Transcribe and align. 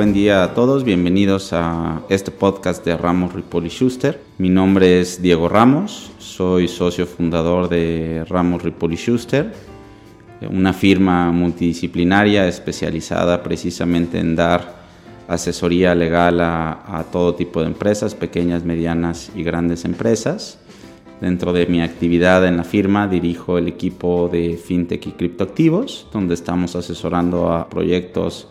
buen 0.00 0.14
día 0.14 0.42
a 0.42 0.54
todos. 0.54 0.82
Bienvenidos 0.82 1.52
a 1.52 2.00
este 2.08 2.30
podcast 2.30 2.82
de 2.86 2.96
Ramos 2.96 3.34
Ripoli 3.34 3.68
Schuster. 3.68 4.18
Mi 4.38 4.48
nombre 4.48 4.98
es 4.98 5.20
Diego 5.20 5.46
Ramos, 5.46 6.10
soy 6.18 6.68
socio 6.68 7.06
fundador 7.06 7.68
de 7.68 8.24
Ramos 8.26 8.62
Ripoli 8.62 8.96
Schuster, 8.96 9.52
una 10.48 10.72
firma 10.72 11.30
multidisciplinaria 11.32 12.48
especializada 12.48 13.42
precisamente 13.42 14.18
en 14.18 14.36
dar 14.36 14.74
asesoría 15.28 15.94
legal 15.94 16.40
a, 16.40 16.98
a 16.98 17.04
todo 17.04 17.34
tipo 17.34 17.60
de 17.60 17.66
empresas, 17.66 18.14
pequeñas, 18.14 18.64
medianas 18.64 19.30
y 19.36 19.42
grandes 19.42 19.84
empresas. 19.84 20.58
Dentro 21.20 21.52
de 21.52 21.66
mi 21.66 21.82
actividad 21.82 22.46
en 22.46 22.56
la 22.56 22.64
firma 22.64 23.06
dirijo 23.06 23.58
el 23.58 23.68
equipo 23.68 24.30
de 24.32 24.56
FinTech 24.56 25.08
y 25.08 25.12
criptoactivos, 25.12 26.06
donde 26.10 26.32
estamos 26.32 26.74
asesorando 26.74 27.52
a 27.52 27.68
proyectos 27.68 28.48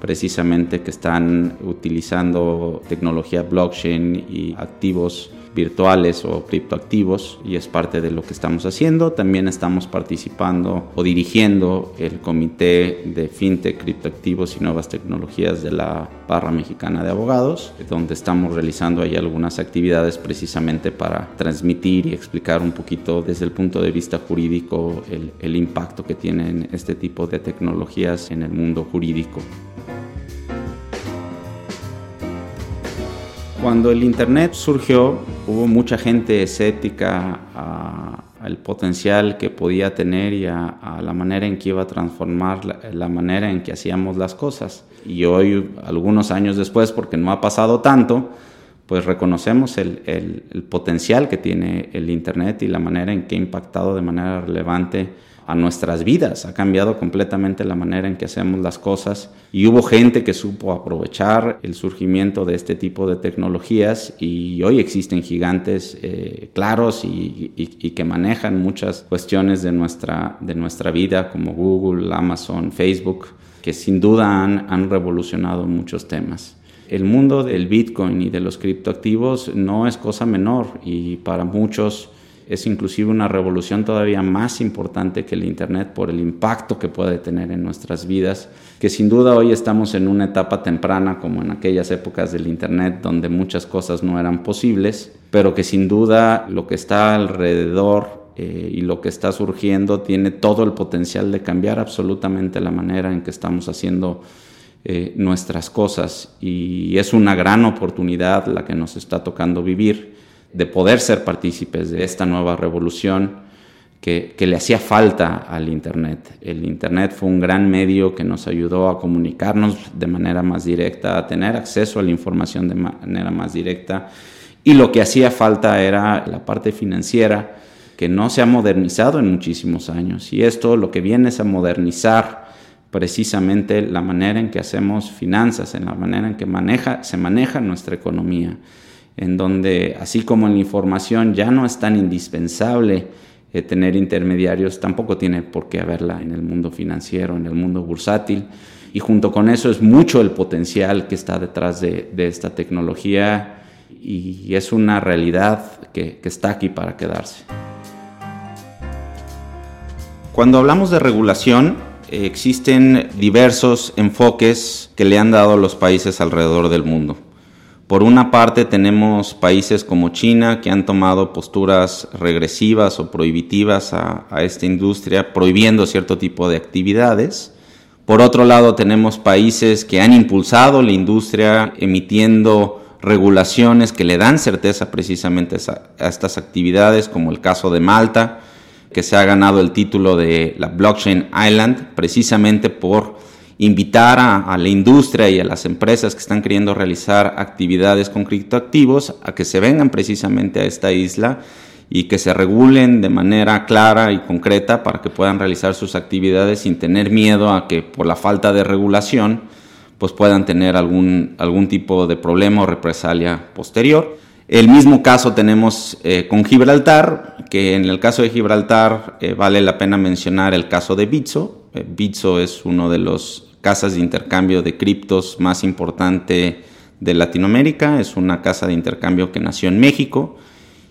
precisamente 0.00 0.80
que 0.80 0.90
están 0.90 1.56
utilizando 1.62 2.82
tecnología 2.88 3.42
blockchain 3.42 4.26
y 4.28 4.54
activos 4.56 5.30
virtuales 5.54 6.24
o 6.24 6.46
criptoactivos 6.46 7.40
y 7.44 7.56
es 7.56 7.66
parte 7.66 8.00
de 8.00 8.10
lo 8.10 8.22
que 8.22 8.32
estamos 8.32 8.66
haciendo. 8.66 9.12
También 9.12 9.48
estamos 9.48 9.86
participando 9.86 10.90
o 10.94 11.02
dirigiendo 11.02 11.94
el 11.98 12.20
comité 12.20 13.02
de 13.04 13.28
fintech, 13.28 13.78
criptoactivos 13.78 14.56
y 14.56 14.60
nuevas 14.60 14.88
tecnologías 14.88 15.62
de 15.62 15.72
la 15.72 16.08
barra 16.28 16.50
mexicana 16.50 17.02
de 17.02 17.10
abogados, 17.10 17.72
donde 17.88 18.14
estamos 18.14 18.54
realizando 18.54 19.02
ahí 19.02 19.16
algunas 19.16 19.58
actividades 19.58 20.18
precisamente 20.18 20.92
para 20.92 21.28
transmitir 21.36 22.06
y 22.06 22.14
explicar 22.14 22.62
un 22.62 22.72
poquito 22.72 23.22
desde 23.22 23.44
el 23.44 23.52
punto 23.52 23.82
de 23.82 23.90
vista 23.90 24.20
jurídico 24.26 25.02
el, 25.10 25.32
el 25.40 25.56
impacto 25.56 26.04
que 26.04 26.14
tienen 26.14 26.68
este 26.72 26.94
tipo 26.94 27.26
de 27.26 27.40
tecnologías 27.40 28.30
en 28.30 28.42
el 28.42 28.52
mundo 28.52 28.86
jurídico. 28.90 29.40
Cuando 33.62 33.90
el 33.90 34.02
Internet 34.02 34.54
surgió, 34.54 35.18
hubo 35.46 35.66
mucha 35.66 35.98
gente 35.98 36.42
escéptica 36.42 37.40
al 38.40 38.56
potencial 38.56 39.36
que 39.36 39.50
podía 39.50 39.94
tener 39.94 40.32
y 40.32 40.46
a, 40.46 40.98
la 41.02 41.12
manera 41.12 41.46
en 41.46 41.58
que 41.58 41.68
iba 41.68 41.82
a 41.82 41.86
transformar 41.86 42.64
la, 42.64 43.08
manera 43.10 43.50
en 43.50 43.62
que 43.62 43.72
hacíamos 43.72 44.16
las 44.16 44.34
cosas. 44.34 44.86
Y 45.04 45.26
hoy, 45.26 45.72
algunos 45.84 46.30
años 46.30 46.56
después, 46.56 46.90
porque 46.90 47.18
no 47.18 47.32
ha 47.32 47.42
pasado 47.42 47.80
tanto, 47.80 48.30
pues 48.86 49.04
reconocemos 49.04 49.76
el, 49.76 50.02
el 50.06 50.62
potencial 50.62 51.28
que 51.28 51.36
tiene 51.36 51.90
el 51.92 52.08
Internet 52.08 52.62
y 52.62 52.66
la 52.66 52.78
manera 52.78 53.12
en 53.12 53.24
que 53.24 53.34
ha 53.34 53.38
impactado 53.38 53.94
de 53.94 54.00
manera 54.00 54.40
relevante 54.40 55.10
a 55.46 55.54
nuestras 55.54 56.04
vidas, 56.04 56.46
ha 56.46 56.54
cambiado 56.54 56.98
completamente 56.98 57.64
la 57.64 57.74
manera 57.74 58.06
en 58.06 58.16
que 58.16 58.26
hacemos 58.26 58.60
las 58.60 58.78
cosas 58.78 59.30
y 59.52 59.66
hubo 59.66 59.82
gente 59.82 60.22
que 60.22 60.34
supo 60.34 60.72
aprovechar 60.72 61.58
el 61.62 61.74
surgimiento 61.74 62.44
de 62.44 62.54
este 62.54 62.76
tipo 62.76 63.08
de 63.08 63.16
tecnologías 63.16 64.14
y 64.20 64.62
hoy 64.62 64.78
existen 64.78 65.22
gigantes 65.22 65.98
eh, 66.02 66.50
claros 66.54 67.04
y, 67.04 67.50
que 67.96 68.04
manejan 68.04 68.62
muchas 68.62 69.04
cuestiones 69.08 69.62
de 69.62 69.72
nuestra, 69.72 70.36
de 70.40 70.54
nuestra 70.54 70.90
vida 70.90 71.30
como 71.30 71.52
Google, 71.52 72.14
Amazon, 72.14 72.70
Facebook, 72.70 73.26
que 73.62 73.72
sin 73.72 74.00
duda 74.00 74.44
han, 74.44 74.66
han 74.68 74.88
revolucionado 74.88 75.66
muchos 75.66 76.06
temas. 76.06 76.56
El 76.88 77.04
mundo 77.04 77.42
del 77.42 77.66
Bitcoin 77.66 78.22
y 78.22 78.30
de 78.30 78.40
los 78.40 78.58
criptoactivos 78.58 79.54
no 79.54 79.86
es 79.86 79.96
cosa 79.96 80.26
menor 80.26 80.80
y 80.84 81.16
para 81.16 81.44
muchos 81.44 82.10
es 82.50 82.66
inclusive 82.66 83.08
una 83.08 83.28
revolución 83.28 83.84
todavía 83.84 84.22
más 84.22 84.60
importante 84.60 85.24
que 85.24 85.36
el 85.36 85.44
Internet 85.44 85.92
por 85.94 86.10
el 86.10 86.18
impacto 86.18 86.80
que 86.80 86.88
puede 86.88 87.18
tener 87.18 87.52
en 87.52 87.62
nuestras 87.62 88.08
vidas, 88.08 88.48
que 88.80 88.90
sin 88.90 89.08
duda 89.08 89.36
hoy 89.36 89.52
estamos 89.52 89.94
en 89.94 90.08
una 90.08 90.24
etapa 90.24 90.64
temprana 90.64 91.20
como 91.20 91.42
en 91.42 91.52
aquellas 91.52 91.92
épocas 91.92 92.32
del 92.32 92.48
Internet 92.48 93.02
donde 93.02 93.28
muchas 93.28 93.66
cosas 93.66 94.02
no 94.02 94.18
eran 94.18 94.42
posibles, 94.42 95.12
pero 95.30 95.54
que 95.54 95.62
sin 95.62 95.86
duda 95.86 96.48
lo 96.50 96.66
que 96.66 96.74
está 96.74 97.14
alrededor 97.14 98.32
eh, 98.34 98.68
y 98.74 98.80
lo 98.80 99.00
que 99.00 99.10
está 99.10 99.30
surgiendo 99.30 100.00
tiene 100.00 100.32
todo 100.32 100.64
el 100.64 100.72
potencial 100.72 101.30
de 101.30 101.42
cambiar 101.42 101.78
absolutamente 101.78 102.60
la 102.60 102.72
manera 102.72 103.12
en 103.12 103.22
que 103.22 103.30
estamos 103.30 103.68
haciendo 103.68 104.22
eh, 104.84 105.12
nuestras 105.14 105.70
cosas. 105.70 106.34
Y 106.40 106.98
es 106.98 107.12
una 107.12 107.36
gran 107.36 107.64
oportunidad 107.64 108.48
la 108.48 108.64
que 108.64 108.74
nos 108.74 108.96
está 108.96 109.22
tocando 109.22 109.62
vivir 109.62 110.18
de 110.52 110.66
poder 110.66 111.00
ser 111.00 111.24
partícipes 111.24 111.90
de 111.90 112.04
esta 112.04 112.26
nueva 112.26 112.56
revolución 112.56 113.50
que, 114.00 114.34
le 114.38 114.56
hacía 114.56 114.78
falta 114.78 115.36
al 115.48 115.68
Internet. 115.68 116.38
El 116.40 116.64
Internet 116.64 117.12
fue 117.12 117.28
un 117.28 117.38
gran 117.38 117.70
medio 117.70 118.14
que 118.14 118.24
nos 118.24 118.46
ayudó 118.46 118.88
a 118.88 118.98
comunicarnos 118.98 119.76
de 119.94 120.06
manera 120.06 120.42
más 120.42 120.64
directa, 120.64 121.18
a 121.18 121.26
tener 121.26 121.56
acceso 121.56 122.00
a 122.00 122.02
la 122.02 122.10
información 122.10 122.68
de 122.68 122.74
manera 122.74 123.30
más 123.30 123.52
directa. 123.52 124.08
Y 124.64 124.74
lo 124.74 124.90
que 124.90 125.02
hacía 125.02 125.30
falta 125.30 125.82
era 125.82 126.26
la 126.26 126.44
parte 126.44 126.72
financiera, 126.72 127.56
que 127.96 128.08
no 128.08 128.30
se 128.30 128.40
ha 128.40 128.46
modernizado 128.46 129.18
en 129.18 129.30
muchísimos 129.30 129.90
años. 129.90 130.32
Y 130.32 130.42
esto 130.42 130.76
lo 130.76 130.90
que 130.90 131.02
viene 131.02 131.28
es 131.28 131.38
a 131.38 131.44
modernizar 131.44 132.48
precisamente 132.90 133.82
la 133.82 134.00
manera 134.00 134.40
en 134.40 134.50
que 134.50 134.58
hacemos 134.58 135.10
finanzas, 135.10 135.74
en 135.74 135.84
la 135.84 135.94
manera 135.94 136.26
en 136.26 136.36
que 136.36 136.46
maneja, 136.46 137.04
se 137.04 137.18
maneja 137.18 137.60
nuestra 137.60 137.94
economía 137.94 138.56
en 139.20 139.36
donde 139.36 139.96
así 140.00 140.22
como 140.22 140.46
en 140.46 140.54
la 140.54 140.60
información 140.60 141.34
ya 141.34 141.50
no 141.50 141.64
es 141.64 141.78
tan 141.78 141.96
indispensable 141.96 143.06
eh, 143.52 143.62
tener 143.62 143.94
intermediarios, 143.94 144.80
tampoco 144.80 145.18
tiene 145.18 145.42
por 145.42 145.68
qué 145.68 145.80
haberla 145.80 146.20
en 146.20 146.32
el 146.32 146.42
mundo 146.42 146.70
financiero, 146.70 147.36
en 147.36 147.46
el 147.46 147.54
mundo 147.54 147.82
bursátil. 147.82 148.46
Y 148.92 148.98
junto 148.98 149.30
con 149.30 149.48
eso 149.48 149.70
es 149.70 149.80
mucho 149.80 150.20
el 150.20 150.32
potencial 150.32 151.06
que 151.06 151.14
está 151.14 151.38
detrás 151.38 151.80
de, 151.80 152.10
esta 152.16 152.50
tecnología 152.50 153.62
y 154.02 154.54
es 154.54 154.72
una 154.72 154.98
realidad 154.98 155.80
que, 155.92 156.18
que 156.18 156.28
está 156.28 156.50
aquí 156.50 156.70
para 156.70 156.96
quedarse. 156.96 157.44
Cuando 160.32 160.58
hablamos 160.58 160.90
de 160.90 160.98
regulación, 160.98 161.76
eh, 162.10 162.24
existen 162.24 163.10
diversos 163.18 163.92
enfoques 163.96 164.90
que 164.96 165.04
le 165.04 165.18
han 165.18 165.30
dado 165.30 165.56
los 165.56 165.76
países 165.76 166.20
alrededor 166.20 166.68
del 166.70 166.82
mundo. 166.82 167.18
Por 167.90 168.04
una 168.04 168.30
parte 168.30 168.64
tenemos 168.66 169.34
países 169.34 169.82
como 169.82 170.10
China 170.10 170.60
que 170.60 170.70
han 170.70 170.86
tomado 170.86 171.32
posturas 171.32 172.06
regresivas 172.12 173.00
o 173.00 173.10
prohibitivas 173.10 173.92
a, 173.92 174.26
esta 174.42 174.64
industria, 174.64 175.32
prohibiendo 175.32 175.84
cierto 175.86 176.16
tipo 176.16 176.48
de 176.48 176.56
actividades. 176.56 177.52
Por 178.04 178.20
otro 178.20 178.44
lado 178.44 178.76
tenemos 178.76 179.18
países 179.18 179.84
que 179.84 180.00
han 180.00 180.12
impulsado 180.12 180.82
la 180.82 180.92
industria 180.92 181.74
emitiendo 181.78 182.80
regulaciones 183.02 183.92
que 183.92 184.04
le 184.04 184.18
dan 184.18 184.38
certeza 184.38 184.92
precisamente 184.92 185.56
a 185.98 186.08
estas 186.08 186.38
actividades, 186.38 187.08
como 187.08 187.32
el 187.32 187.40
caso 187.40 187.70
de 187.70 187.80
Malta, 187.80 188.38
que 188.92 189.02
se 189.02 189.16
ha 189.16 189.24
ganado 189.24 189.58
el 189.58 189.72
título 189.72 190.16
de 190.16 190.54
la 190.60 190.68
Blockchain 190.68 191.30
Island 191.44 191.88
precisamente 191.96 192.70
por 192.70 193.18
invitar 193.60 194.18
a, 194.18 194.56
la 194.56 194.68
industria 194.70 195.28
y 195.28 195.38
a 195.38 195.44
las 195.44 195.66
empresas 195.66 196.14
que 196.14 196.22
están 196.22 196.40
queriendo 196.40 196.72
realizar 196.72 197.34
actividades 197.36 198.08
con 198.08 198.24
criptoactivos 198.24 199.16
a 199.22 199.34
que 199.34 199.44
se 199.44 199.60
vengan 199.60 199.90
precisamente 199.90 200.60
a 200.60 200.64
esta 200.64 200.92
isla 200.92 201.40
y 201.90 202.04
que 202.04 202.16
se 202.16 202.32
regulen 202.32 203.02
de 203.02 203.10
manera 203.10 203.66
clara 203.66 204.12
y 204.12 204.20
concreta 204.20 204.82
para 204.82 205.02
que 205.02 205.10
puedan 205.10 205.38
realizar 205.38 205.74
sus 205.74 205.94
actividades 205.94 206.60
sin 206.60 206.78
tener 206.78 207.10
miedo 207.10 207.52
a 207.52 207.68
que 207.68 207.82
por 207.82 208.06
la 208.06 208.16
falta 208.16 208.54
de 208.54 208.64
regulación 208.64 209.42
pues 209.98 210.12
puedan 210.12 210.46
tener 210.46 210.74
algún, 210.74 211.34
algún 211.36 211.68
tipo 211.68 212.06
de 212.06 212.16
problema 212.16 212.62
o 212.62 212.66
represalia 212.66 213.52
posterior. 213.52 214.16
El 214.48 214.68
mismo 214.68 215.02
caso 215.02 215.34
tenemos 215.34 215.98
eh, 216.02 216.26
con 216.28 216.46
Gibraltar, 216.46 217.44
que 217.50 217.74
en 217.74 217.84
el 217.84 218.00
caso 218.00 218.22
de 218.22 218.30
Gibraltar 218.30 219.18
eh, 219.20 219.34
vale 219.34 219.60
la 219.60 219.76
pena 219.76 219.98
mencionar 219.98 220.54
el 220.54 220.66
caso 220.66 220.96
de 220.96 221.04
Bitso. 221.04 221.66
Eh, 221.74 221.84
Bitso 221.86 222.40
es 222.40 222.64
uno 222.64 222.88
de 222.88 222.98
los 222.98 223.49
casas 223.60 223.94
de 223.94 224.00
intercambio 224.00 224.62
de 224.62 224.76
criptos 224.76 225.36
más 225.38 225.64
importante 225.64 226.64
de 227.00 227.14
Latinoamérica. 227.14 228.00
Es 228.00 228.16
una 228.16 228.42
casa 228.42 228.66
de 228.66 228.72
intercambio 228.72 229.32
que 229.32 229.40
nació 229.40 229.68
en 229.68 229.80
México 229.80 230.36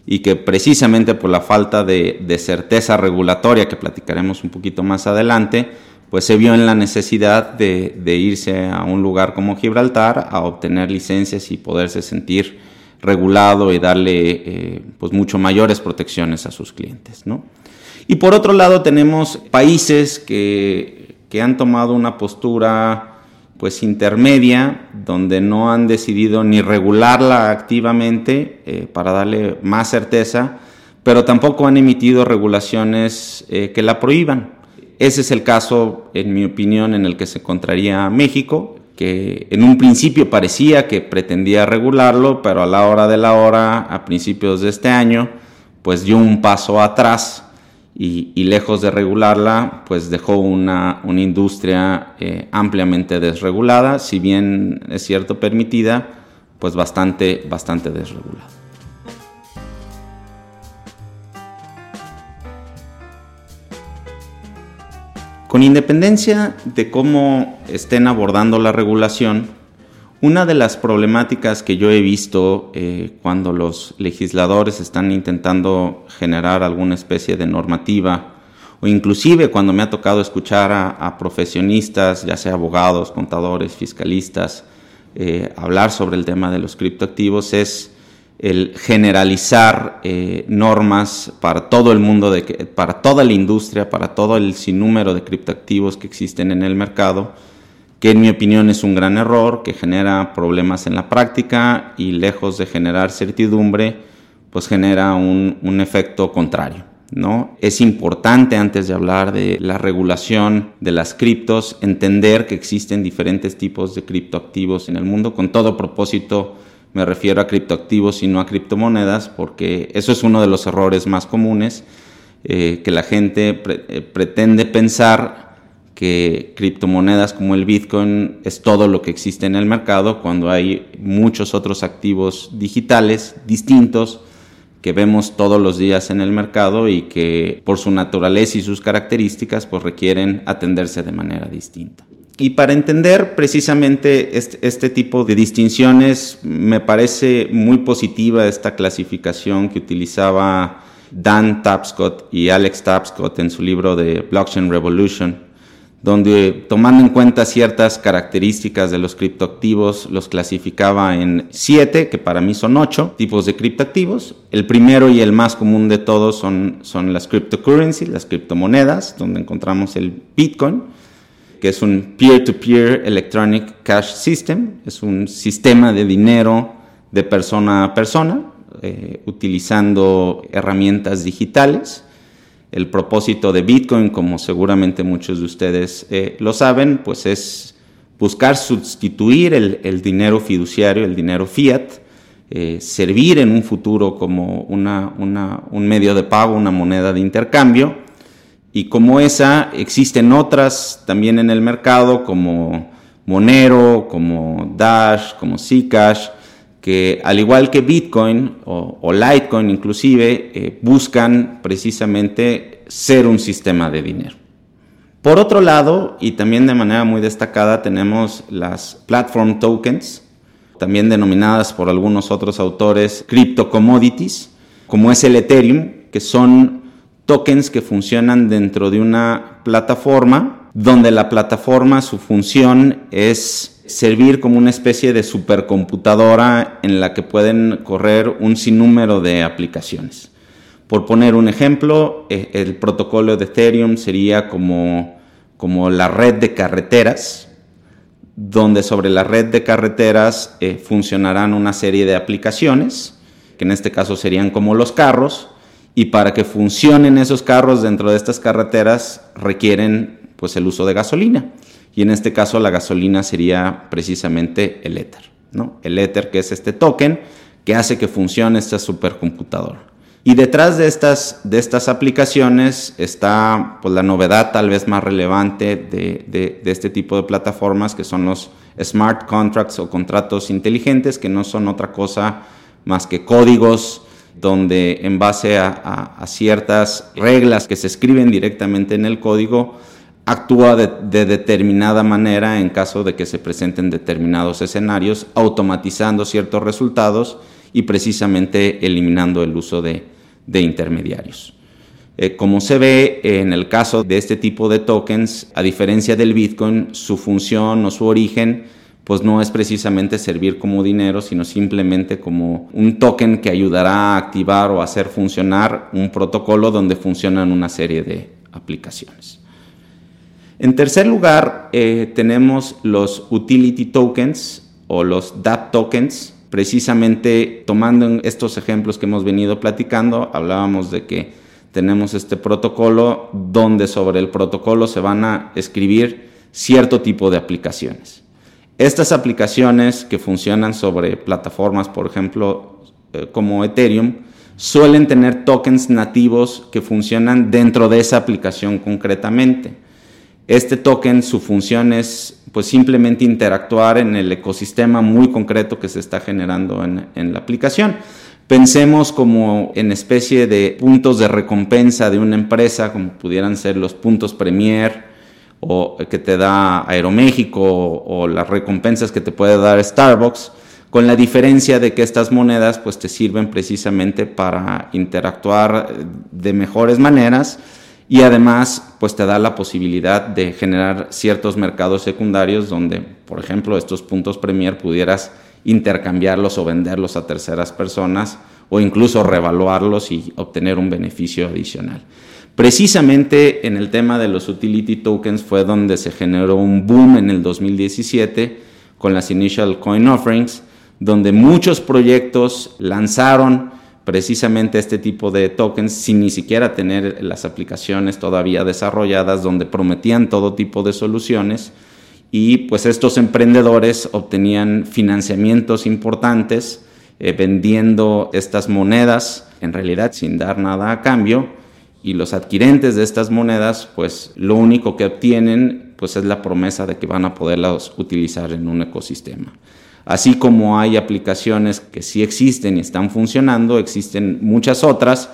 y 0.06 0.19
que 0.19 0.36
precisamente 0.36 1.13
por 1.13 1.30
la 1.30 1.42
falta 1.42 1.83
de, 1.83 2.36
certeza 2.39 2.98
regulatoria 2.98 3.68
que 3.68 3.75
platicaremos 3.75 4.44
un 4.44 4.50
poquito 4.50 4.81
más 4.81 5.06
adelante, 5.07 5.69
pues 6.10 6.25
se 6.25 6.36
vio 6.36 6.56
en 6.56 6.66
la 6.66 6.74
necesidad 6.74 7.54
de, 7.54 8.16
irse 8.16 8.68
a 8.69 8.83
un 8.83 9.04
lugar 9.04 9.36
como 9.36 9.56
Gibraltar 9.56 10.30
a 10.31 10.42
obtener 10.42 10.89
licencias 10.89 11.51
y 11.51 11.57
poderse 11.57 12.01
sentir 12.01 12.57
regulado 13.01 13.71
y 13.71 13.80
darle 13.80 14.31
eh, 14.31 14.81
pues 14.98 15.13
mucho 15.13 15.38
mayores 15.38 15.80
protecciones 15.80 16.45
a 16.48 16.51
sus 16.51 16.74
clientes. 16.74 17.25
¿no? 17.25 17.44
Y 18.07 18.16
por 18.16 18.33
otro 18.33 18.54
lado 18.54 18.81
tenemos 18.81 19.38
países 19.51 20.18
que 20.18 20.99
que 21.30 21.42
han 21.42 21.58
tomado 21.58 21.94
una 21.94 22.18
postura 22.18 23.20
pues 23.58 23.84
intermedia, 23.84 24.88
donde 25.06 25.42
no 25.42 25.72
han 25.72 25.86
decidido 25.88 26.44
ni 26.44 26.62
regularla 26.62 27.52
activamente 27.52 28.62
eh, 28.66 28.88
para 28.92 29.12
darle 29.12 29.58
más 29.62 29.90
certeza, 29.90 30.60
pero 31.04 31.26
tampoco 31.26 31.68
han 31.68 31.76
emitido 31.76 32.24
regulaciones 32.24 33.46
eh, 33.50 33.72
que 33.74 33.84
la 33.84 34.00
prohíban. 34.00 34.54
Ese 34.98 35.22
es 35.22 35.31
el 35.31 35.44
caso, 35.44 36.10
en 36.14 36.34
mi 36.34 36.46
opinión, 36.46 36.94
en 36.94 37.06
el 37.06 37.18
que 37.18 37.26
se 37.26 37.40
encontraría 37.40 38.10
México, 38.10 38.78
que 38.96 39.48
en 39.50 39.64
un 39.64 39.78
principio 39.78 40.30
parecía 40.30 40.88
que 40.88 41.02
pretendía 41.02 41.66
regularlo, 41.66 42.42
pero 42.42 42.64
a 42.64 42.66
la 42.66 42.88
hora 42.88 43.08
de 43.08 43.18
la 43.18 43.34
hora, 43.34 43.80
a 43.80 44.06
principios 44.06 44.62
de 44.62 44.70
este 44.70 44.90
año, 44.90 45.30
pues 45.81 46.04
dio 46.04 46.18
un 46.18 46.42
paso 46.42 46.81
atrás 46.81 47.49
y, 48.01 48.46
lejos 48.46 48.80
de 48.80 48.92
regularla, 48.92 49.84
pues 49.86 50.10
dejó 50.10 50.38
una, 50.38 51.01
industria 51.06 52.13
eh, 52.18 52.48
ampliamente 52.54 53.19
desregulada, 53.19 54.00
si 54.00 54.19
bien 54.19 54.84
es 54.90 55.04
cierto 55.04 55.42
permitida, 55.42 56.07
pues 56.60 56.75
bastante, 56.75 57.46
bastante 57.50 57.90
desregulada. 57.92 58.48
Con 65.50 65.62
independencia 65.62 66.56
de 66.63 66.90
cómo 66.90 67.60
estén 67.68 68.07
abordando 68.07 68.60
la 68.60 68.72
regulación, 68.72 69.50
una 70.21 70.45
de 70.45 70.54
las 70.54 70.75
problemáticas 70.75 71.63
que 71.63 71.77
yo 71.77 71.89
he 71.89 72.01
visto 72.01 72.71
eh, 72.74 73.12
cuando 73.21 73.54
los 73.54 73.95
legisladores 74.00 74.81
están 74.81 75.12
intentando 75.12 76.06
generar 76.18 76.62
alguna 76.62 76.95
especie 76.95 77.38
de 77.38 77.45
normativa, 77.45 78.36
o 78.81 78.88
inclusive 78.88 79.50
cuando 79.50 79.71
me 79.71 79.83
ha 79.83 79.89
tocado 79.89 80.21
escuchar 80.21 80.71
a, 80.71 81.18
profesionistas, 81.18 82.25
ya 82.25 82.38
sea 82.38 82.54
abogados, 82.54 83.12
contadores, 83.12 83.74
fiscalistas, 83.74 84.63
eh, 85.16 85.54
hablar 85.56 85.92
sobre 85.92 86.18
el 86.18 86.25
tema 86.25 86.51
de 86.51 86.60
los 86.60 86.75
criptoactivos, 86.75 87.54
es 87.54 87.92
el 88.39 88.74
generalizar 88.77 90.00
eh, 90.04 90.45
normas 90.48 91.33
para 91.42 91.69
todo 91.69 91.92
el 91.92 92.00
mundo, 92.00 92.31
de, 92.31 92.42
para 92.42 93.01
toda 93.01 93.25
la 93.25 93.33
industria, 93.33 93.89
para 93.89 94.16
todo 94.16 94.38
el 94.38 94.54
sinnúmero 94.54 95.13
de 95.13 95.24
criptoactivos 95.24 95.98
que 95.98 96.07
existen 96.07 96.51
en 96.51 96.63
el 96.63 96.75
mercado, 96.75 97.33
que 98.00 98.12
en 98.12 98.22
mi 98.22 98.30
opinión 98.30 98.69
es 98.69 98.84
un 98.84 98.96
gran 98.96 99.18
error, 99.18 99.62
que 99.63 99.74
genera 99.74 100.34
problemas 100.34 100.88
en 100.88 100.96
la 100.96 101.10
práctica 101.10 101.94
y 101.98 102.13
lejos 102.13 102.57
de 102.57 102.66
generar 102.66 103.12
certidumbre, 103.12 103.98
pues 104.50 104.68
genera 104.68 105.13
un, 105.16 105.57
un 105.62 105.81
efecto 105.81 106.31
contrario. 106.31 106.86
¿No? 107.12 107.57
Es 107.60 107.81
importante 107.81 108.56
antes 108.56 108.88
de 108.88 108.94
hablar 108.94 109.31
de 109.31 109.57
la 109.60 109.80
regulación 109.80 110.74
de 110.80 110.92
las 110.92 111.16
criptos 111.16 111.78
entender 111.81 112.46
que 112.46 112.54
existen 112.54 113.01
diferentes 113.01 113.57
tipos 113.57 113.96
de 113.96 114.04
criptoactivos 114.04 114.90
en 114.90 114.95
el 114.95 115.06
mundo 115.06 115.34
con 115.34 115.52
todo 115.52 115.75
propósito 115.75 116.56
me 116.94 117.06
refiero 117.06 117.42
a 117.42 117.48
criptoactivos 117.48 118.24
y 118.24 118.28
no 118.28 118.40
a 118.40 118.45
criptomonedas, 118.45 119.30
porque 119.30 119.92
eso 119.94 120.12
es 120.12 120.24
uno 120.24 120.42
de 120.42 120.48
los 120.48 120.66
errores 120.66 121.06
más 121.06 121.25
comunes, 121.28 121.84
eh, 122.44 122.81
que 122.84 122.92
la 122.92 123.04
gente 123.04 123.62
eh, 123.68 124.02
pretende 124.02 124.66
pensar 124.66 125.49
que 126.00 126.54
criptomonedas 126.56 127.34
como 127.34 127.56
el 127.56 127.66
Bitcoin 127.66 128.38
es 128.46 128.62
todo 128.62 128.88
lo 128.88 129.01
que 129.01 129.12
existe 129.12 129.46
en 129.48 129.57
el 129.57 129.66
mercado, 129.66 130.22
cuando 130.22 130.50
hay 130.50 130.88
muchos 130.98 131.54
otros 131.54 131.84
activos 131.84 132.51
digitales 132.54 133.36
distintos 133.46 134.22
que 134.81 134.94
vemos 134.94 135.36
todos 135.36 135.62
los 135.62 135.78
días 135.78 136.10
en 136.10 136.22
el 136.22 136.31
mercado 136.31 136.88
y 136.88 137.01
que 137.01 137.62
por 137.66 137.78
su 137.78 137.92
naturaleza 137.92 138.57
y 138.57 138.62
sus 138.62 138.80
características 138.80 139.66
pues 139.66 139.84
requieren 139.84 140.42
atenderse 140.46 141.04
de 141.04 141.12
manera 141.12 141.50
distinta. 141.50 142.06
Y 142.38 142.52
para 142.52 142.72
entender 142.72 143.36
precisamente 143.36 144.38
este, 144.38 144.66
este, 144.66 144.90
tipo 144.90 145.25
de 145.25 145.36
distinciones, 145.36 146.40
me 146.44 146.80
parece 146.80 147.50
muy 147.52 147.80
positiva 147.80 148.48
esta 148.48 148.74
clasificación 148.75 149.68
que 149.68 149.80
utilizaba 149.80 150.86
Dan 151.12 151.62
Tapscott 151.62 152.34
y 152.34 152.48
Alex 152.48 152.84
Tapscott 152.84 153.38
en 153.40 153.50
su 153.50 153.62
libro 153.63 153.98
de 153.98 154.22
Blockchain 154.22 154.69
Revolution, 154.69 155.49
donde 156.01 156.66
tomando 156.69 157.04
en 157.04 157.10
cuenta 157.10 157.46
ciertas 157.46 157.98
características 157.98 158.90
de 158.90 159.00
los 159.00 159.16
criptoactivos, 159.16 160.10
los 160.10 160.30
clasificaba 160.30 161.16
en 161.16 161.48
siete, 161.50 162.10
que 162.10 162.18
para 162.18 162.42
mí 162.42 162.54
son 162.54 162.78
ocho 162.78 163.16
tipos 163.18 163.46
de 163.46 163.56
criptoactivos. 163.56 164.36
El 164.51 164.66
primero 164.66 165.10
y 165.10 165.22
el 165.22 165.31
más 165.31 165.56
común 165.56 165.90
de 165.90 165.98
todos 165.98 166.38
son, 166.38 166.80
son 166.84 167.12
las 167.12 167.28
cryptocurrencies, 167.28 168.10
las 168.10 168.25
criptomonedas, 168.25 169.18
donde 169.18 169.42
encontramos 169.42 169.96
el 169.96 170.24
Bitcoin 170.36 170.84
que 171.60 171.69
es 171.69 171.81
un 171.81 172.16
peer-to-peer 172.18 173.04
electronic 173.06 173.84
cash 173.84 174.13
system, 174.13 174.75
es 174.86 175.04
un 175.04 175.28
sistema 175.28 175.92
de 175.92 176.06
dinero 176.06 176.74
de 177.12 177.24
persona 177.24 177.84
a 177.84 177.94
persona, 177.94 178.52
eh, 178.81 179.22
utilizando 179.25 180.44
herramientas 180.52 181.24
digitales. 181.24 182.04
El 182.71 182.88
propósito 182.88 183.51
de 183.51 183.63
Bitcoin, 183.63 184.10
como 184.10 184.38
seguramente 184.38 185.04
muchos 185.04 185.39
de 185.39 185.45
ustedes 185.45 186.06
eh, 186.10 186.38
lo 186.39 186.54
saben, 186.54 187.01
pues 187.04 187.25
es 187.25 187.75
buscar 188.19 188.57
sustituir 188.57 189.54
el, 189.54 190.01
dinero 190.01 190.39
fiduciario, 190.39 191.06
el 191.06 191.16
dinero 191.16 191.45
fiat, 191.48 191.94
eh, 192.51 192.80
servir 192.81 193.39
en 193.39 193.51
un 193.51 193.63
futuro 193.63 194.16
como 194.18 194.62
un 194.63 195.88
medio 195.88 196.13
de 196.13 196.24
pago, 196.24 196.56
una 196.56 196.71
moneda 196.71 197.13
de 197.13 197.21
intercambio, 197.21 197.95
y 198.71 198.86
como 198.86 199.19
esa 199.19 199.71
existen 199.74 200.31
otras 200.31 201.04
también 201.07 201.39
en 201.39 201.50
el 201.50 201.62
mercado 201.62 202.24
como 202.24 202.92
Monero, 203.25 204.07
como 204.10 204.74
Dash, 204.75 205.33
como 205.39 205.57
Zcash, 205.57 206.27
que 206.90 207.22
al 207.24 207.38
igual 207.38 207.70
que 207.70 207.82
Bitcoin 207.82 208.56
o, 208.66 209.14
Litecoin 209.14 209.70
inclusive, 209.70 210.50
eh, 210.56 210.80
buscan 210.82 211.60
precisamente 211.62 212.84
ser 212.88 213.28
un 213.28 213.38
sistema 213.38 213.92
de 213.92 214.02
dinero. 214.02 214.36
Por 215.22 215.38
otro 215.38 215.62
lado, 215.62 216.18
y 216.20 216.32
también 216.32 216.66
de 216.66 216.74
manera 216.74 217.04
muy 217.04 217.22
destacada, 217.22 217.84
tenemos 217.84 218.44
las 218.50 218.96
platform 219.06 219.60
tokens, 219.60 220.24
también 220.80 221.10
denominadas 221.10 221.74
por 221.74 221.90
algunos 221.90 222.32
otros 222.32 222.60
autores 222.60 223.24
crypto 223.28 223.70
commodities, 223.70 224.50
como 224.88 225.12
es 225.12 225.24
el 225.24 225.36
Ethereum, 225.36 225.92
que 226.12 226.20
son 226.20 226.86
tokens 227.28 227.70
que 227.70 227.84
funcionan 227.84 228.50
dentro 228.50 228.90
de 228.90 229.00
una 229.00 229.60
plataforma, 229.64 230.59
donde 230.80 231.12
la 231.12 231.28
plataforma, 231.28 232.02
su 232.02 232.18
función 232.18 233.02
es 233.12 233.81
servir 233.86 234.40
como 234.40 234.58
una 234.58 234.70
especie 234.70 235.12
de 235.12 235.24
supercomputadora 235.24 236.80
en 236.84 237.02
la 237.02 237.14
que 237.14 237.22
pueden 237.22 237.81
correr 237.84 238.30
un 238.40 238.56
sinnúmero 238.56 239.20
de 239.20 239.44
aplicaciones. 239.44 240.31
Por 240.88 241.06
poner 241.06 241.36
un 241.36 241.50
ejemplo, 241.50 242.26
eh, 242.30 242.52
el 242.54 242.78
protocolo 242.78 243.36
de 243.36 243.44
Ethereum 243.44 243.98
sería 243.98 244.48
como, 244.48 245.19
como 245.57 245.90
la 245.90 246.07
red 246.07 246.36
de 246.36 246.54
carreteras, 246.54 247.50
donde 248.38 248.81
sobre 248.81 249.09
la 249.09 249.26
red 249.26 249.48
de 249.48 249.66
carreteras 249.66 250.56
eh, 250.62 250.81
funcionarán 250.81 251.54
una 251.54 251.74
serie 251.74 252.06
de 252.06 252.16
aplicaciones, 252.16 253.19
que 253.57 253.66
en 253.66 253.71
este 253.71 253.92
caso 253.92 254.16
serían 254.16 254.50
como 254.50 254.76
los 254.76 254.94
carros, 254.94 255.50
y 255.94 256.06
para 256.06 256.33
que 256.33 256.45
funcionen 256.45 257.18
esos 257.18 257.44
carros 257.44 257.81
dentro 257.81 258.12
de 258.12 258.16
estas 258.16 258.40
carreteras 258.40 259.26
requieren 259.36 260.19
pues 260.40 260.56
el 260.56 260.66
uso 260.66 260.86
de 260.86 260.94
gasolina 260.94 261.52
y 261.94 262.02
en 262.02 262.12
este 262.12 262.34
caso 262.34 262.60
la 262.60 262.69
gasolina 262.69 263.24
sería 263.24 263.88
precisamente 263.90 264.81
el 264.84 264.98
Ether, 264.98 265.30
¿no? 265.52 265.80
El 265.84 266.00
Ether 266.00 266.31
que 266.31 266.40
es 266.40 266.52
este 266.52 266.74
token 266.74 267.19
que 267.66 267.76
hace 267.76 267.98
que 267.98 268.08
funcione 268.08 268.58
esta 268.58 268.80
supercomputadora. 268.80 269.84
Y 270.24 270.36
detrás 270.36 270.78
de 270.78 270.88
estas, 270.88 271.42
de 271.44 271.60
estas 271.60 271.88
aplicaciones 271.88 272.94
está 272.98 273.80
pues, 273.81 273.94
la 273.94 274.04
novedad 274.04 274.52
tal 274.52 274.69
vez 274.69 274.88
más 274.88 275.04
relevante 275.04 275.76
de, 275.76 276.26
de, 276.28 276.72
este 276.72 276.90
tipo 276.90 277.16
de 277.16 277.24
plataformas 277.24 277.96
que 277.96 278.04
son 278.04 278.26
los 278.26 278.50
smart 278.81 279.28
contracts 279.28 279.80
o 279.80 279.90
contratos 279.90 280.50
inteligentes 280.50 281.18
que 281.18 281.30
no 281.30 281.44
son 281.44 281.68
otra 281.68 281.92
cosa 281.92 282.44
más 282.86 283.08
que 283.08 283.26
códigos 283.26 284.04
donde 284.40 285.00
en 285.04 285.19
base 285.19 285.58
a, 285.58 286.24
ciertas 286.28 287.12
reglas 287.16 287.68
que 287.68 287.76
se 287.76 287.88
escriben 287.88 288.31
directamente 288.31 288.96
en 288.96 289.06
el 289.06 289.19
código, 289.19 289.78
actúa 290.26 290.76
de, 290.76 291.26
determinada 291.26 292.04
manera 292.04 292.59
en 292.59 292.69
caso 292.69 293.04
de 293.04 293.16
que 293.16 293.26
se 293.26 293.40
presenten 293.40 293.90
determinados 293.90 294.61
escenarios, 294.61 295.28
automatizando 295.33 296.26
ciertos 296.26 296.61
resultados 296.61 297.38
y 297.73 297.83
precisamente 297.83 298.85
eliminando 298.85 299.44
el 299.44 299.56
uso 299.56 299.81
de, 299.81 300.04
intermediarios. 300.54 301.54
Eh, 302.18 302.35
como 302.35 302.59
se 302.59 302.78
ve 302.78 303.21
en 303.23 303.54
el 303.54 303.69
caso 303.69 304.04
de 304.04 304.18
este 304.18 304.35
tipo 304.35 304.68
de 304.68 304.80
tokens, 304.80 305.47
a 305.56 305.61
diferencia 305.61 306.16
del 306.16 306.33
Bitcoin, 306.33 306.90
su 306.92 307.18
función 307.18 307.85
o 307.85 307.92
su 307.92 308.06
origen 308.06 308.66
pues 309.09 309.23
no 309.23 309.42
es 309.42 309.49
precisamente 309.49 310.19
servir 310.19 310.59
como 310.59 310.83
dinero, 310.83 311.19
sino 311.19 311.44
simplemente 311.44 312.19
como 312.19 312.69
un 312.73 312.99
token 312.99 313.40
que 313.40 313.49
ayudará 313.49 314.14
a 314.14 314.18
activar 314.18 314.69
o 314.69 314.83
hacer 314.83 315.07
funcionar 315.07 315.90
un 315.94 316.11
protocolo 316.11 316.69
donde 316.69 316.95
funcionan 316.95 317.52
una 317.52 317.69
serie 317.69 318.04
de 318.04 318.30
aplicaciones. 318.52 319.40
En 320.59 320.75
tercer 320.75 321.07
lugar, 321.07 321.69
eh, 321.71 322.11
tenemos 322.13 322.75
los 322.83 323.28
utility 323.30 323.85
tokens 323.85 324.69
o 324.87 325.06
los 325.06 325.42
DApp 325.42 325.71
tokens. 325.71 326.33
Precisamente 326.49 327.63
tomando 327.66 328.19
estos 328.23 328.57
ejemplos 328.57 328.97
que 328.97 329.06
hemos 329.06 329.23
venido 329.23 329.61
platicando, 329.61 330.30
hablábamos 330.33 330.92
de 330.92 331.06
que 331.06 331.31
tenemos 331.71 332.13
este 332.13 332.35
protocolo 332.35 333.30
donde 333.31 333.87
sobre 333.87 334.19
el 334.19 334.30
protocolo 334.30 334.87
se 334.87 334.99
van 334.99 335.23
a 335.23 335.51
escribir 335.56 336.30
cierto 336.51 336.99
tipo 337.01 337.30
de 337.30 337.37
aplicaciones. 337.37 338.23
Estas 338.78 339.11
aplicaciones 339.13 340.04
que 340.04 340.19
funcionan 340.19 340.73
sobre 340.73 341.16
plataformas, 341.16 341.87
por 341.87 342.06
ejemplo, 342.06 342.81
eh, 343.13 343.28
como 343.31 343.63
Ethereum, 343.63 344.16
suelen 344.57 345.07
tener 345.07 345.45
tokens 345.45 345.89
nativos 345.89 346.68
que 346.71 346.81
funcionan 346.81 347.49
dentro 347.49 347.87
de 347.87 347.99
esa 347.99 348.18
aplicación 348.18 348.80
concretamente. 348.80 349.89
Este 350.50 350.78
token, 350.78 351.22
su 351.22 351.40
función 351.40 351.94
es 351.94 352.42
pues 352.52 352.66
simplemente 352.66 353.24
interactuar 353.24 354.00
en 354.00 354.16
el 354.16 354.32
ecosistema 354.32 355.00
muy 355.00 355.30
concreto 355.30 355.78
que 355.78 355.88
se 355.88 356.00
está 356.00 356.22
generando 356.22 356.84
en, 356.84 357.06
en 357.14 357.34
la 357.34 357.38
aplicación. 357.38 357.98
Pensemos 358.48 359.12
como 359.12 359.72
en 359.76 359.92
especie 359.92 360.48
de 360.48 360.76
puntos 360.80 361.20
de 361.20 361.28
recompensa 361.28 362.10
de 362.10 362.18
una 362.18 362.36
empresa, 362.36 362.92
como 362.92 363.12
pudieran 363.12 363.58
ser 363.58 363.78
los 363.78 363.94
puntos 363.94 364.34
Premier 364.34 365.04
o 365.60 365.98
que 366.10 366.18
te 366.18 366.36
da 366.36 366.84
Aeroméxico 366.90 367.62
o, 367.62 368.28
las 368.28 368.50
recompensas 368.50 369.12
que 369.12 369.22
te 369.22 369.32
puede 369.32 369.56
dar 369.56 369.84
Starbucks, 369.84 370.52
con 370.90 371.06
la 371.06 371.16
diferencia 371.16 371.80
de 371.80 371.94
que 371.94 372.02
estas 372.02 372.32
monedas 372.32 372.80
pues 372.80 372.98
te 372.98 373.08
sirven 373.08 373.52
precisamente 373.52 374.26
para 374.26 374.90
interactuar 374.94 375.94
de 376.32 376.54
mejores 376.54 376.98
maneras 376.98 377.60
y 378.09 378.23
además 378.23 378.95
pues 378.99 379.16
te 379.16 379.25
da 379.28 379.37
la 379.37 379.56
posibilidad 379.56 380.21
de 380.21 380.51
generar 380.51 381.07
ciertos 381.11 381.56
mercados 381.56 382.01
secundarios 382.01 382.68
donde, 382.68 382.99
por 382.99 383.39
ejemplo, 383.39 383.78
estos 383.78 384.01
puntos 384.01 384.39
Premier 384.39 384.80
pudieras 384.80 385.31
intercambiarlos 385.63 386.57
o 386.57 386.66
venderlos 386.66 387.16
a 387.16 387.28
terceras 387.28 387.71
personas 387.71 388.39
o 388.69 388.80
incluso 388.80 389.23
revaluarlos 389.23 390.11
y 390.11 390.33
obtener 390.35 390.80
un 390.80 390.89
beneficio 390.89 391.47
adicional. 391.47 392.01
Precisamente 392.56 393.68
en 393.68 393.78
el 393.78 393.89
tema 393.89 394.18
de 394.18 394.28
los 394.28 394.49
utility 394.49 394.97
tokens 394.97 395.44
fue 395.44 395.63
donde 395.63 395.95
se 395.95 396.11
generó 396.11 396.56
un 396.56 396.87
boom 396.87 397.18
en 397.18 397.30
el 397.30 397.44
2017 397.44 398.59
con 398.97 399.13
las 399.13 399.31
initial 399.31 399.80
coin 399.80 400.07
offerings, 400.07 400.63
donde 400.99 401.31
muchos 401.31 401.80
proyectos 401.80 402.75
lanzaron 402.80 403.71
precisamente 404.09 404.80
este 404.80 404.97
tipo 404.97 405.30
de 405.30 405.49
tokens 405.49 405.94
sin 405.94 406.19
ni 406.21 406.31
siquiera 406.31 406.73
tener 406.73 407.23
las 407.23 407.45
aplicaciones 407.45 408.18
todavía 408.18 408.63
desarrolladas, 408.63 409.44
donde 409.44 409.68
prometían 409.68 410.30
todo 410.30 410.56
tipo 410.56 410.81
de 410.81 410.94
soluciones 410.94 411.73
y 412.31 412.57
pues 412.57 412.87
estos 412.87 413.19
emprendedores 413.19 414.09
obtenían 414.11 414.87
financiamientos 414.87 415.85
importantes 415.85 416.83
eh, 417.19 417.33
vendiendo 417.33 418.31
estas 418.33 418.68
monedas 418.68 419.47
en 419.61 419.73
realidad 419.73 420.11
sin 420.11 420.39
dar 420.39 420.57
nada 420.57 420.89
a 420.89 421.01
cambio 421.04 421.47
y 422.01 422.16
los 422.16 422.33
adquirentes 422.33 422.95
de 422.95 423.04
estas 423.04 423.30
monedas 423.30 423.87
pues 423.95 424.33
lo 424.35 424.56
único 424.56 424.97
que 424.97 425.06
obtienen 425.06 425.94
pues 425.97 426.16
es 426.16 426.25
la 426.25 426.42
promesa 426.42 426.87
de 426.87 426.97
que 426.97 427.06
van 427.06 427.25
a 427.25 427.35
poderlas 427.35 427.94
utilizar 427.95 428.51
en 428.54 428.69
un 428.69 428.81
ecosistema. 428.81 429.54
Así 430.09 430.35
como 430.35 430.78
hay 430.80 430.97
aplicaciones 430.97 431.80
que 431.80 432.01
sí 432.01 432.21
existen 432.21 432.75
y 432.75 432.81
están 432.81 433.09
funcionando, 433.09 433.80
existen 433.80 434.39
muchas 434.42 434.83
otras 434.83 435.30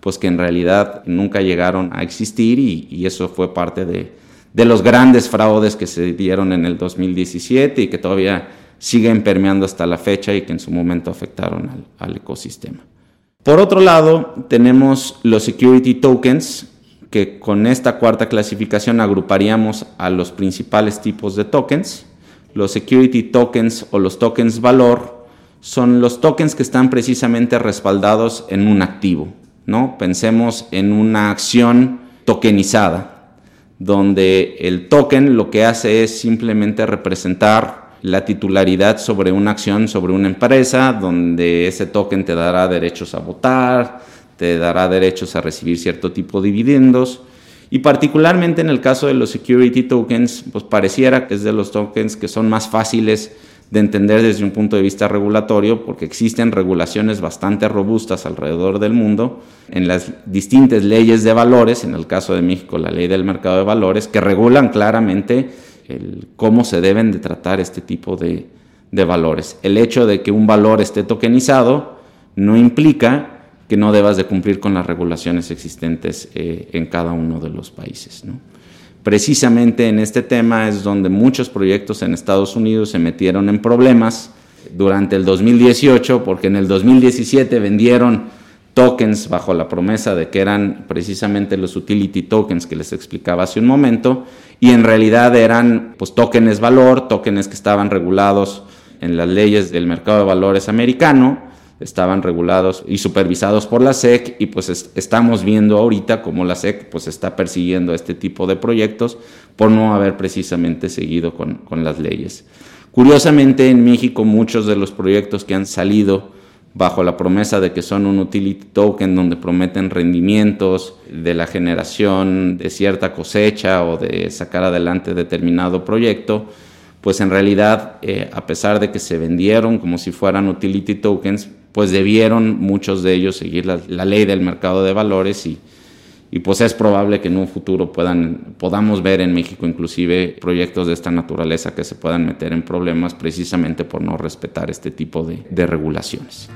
pues 0.00 0.16
que 0.16 0.28
en 0.28 0.38
realidad 0.38 1.02
nunca 1.04 1.42
llegaron 1.42 1.90
a 1.92 2.02
existir 2.02 2.58
y 2.58 3.04
eso 3.04 3.28
fue 3.28 3.52
parte 3.52 3.84
de, 3.84 4.12
de 4.52 4.64
los 4.64 4.82
grandes 4.82 5.28
fraudes 5.28 5.76
que 5.76 5.86
se 5.86 6.12
dieron 6.12 6.52
en 6.52 6.64
el 6.64 6.76
2017 6.78 7.82
y 7.82 7.88
que 7.88 7.98
todavía 7.98 8.48
siguen 8.78 9.22
permeando 9.22 9.66
hasta 9.66 9.86
la 9.86 9.98
fecha 9.98 10.34
y 10.34 10.42
que 10.42 10.52
en 10.52 10.60
su 10.60 10.70
momento 10.70 11.10
afectaron 11.10 11.84
al, 11.98 12.16
ecosistema. 12.16 12.78
Por 13.42 13.60
otro 13.60 13.80
lado, 13.80 14.34
tenemos 14.48 15.20
los 15.22 15.44
security 15.44 15.94
tokens, 15.94 16.66
que 17.10 17.38
con 17.38 17.66
esta 17.66 17.98
cuarta 17.98 18.28
clasificación 18.28 19.00
agruparíamos 19.00 19.86
a 19.98 20.10
los 20.10 20.30
principales 20.30 21.00
tipos 21.00 21.36
de 21.36 21.44
tokens. 21.44 22.06
Los 22.54 22.72
security 22.72 23.22
tokens 23.24 23.86
o 23.90 23.98
los 23.98 24.18
tokens 24.18 24.60
valor 24.60 25.26
son 25.60 26.00
los 26.00 26.20
tokens 26.20 26.54
que 26.54 26.62
están 26.62 26.90
precisamente 26.90 27.58
respaldados 27.58 28.46
en 28.48 28.66
un 28.66 28.82
activo. 28.82 29.28
¿no? 29.66 29.96
Pensemos 29.98 30.66
en 30.70 30.92
una 30.92 31.30
acción 31.30 32.00
tokenizada 32.24 33.20
donde 33.80 34.56
el 34.60 34.88
token 34.88 35.36
lo 35.36 35.50
que 35.50 35.64
hace 35.64 36.04
es 36.04 36.20
simplemente 36.20 36.84
representar 36.84 37.90
la 38.02 38.26
titularidad 38.26 38.98
sobre 38.98 39.32
una 39.32 39.52
acción, 39.52 39.88
sobre 39.88 40.12
una 40.12 40.28
empresa, 40.28 40.92
donde 40.92 41.66
ese 41.66 41.86
token 41.86 42.24
te 42.26 42.34
dará 42.34 42.68
derechos 42.68 43.14
a 43.14 43.20
votar, 43.20 44.00
te 44.36 44.58
dará 44.58 44.86
derechos 44.86 45.34
a 45.34 45.40
recibir 45.40 45.78
cierto 45.78 46.12
tipo 46.12 46.42
de 46.42 46.50
dividendos. 46.50 47.22
Y 47.70 47.78
particularmente 47.78 48.60
en 48.60 48.68
el 48.68 48.80
caso 48.80 49.06
de 49.06 49.14
los 49.14 49.30
security 49.30 49.84
tokens, 49.84 50.44
pues 50.50 50.64
pareciera 50.64 51.28
que 51.28 51.34
es 51.34 51.44
de 51.44 51.52
los 51.52 51.70
tokens 51.70 52.16
que 52.16 52.26
son 52.26 52.48
más 52.48 52.68
fáciles 52.68 53.32
de 53.70 53.78
entender 53.78 54.22
desde 54.22 54.42
un 54.42 54.50
punto 54.50 54.74
de 54.74 54.82
vista 54.82 55.06
regulatorio, 55.06 55.84
porque 55.84 56.04
existen 56.04 56.50
regulaciones 56.50 57.20
bastante 57.20 57.68
robustas 57.68 58.26
alrededor 58.26 58.80
del 58.80 58.92
mundo 58.92 59.40
en 59.68 59.86
las 59.86 60.12
distintas 60.26 60.82
leyes 60.82 61.22
de 61.22 61.32
valores, 61.32 61.84
en 61.84 61.94
el 61.94 62.08
caso 62.08 62.34
de 62.34 62.42
México 62.42 62.78
la 62.78 62.90
ley 62.90 63.06
del 63.06 63.22
mercado 63.22 63.58
de 63.58 63.62
valores, 63.62 64.08
que 64.08 64.20
regulan 64.20 64.70
claramente 64.70 65.50
cómo 66.36 66.64
se 66.64 66.80
deben 66.80 67.12
de 67.12 67.20
tratar 67.20 67.60
este 67.60 67.80
tipo 67.80 68.16
de, 68.16 68.48
de 68.90 69.04
valores. 69.04 69.58
El 69.62 69.78
hecho 69.78 70.06
de 70.06 70.22
que 70.22 70.32
un 70.32 70.46
valor 70.46 70.80
esté 70.80 71.04
tokenizado 71.04 72.00
no 72.34 72.56
implica 72.56 73.39
que 73.70 73.76
no 73.76 73.92
debas 73.92 74.16
de 74.16 74.24
cumplir 74.24 74.58
con 74.58 74.74
las 74.74 74.84
regulaciones 74.84 75.52
existentes 75.52 76.28
eh, 76.34 76.70
en 76.72 76.86
cada 76.86 77.12
uno 77.12 77.38
de 77.38 77.50
los 77.50 77.70
países. 77.70 78.24
Precisamente 79.04 79.86
en 79.86 80.00
este 80.00 80.22
tema 80.22 80.68
es 80.68 80.82
donde 80.82 81.08
muchos 81.08 81.48
proyectos 81.48 82.02
en 82.02 82.12
Estados 82.12 82.56
Unidos 82.56 82.90
se 82.90 82.98
metieron 82.98 83.48
en 83.48 83.62
problemas 83.62 84.32
durante 84.76 85.14
el 85.14 85.24
2018, 85.24 86.24
porque 86.24 86.48
en 86.48 86.56
el 86.56 86.66
2017 86.66 87.60
vendieron 87.60 88.24
tokens 88.74 89.28
bajo 89.28 89.54
la 89.54 89.68
promesa 89.68 90.16
de 90.16 90.30
que 90.30 90.40
eran 90.40 90.86
precisamente 90.88 91.56
los 91.56 91.76
utility 91.76 92.22
tokens 92.22 92.66
que 92.66 92.74
les 92.74 92.92
explicaba 92.92 93.44
hace 93.44 93.60
un 93.60 93.66
momento, 93.66 94.26
y 94.58 94.70
en 94.70 94.82
realidad 94.82 95.36
eran 95.36 95.94
pues 95.96 96.12
tokens 96.16 96.58
valor, 96.58 97.06
tokens 97.06 97.46
que 97.46 97.54
estaban 97.54 97.88
regulados 97.88 98.64
en 99.00 99.16
las 99.16 99.28
leyes 99.28 99.70
del 99.70 99.86
mercado 99.86 100.18
de 100.18 100.24
valores 100.24 100.68
americano, 100.68 101.49
estaban 101.80 102.22
regulados 102.22 102.84
y 102.86 102.98
supervisados 102.98 103.66
por 103.66 103.82
la 103.82 103.94
SEC 103.94 104.36
y 104.38 104.46
pues 104.46 104.90
estamos 104.94 105.42
viendo 105.42 105.78
ahorita 105.78 106.22
cómo 106.22 106.44
la 106.44 106.54
SEC 106.54 106.90
pues 106.90 107.08
está 107.08 107.34
persiguiendo 107.34 107.94
este 107.94 108.14
tipo 108.14 108.46
de 108.46 108.56
proyectos 108.56 109.18
por 109.56 109.70
no 109.70 109.94
haber 109.94 110.16
precisamente 110.16 110.88
seguido 110.88 111.34
con, 111.34 111.54
con 111.54 111.82
las 111.82 111.98
leyes. 111.98 112.44
Curiosamente 112.92 113.70
en 113.70 113.84
México 113.84 114.24
muchos 114.24 114.66
de 114.66 114.76
los 114.76 114.90
proyectos 114.90 115.44
que 115.44 115.54
han 115.54 115.66
salido 115.66 116.38
bajo 116.74 117.02
la 117.02 117.16
promesa 117.16 117.60
de 117.60 117.72
que 117.72 117.82
son 117.82 118.06
un 118.06 118.18
utility 118.18 118.66
token 118.72 119.16
donde 119.16 119.36
prometen 119.36 119.90
rendimientos 119.90 120.96
de 121.10 121.34
la 121.34 121.46
generación 121.46 122.58
de 122.58 122.70
cierta 122.70 123.12
cosecha 123.12 123.84
o 123.84 123.96
de 123.96 124.30
sacar 124.30 124.62
adelante 124.62 125.14
determinado 125.14 125.84
proyecto, 125.84 126.46
pues 127.00 127.20
en 127.20 127.30
realidad, 127.30 127.96
eh, 128.02 128.30
a 128.32 128.46
pesar 128.46 128.78
de 128.78 128.92
que 128.92 128.98
se 128.98 129.18
vendieron 129.18 129.78
como 129.78 129.98
si 129.98 130.12
fueran 130.12 130.48
utility 130.48 130.96
tokens, 130.96 131.48
pues 131.72 131.90
debieron 131.90 132.58
muchos 132.60 133.02
de 133.02 133.14
ellos 133.14 133.36
seguir 133.36 133.66
la, 133.66 134.04
ley 134.04 134.24
del 134.24 134.40
mercado 134.40 134.82
de 134.82 134.92
valores 134.92 135.46
y, 135.46 135.58
y, 136.30 136.40
pues 136.40 136.60
es 136.60 136.74
probable 136.74 137.20
que 137.20 137.28
en 137.28 137.36
un 137.36 137.46
futuro 137.46 137.92
puedan, 137.92 138.54
podamos 138.58 139.02
ver 139.02 139.20
en 139.20 139.32
México 139.32 139.66
inclusive 139.66 140.36
proyectos 140.40 140.88
de 140.88 140.94
esta 140.94 141.10
naturaleza 141.10 141.74
que 141.74 141.84
se 141.84 141.94
puedan 141.94 142.26
meter 142.26 142.52
en 142.52 142.62
problemas 142.62 143.14
precisamente 143.14 143.84
por 143.84 144.02
no 144.02 144.16
respetar 144.16 144.70
este 144.70 144.90
tipo 144.90 145.22
de, 145.22 145.66
regulaciones. 145.66 146.48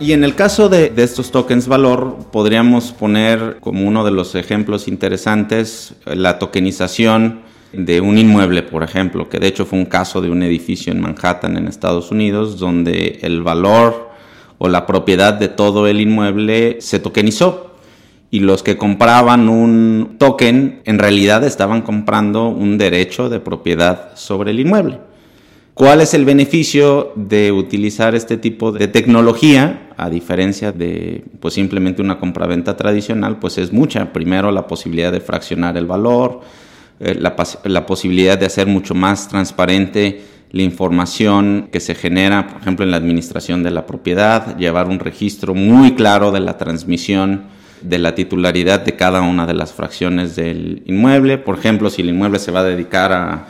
Y 0.00 0.12
en 0.12 0.24
el 0.24 0.34
caso 0.34 0.68
de, 0.68 0.90
de, 0.90 1.04
estos 1.04 1.30
tokens 1.30 1.68
valor, 1.68 2.16
podríamos 2.32 2.92
poner 2.92 3.58
como 3.60 3.86
uno 3.86 4.04
de 4.04 4.10
los 4.10 4.34
ejemplos 4.34 4.88
interesantes 4.88 5.94
la 6.04 6.38
tokenización 6.38 7.42
de 7.76 8.00
un 8.00 8.18
inmueble, 8.18 8.62
por 8.62 8.82
ejemplo, 8.82 9.28
que 9.28 9.38
de 9.38 9.48
hecho 9.48 9.66
fue 9.66 9.78
un 9.78 9.86
caso 9.86 10.20
de 10.20 10.30
un 10.30 10.42
edificio 10.42 10.92
en 10.92 11.00
Manhattan, 11.00 11.56
en 11.56 11.68
Estados 11.68 12.10
Unidos, 12.10 12.58
donde 12.58 13.18
el 13.22 13.42
valor 13.42 14.10
o 14.58 14.68
la 14.68 14.86
propiedad 14.86 15.34
de 15.34 15.48
todo 15.48 15.86
el 15.86 16.00
inmueble 16.00 16.78
se 16.80 16.98
tokenizó. 16.98 17.72
Y 18.30 18.40
los 18.40 18.62
que 18.62 18.76
compraban 18.76 19.48
un 19.48 20.16
token 20.18 20.80
en 20.84 20.98
realidad 20.98 21.44
estaban 21.44 21.82
comprando 21.82 22.48
un 22.48 22.78
derecho 22.78 23.28
de 23.28 23.38
propiedad 23.38 24.16
sobre 24.16 24.50
el 24.50 24.60
inmueble. 24.60 24.98
¿Cuál 25.74 26.00
es 26.00 26.14
el 26.14 26.24
beneficio 26.24 27.12
de 27.16 27.50
utilizar 27.50 28.14
este 28.14 28.36
tipo 28.36 28.70
de 28.70 28.86
tecnología? 28.86 29.88
A 29.96 30.08
diferencia 30.08 30.70
de 30.70 31.24
pues 31.40 31.54
simplemente 31.54 32.00
una 32.00 32.20
compraventa 32.20 32.76
tradicional, 32.76 33.40
pues 33.40 33.58
es 33.58 33.72
mucha. 33.72 34.12
Primero 34.12 34.52
la 34.52 34.68
posibilidad 34.68 35.10
de 35.10 35.18
fraccionar 35.18 35.76
el 35.76 35.86
valor, 35.86 36.42
eh, 37.00 37.16
la, 37.18 37.86
posibilidad 37.86 38.38
de 38.38 38.46
hacer 38.46 38.66
mucho 38.66 38.94
más 38.94 39.28
transparente 39.28 40.22
la 40.52 40.62
información 40.62 41.68
que 41.72 41.80
se 41.80 41.94
genera, 41.94 42.46
por 42.46 42.60
ejemplo, 42.60 42.84
en 42.84 42.92
la 42.92 42.96
administración 42.96 43.64
de 43.64 43.72
la 43.72 43.86
propiedad, 43.86 44.56
llevar 44.56 44.88
un 44.88 45.00
registro 45.00 45.54
muy 45.54 45.94
claro 45.94 46.30
de 46.30 46.40
la 46.40 46.56
transmisión 46.56 47.44
de 47.82 47.98
la 47.98 48.14
titularidad 48.14 48.80
de 48.80 48.94
cada 48.94 49.20
una 49.22 49.46
de 49.46 49.54
las 49.54 49.72
fracciones 49.72 50.36
del 50.36 50.82
inmueble. 50.86 51.38
Por 51.38 51.58
ejemplo, 51.58 51.90
si 51.90 52.02
el 52.02 52.10
inmueble 52.10 52.38
se 52.38 52.52
va 52.52 52.60
a 52.60 52.64
dedicar 52.64 53.12
a, 53.12 53.46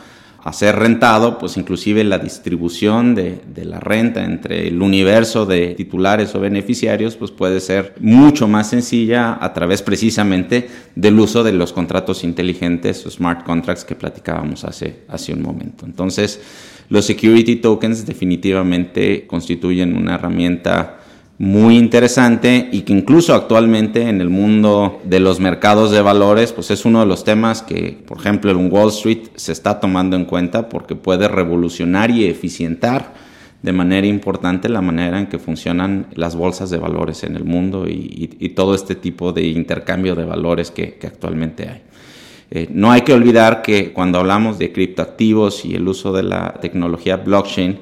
ser 0.53 0.75
rentado, 0.75 1.39
pues 1.39 1.57
inclusive 1.57 2.03
la 2.03 2.19
distribución 2.19 3.15
de, 3.15 3.41
de, 3.47 3.65
la 3.65 3.79
renta 3.79 4.23
entre 4.23 4.67
el 4.67 4.81
universo 4.81 5.47
de 5.47 5.73
titulares 5.73 6.35
o 6.35 6.39
beneficiarios, 6.39 7.15
pues 7.15 7.31
puede 7.31 7.59
ser 7.59 7.95
mucho 7.99 8.47
más 8.47 8.69
sencilla 8.69 9.37
a 9.41 9.53
través 9.53 9.81
precisamente 9.81 10.69
del 10.95 11.19
uso 11.19 11.43
de 11.43 11.51
los 11.51 11.73
contratos 11.73 12.23
inteligentes 12.23 13.03
o 13.05 13.09
smart 13.09 13.43
contracts 13.43 13.85
que 13.85 13.95
platicábamos 13.95 14.63
hace, 14.65 15.03
hace 15.07 15.33
un 15.33 15.41
momento. 15.41 15.85
Entonces, 15.85 16.39
los 16.89 17.05
security 17.05 17.55
tokens 17.55 18.05
definitivamente 18.05 19.25
constituyen 19.25 19.95
una 19.95 20.15
herramienta 20.15 20.99
muy 21.37 21.77
interesante 21.77 22.69
y 22.71 22.81
que 22.81 22.93
incluso 22.93 23.33
actualmente 23.33 24.07
en 24.07 24.21
el 24.21 24.29
mundo 24.29 25.01
de 25.03 25.19
los 25.19 25.39
mercados 25.39 25.91
de 25.91 26.01
valores, 26.01 26.53
pues 26.53 26.71
es 26.71 26.85
uno 26.85 27.01
de 27.01 27.05
los 27.05 27.25
temas 27.25 27.61
que, 27.61 27.97
por 28.07 28.19
ejemplo, 28.19 28.51
en 28.51 28.71
Wall 28.71 28.89
Street 28.89 29.27
se 29.35 29.51
está 29.51 29.79
tomando 29.79 30.15
en 30.15 30.25
cuenta 30.25 30.69
porque 30.69 30.95
puede 30.95 31.27
revolucionar 31.27 32.09
y 32.09 32.25
eficientar 32.25 33.13
de 33.61 33.73
manera 33.73 34.05
importante 34.07 34.69
la 34.69 34.81
manera 34.81 35.19
en 35.19 35.25
que 35.25 35.39
funcionan 35.39 36.07
las 36.13 36.35
bolsas 36.35 36.69
de 36.69 36.77
valores 36.77 37.23
en 37.23 37.35
el 37.35 37.43
mundo 37.43 37.85
y, 37.87 38.27
todo 38.55 38.75
este 38.75 38.95
tipo 38.95 39.33
de 39.33 39.47
intercambio 39.47 40.15
de 40.15 40.23
valores 40.23 40.71
que, 40.71 40.97
actualmente 41.03 41.67
hay. 41.67 41.81
Eh, 42.51 42.67
no 42.71 42.91
hay 42.91 43.01
que 43.01 43.11
olvidar 43.11 43.63
que 43.63 43.91
cuando 43.91 44.19
hablamos 44.19 44.59
de 44.59 44.71
criptoactivos 44.71 45.65
y 45.65 45.73
el 45.75 45.87
uso 45.87 46.13
de 46.13 46.23
la 46.23 46.53
tecnología 46.61 47.17
blockchain, 47.17 47.79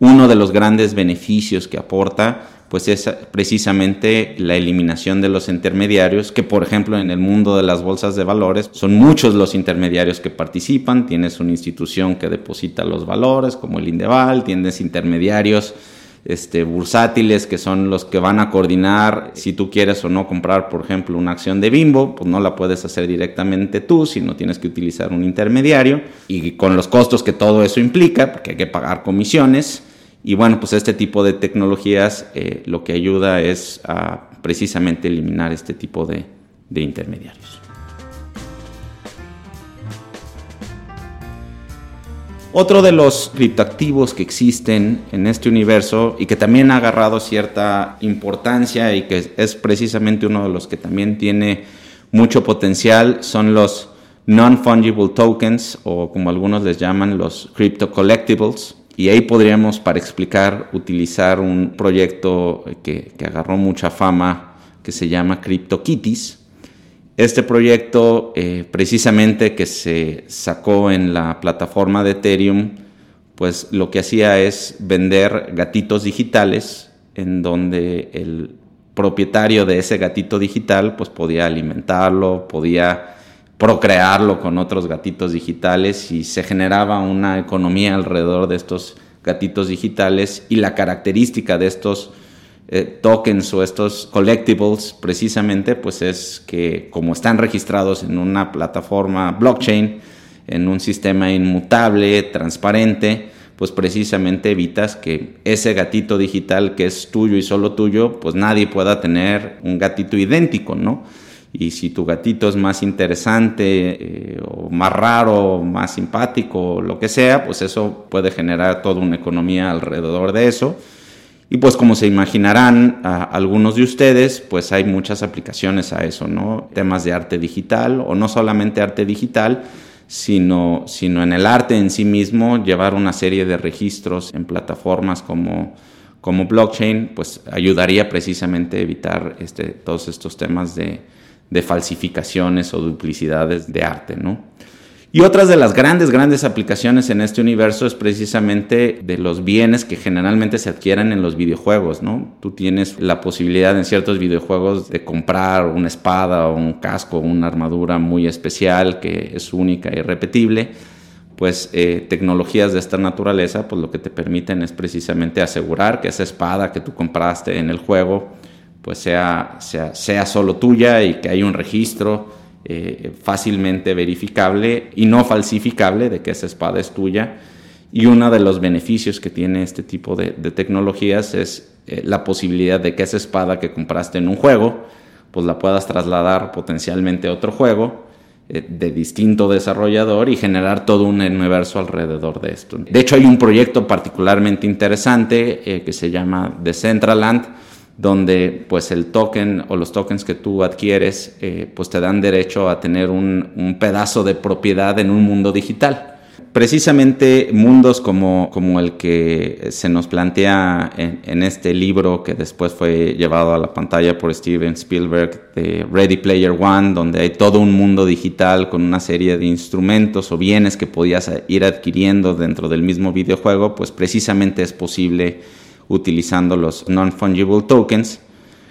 uno 0.00 0.28
de 0.28 0.34
los 0.34 0.50
grandes 0.50 0.94
beneficios 0.94 1.68
que 1.68 1.78
aporta 1.78 2.48
pues 2.70 2.86
es 2.86 3.10
precisamente 3.32 4.36
la 4.38 4.54
eliminación 4.54 5.20
de 5.20 5.28
los 5.28 5.48
intermediarios, 5.48 6.30
que 6.30 6.44
por 6.44 6.62
ejemplo 6.62 6.96
en 6.98 7.10
el 7.10 7.18
mundo 7.18 7.56
de 7.56 7.64
las 7.64 7.82
bolsas 7.82 8.14
de 8.14 8.22
valores 8.22 8.70
son 8.72 8.94
muchos 8.94 9.34
los 9.34 9.56
intermediarios 9.56 10.20
que 10.20 10.30
participan, 10.30 11.06
tienes 11.06 11.40
una 11.40 11.50
institución 11.50 12.14
que 12.14 12.28
deposita 12.28 12.84
los 12.84 13.06
valores 13.06 13.56
como 13.56 13.80
el 13.80 13.88
Indeval, 13.88 14.44
tienes 14.44 14.80
intermediarios 14.80 15.74
este, 16.24 16.62
bursátiles 16.62 17.48
que 17.48 17.58
son 17.58 17.90
los 17.90 18.04
que 18.04 18.20
van 18.20 18.38
a 18.38 18.50
coordinar 18.50 19.32
si 19.34 19.52
tú 19.52 19.68
quieres 19.68 20.04
o 20.04 20.08
no 20.08 20.28
comprar, 20.28 20.68
por 20.68 20.84
ejemplo, 20.84 21.18
una 21.18 21.32
acción 21.32 21.60
de 21.60 21.70
Bimbo, 21.70 22.14
pues 22.14 22.30
no 22.30 22.38
la 22.38 22.54
puedes 22.54 22.84
hacer 22.84 23.08
directamente 23.08 23.80
tú, 23.80 24.06
sino 24.06 24.36
tienes 24.36 24.60
que 24.60 24.68
utilizar 24.68 25.12
un 25.12 25.24
intermediario. 25.24 26.02
Y 26.28 26.52
con 26.52 26.76
los 26.76 26.88
costos 26.88 27.22
que 27.22 27.32
todo 27.32 27.64
eso 27.64 27.80
implica, 27.80 28.32
porque 28.32 28.50
hay 28.50 28.56
que 28.56 28.66
pagar 28.66 29.02
comisiones 29.02 29.82
y 30.22 30.34
bueno, 30.34 30.60
pues 30.60 30.72
este 30.72 30.92
tipo 30.92 31.24
de 31.24 31.32
tecnologías 31.32 32.26
eh, 32.34 32.62
lo 32.66 32.84
que 32.84 32.92
ayuda 32.92 33.40
es 33.40 33.80
a 33.84 34.30
precisamente 34.42 35.08
eliminar 35.08 35.52
este 35.52 35.74
tipo 35.74 36.06
de, 36.06 36.24
de 36.68 36.80
intermediarios. 36.80 37.60
Otro 42.52 42.82
de 42.82 42.90
los 42.90 43.30
criptoactivos 43.32 44.12
que 44.12 44.24
existen 44.24 45.02
en 45.12 45.28
este 45.28 45.48
universo 45.48 46.16
y 46.18 46.26
que 46.26 46.34
también 46.34 46.72
ha 46.72 46.78
agarrado 46.78 47.20
cierta 47.20 47.96
importancia 48.00 48.92
y 48.96 49.02
que 49.02 49.32
es 49.36 49.54
precisamente 49.54 50.26
uno 50.26 50.42
de 50.42 50.48
los 50.48 50.66
que 50.66 50.76
también 50.76 51.16
tiene 51.16 51.62
mucho 52.10 52.42
potencial 52.42 53.18
son 53.20 53.54
los 53.54 53.90
non-fungible 54.26 55.10
tokens 55.14 55.78
o 55.84 56.10
como 56.10 56.28
algunos 56.28 56.64
les 56.64 56.76
llaman 56.76 57.18
los 57.18 57.52
crypto 57.54 57.92
collectibles. 57.92 58.79
Y 59.00 59.08
ahí 59.08 59.22
podríamos, 59.22 59.80
para 59.80 59.98
explicar, 59.98 60.68
utilizar 60.74 61.40
un 61.40 61.72
proyecto 61.74 62.66
que, 62.82 63.12
agarró 63.24 63.56
mucha 63.56 63.88
fama 63.88 64.56
que 64.82 64.92
se 64.92 65.08
llama 65.08 65.40
CryptoKitties. 65.40 66.38
Este 67.16 67.42
proyecto, 67.42 68.34
eh, 68.36 68.66
precisamente 68.70 69.54
que 69.54 69.64
se 69.64 70.24
sacó 70.26 70.90
en 70.90 71.14
la 71.14 71.40
plataforma 71.40 72.04
de 72.04 72.10
Ethereum, 72.10 72.72
pues 73.36 73.68
lo 73.70 73.90
que 73.90 74.00
hacía 74.00 74.38
es 74.38 74.76
vender 74.80 75.52
gatitos 75.54 76.04
digitales 76.04 76.90
en 77.14 77.40
donde 77.40 78.10
el 78.12 78.50
propietario 78.92 79.64
de 79.64 79.78
ese 79.78 79.96
gatito 79.96 80.38
digital 80.38 80.96
pues 80.96 81.08
podía 81.08 81.46
alimentarlo, 81.46 82.46
podía 82.48 83.16
procrearlo 83.60 84.40
con 84.40 84.56
otros 84.56 84.86
gatitos 84.86 85.32
digitales 85.32 86.10
y 86.10 86.24
se 86.24 86.42
generaba 86.42 86.98
una 87.00 87.38
economía 87.38 87.94
alrededor 87.94 88.48
de 88.48 88.56
estos 88.56 88.96
gatitos 89.22 89.68
digitales 89.68 90.46
y 90.48 90.56
la 90.56 90.74
característica 90.74 91.58
de 91.58 91.66
estos 91.66 92.10
eh, 92.68 92.84
tokens 92.84 93.52
o 93.52 93.62
estos 93.62 94.08
collectibles 94.10 94.96
precisamente 94.98 95.74
pues 95.74 96.00
es 96.00 96.42
que 96.46 96.88
como 96.90 97.12
están 97.12 97.36
registrados 97.36 98.02
en 98.02 98.16
una 98.16 98.50
plataforma 98.50 99.30
blockchain, 99.32 100.00
en 100.46 100.66
un 100.66 100.80
sistema 100.80 101.30
inmutable, 101.30 102.22
transparente, 102.22 103.28
pues 103.56 103.72
precisamente 103.72 104.52
evitas 104.52 104.96
que 104.96 105.34
ese 105.44 105.74
gatito 105.74 106.16
digital 106.16 106.76
que 106.76 106.86
es 106.86 107.10
tuyo 107.10 107.36
y 107.36 107.42
solo 107.42 107.72
tuyo, 107.72 108.20
pues 108.20 108.34
nadie 108.34 108.66
pueda 108.68 109.02
tener 109.02 109.58
un 109.62 109.78
gatito 109.78 110.16
idéntico, 110.16 110.74
¿no? 110.74 111.04
Y 111.52 111.72
si 111.72 111.90
tu 111.90 112.04
gatito 112.04 112.48
es 112.48 112.56
más 112.56 112.82
interesante 112.82 113.64
eh, 114.34 114.40
o 114.46 114.70
más 114.70 114.92
raro, 114.92 115.62
más 115.62 115.94
simpático, 115.94 116.74
o 116.74 116.82
lo 116.82 116.98
que 116.98 117.08
sea, 117.08 117.44
pues 117.44 117.60
eso 117.62 118.06
puede 118.08 118.30
generar 118.30 118.82
toda 118.82 119.00
una 119.00 119.16
economía 119.16 119.70
alrededor 119.70 120.32
de 120.32 120.46
eso. 120.46 120.76
Y 121.52 121.56
pues 121.56 121.76
como 121.76 121.96
se 121.96 122.06
imaginarán 122.06 123.00
algunos 123.02 123.74
de 123.74 123.82
ustedes, 123.82 124.40
pues 124.40 124.70
hay 124.70 124.84
muchas 124.84 125.24
aplicaciones 125.24 125.92
a 125.92 126.04
eso, 126.04 126.28
¿no? 126.28 126.68
Temas 126.72 127.02
de 127.02 127.12
arte 127.12 127.38
digital 127.38 128.04
o 128.06 128.14
no 128.14 128.28
solamente 128.28 128.80
arte 128.80 129.04
digital, 129.04 129.64
sino, 130.06 130.84
sino 130.86 131.24
en 131.24 131.32
el 131.32 131.46
arte 131.46 131.76
en 131.76 131.90
sí 131.90 132.04
mismo, 132.04 132.62
llevar 132.62 132.94
una 132.94 133.12
serie 133.12 133.44
de 133.44 133.56
registros 133.56 134.32
en 134.32 134.44
plataformas 134.44 135.22
como, 135.22 135.74
como 136.20 136.44
blockchain, 136.44 137.10
pues 137.16 137.40
ayudaría 137.50 138.08
precisamente 138.08 138.76
a 138.76 138.80
evitar 138.82 139.34
este, 139.40 139.70
todos 139.70 140.06
estos 140.06 140.36
temas 140.36 140.76
de, 140.76 141.00
de 141.50 141.62
falsificaciones 141.62 142.72
o 142.72 142.80
duplicidades 142.80 143.72
de 143.72 143.82
arte, 143.82 144.16
¿no? 144.16 144.50
Y 145.12 145.22
otras 145.22 145.48
de 145.48 145.56
las 145.56 145.74
grandes, 145.74 146.12
grandes 146.12 146.44
aplicaciones 146.44 147.10
en 147.10 147.20
este 147.20 147.40
universo 147.40 147.84
es 147.84 147.94
precisamente 147.96 149.00
de 149.02 149.18
los 149.18 149.42
bienes 149.42 149.84
que 149.84 149.96
generalmente 149.96 150.56
se 150.56 150.70
adquieren 150.70 151.10
en 151.10 151.20
los 151.20 151.34
videojuegos, 151.34 152.00
¿no? 152.00 152.36
Tú 152.38 152.52
tienes 152.52 153.00
la 153.00 153.20
posibilidad 153.20 153.76
en 153.76 153.84
ciertos 153.84 154.20
videojuegos 154.20 154.88
de 154.88 155.04
comprar 155.04 155.66
una 155.66 155.88
espada 155.88 156.46
o 156.46 156.54
un 156.54 156.74
casco 156.74 157.16
o 157.16 157.20
una 157.20 157.48
armadura 157.48 157.98
muy 157.98 158.28
especial 158.28 159.00
que 159.00 159.32
es 159.34 159.52
única 159.52 159.90
y 159.92 160.00
repetible. 160.00 160.68
Pues 161.34 161.70
eh, 161.72 162.06
tecnologías 162.08 162.72
de 162.72 162.78
esta 162.78 162.96
naturaleza, 162.96 163.66
pues 163.66 163.82
lo 163.82 163.90
que 163.90 163.98
te 163.98 164.10
permiten 164.10 164.62
es 164.62 164.70
precisamente 164.70 165.42
asegurar 165.42 166.00
que 166.00 166.06
esa 166.06 166.22
espada 166.22 166.70
que 166.70 166.80
tú 166.80 166.94
compraste 166.94 167.58
en 167.58 167.68
el 167.68 167.78
juego 167.78 168.28
pues 168.82 168.98
sea, 168.98 169.56
sea, 169.60 169.94
sea 169.94 170.26
solo 170.26 170.56
tuya 170.56 171.02
y 171.02 171.14
que 171.14 171.28
haya 171.28 171.44
un 171.44 171.54
registro 171.54 172.40
eh, 172.62 173.10
fácilmente 173.22 173.94
verificable 173.94 174.90
y 174.94 175.06
no 175.06 175.24
falsificable 175.24 176.10
de 176.10 176.20
que 176.20 176.30
esa 176.30 176.46
espada 176.46 176.78
es 176.78 176.90
tuya. 176.90 177.38
Y 177.90 178.06
uno 178.06 178.30
de 178.30 178.38
los 178.38 178.60
beneficios 178.60 179.18
que 179.18 179.30
tiene 179.30 179.62
este 179.62 179.82
tipo 179.82 180.14
de, 180.14 180.30
tecnologías 180.30 181.34
es 181.34 181.72
eh, 181.86 182.02
la 182.04 182.22
posibilidad 182.22 182.78
de 182.78 182.94
que 182.94 183.02
esa 183.02 183.16
espada 183.16 183.58
que 183.58 183.72
compraste 183.72 184.18
en 184.18 184.28
un 184.28 184.36
juego, 184.36 184.86
pues 185.30 185.46
la 185.46 185.58
puedas 185.58 185.86
trasladar 185.86 186.52
potencialmente 186.52 187.28
a 187.28 187.32
otro 187.32 187.50
juego 187.50 188.04
eh, 188.48 188.64
de 188.68 188.90
distinto 188.92 189.48
desarrollador 189.48 190.28
y 190.28 190.36
generar 190.36 190.86
todo 190.86 191.04
un 191.04 191.20
universo 191.20 191.78
alrededor 191.78 192.42
de 192.42 192.52
esto. 192.52 192.76
De 192.78 193.00
hecho, 193.00 193.16
hay 193.16 193.24
un 193.24 193.38
proyecto 193.38 193.86
particularmente 193.86 194.66
interesante 194.66 195.82
que 195.84 195.92
se 195.92 196.10
llama 196.10 196.56
Decentraland, 196.62 197.46
donde 198.00 198.64
pues 198.66 198.90
el 198.92 199.06
token 199.06 199.64
o 199.68 199.76
los 199.76 199.92
tokens 199.92 200.24
que 200.24 200.34
tú 200.34 200.64
adquieres 200.64 201.36
eh, 201.42 201.70
pues 201.74 201.90
te 201.90 202.00
dan 202.00 202.22
derecho 202.22 202.70
a 202.70 202.80
tener 202.80 203.10
un, 203.10 203.76
pedazo 203.78 204.24
de 204.24 204.34
propiedad 204.34 204.98
en 204.98 205.10
un 205.10 205.22
mundo 205.22 205.52
digital. 205.52 206.06
Precisamente 206.52 207.50
mundos 207.52 208.00
como, 208.00 208.48
como 208.50 208.80
el 208.80 208.92
que 208.92 209.68
se 209.70 209.88
nos 209.88 210.06
plantea 210.06 210.90
en, 210.96 211.42
este 211.42 211.74
libro 211.74 212.24
que 212.24 212.34
después 212.34 212.72
fue 212.72 213.14
llevado 213.16 213.54
a 213.54 213.58
la 213.58 213.72
pantalla 213.72 214.16
por 214.18 214.34
Steven 214.34 214.72
Spielberg 214.72 215.52
de 215.54 215.86
Ready 215.92 216.16
Player 216.16 216.56
One, 216.58 216.94
donde 216.94 217.20
hay 217.20 217.30
todo 217.30 217.60
un 217.60 217.72
mundo 217.72 218.06
digital 218.06 218.68
con 218.70 218.82
una 218.82 218.98
serie 218.98 219.36
de 219.36 219.44
instrumentos 219.44 220.32
o 220.32 220.38
bienes 220.38 220.76
que 220.76 220.86
podías 220.86 221.30
ir 221.48 221.64
adquiriendo 221.64 222.34
dentro 222.34 222.68
del 222.68 222.82
mismo 222.82 223.12
videojuego, 223.12 223.74
pues 223.74 223.92
precisamente 223.92 224.62
es 224.62 224.72
posible 224.72 225.40
utilizando 225.90 226.56
los 226.56 226.88
non-fungible 226.88 227.62
tokens, 227.62 228.20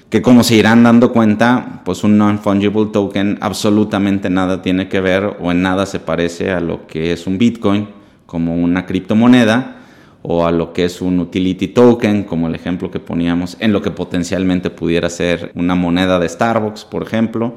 que 0.09 0.23
como 0.23 0.43
se 0.43 0.55
irán 0.55 0.83
dando 0.83 1.11
cuenta, 1.11 1.83
pues 1.85 2.03
un 2.03 2.17
non-fungible 2.17 2.87
token 2.87 3.37
absolutamente 3.41 4.29
nada 4.29 4.63
tiene 4.63 4.87
que 4.87 5.01
ver 5.01 5.37
o 5.39 5.51
en 5.51 5.61
nada 5.61 5.85
se 5.85 5.99
parece 5.99 6.49
a 6.49 6.61
lo 6.61 6.87
que 6.87 7.11
es 7.11 7.27
un 7.27 7.37
Bitcoin 7.37 7.89
como 8.25 8.55
una 8.55 8.85
criptomoneda 8.85 9.75
o 10.21 10.45
a 10.45 10.51
lo 10.51 10.73
que 10.73 10.85
es 10.85 11.01
un 11.01 11.19
utility 11.19 11.67
token, 11.67 12.23
como 12.23 12.47
el 12.47 12.55
ejemplo 12.55 12.89
que 12.89 12.99
poníamos, 12.99 13.57
en 13.59 13.73
lo 13.73 13.81
que 13.81 13.91
potencialmente 13.91 14.69
pudiera 14.69 15.09
ser 15.09 15.51
una 15.55 15.75
moneda 15.75 16.19
de 16.19 16.27
Starbucks, 16.27 16.85
por 16.85 17.03
ejemplo, 17.03 17.55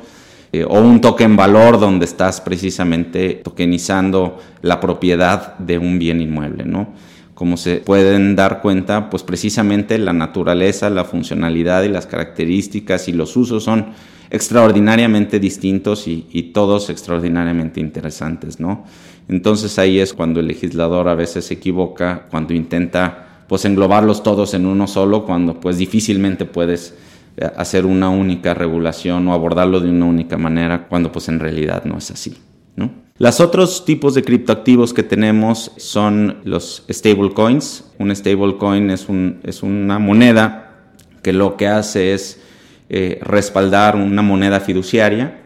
eh, 0.53 0.64
o 0.64 0.81
un 0.81 1.01
token 1.01 1.37
valor 1.37 1.81
donde 1.81 2.05
estás 2.05 2.40
precisamente 2.40 3.40
tokenizando 3.42 4.38
la 4.61 4.81
propiedad 4.81 5.57
de 5.59 5.79
un 5.79 5.98
bien 5.98 6.20
inmueble, 6.20 6.64
¿no? 6.64 6.88
Como 7.35 7.57
se 7.57 7.77
pueden 7.77 8.37
dar 8.37 8.61
cuenta, 8.61 9.11
pues 9.11 9.23
precisamente 9.23 9.99
la 9.99 10.12
naturaleza, 10.12 10.90
la 10.90 11.05
funcionalidad 11.05 11.83
y 11.83 11.88
las 11.88 12.07
características 12.07 13.09
y 13.09 13.12
los 13.12 13.37
usos 13.37 13.64
son 13.64 13.87
extraordinariamente 14.31 15.40
distintos 15.40 16.09
y, 16.09 16.27
y 16.33 16.53
todos 16.53 16.90
extraordinariamente 16.90 17.81
interesantes, 17.81 18.61
¿no? 18.61 18.85
Entonces 19.29 19.79
ahí 19.79 19.99
es 19.99 20.12
cuando 20.12 20.40
el 20.40 20.47
legislador 20.47 21.09
a 21.09 21.14
veces 21.14 21.47
se 21.47 21.55
equivoca, 21.55 22.27
cuando 22.31 22.55
intenta 22.55 23.45
pues 23.49 23.64
englobarlos 23.64 24.23
todos 24.23 24.55
en 24.55 24.66
uno 24.66 24.87
solo, 24.87 25.25
cuando 25.25 25.61
pues 25.61 25.77
difícilmente 25.77 26.45
puedes 26.45 26.95
eh, 27.37 27.51
hacer 27.57 27.87
una 27.87 28.09
única 28.09 28.55
regulación 28.55 29.29
o 29.29 29.33
abordarlo 29.33 29.81
de 29.81 29.90
una 29.90 30.07
única 30.07 30.38
manera, 30.38 30.87
cuando 30.88 31.12
pues 31.12 31.29
en 31.29 31.40
realidad 31.40 31.85
no 31.85 31.99
es 31.99 32.11
así. 32.11 32.37
¿no? 32.77 32.90
Los 33.18 33.40
otros 33.40 33.85
tipos 33.85 34.14
de 34.14 34.22
criptoactivos 34.22 34.94
que 34.94 35.03
tenemos 35.03 35.72
son 35.77 36.38
los 36.44 36.85
stablecoins. 36.90 37.85
Un 37.98 38.14
stablecoin 38.14 38.90
es, 38.90 39.07
es 39.42 39.62
una 39.62 39.98
moneda 39.98 40.88
que 41.22 41.33
lo 41.33 41.57
que 41.57 41.68
hace 41.68 42.14
es 42.14 42.40
eh, 42.88 43.20
respaldar 43.22 43.96
una 43.96 44.22
moneda 44.22 44.61
fiduciaria. 44.61 45.40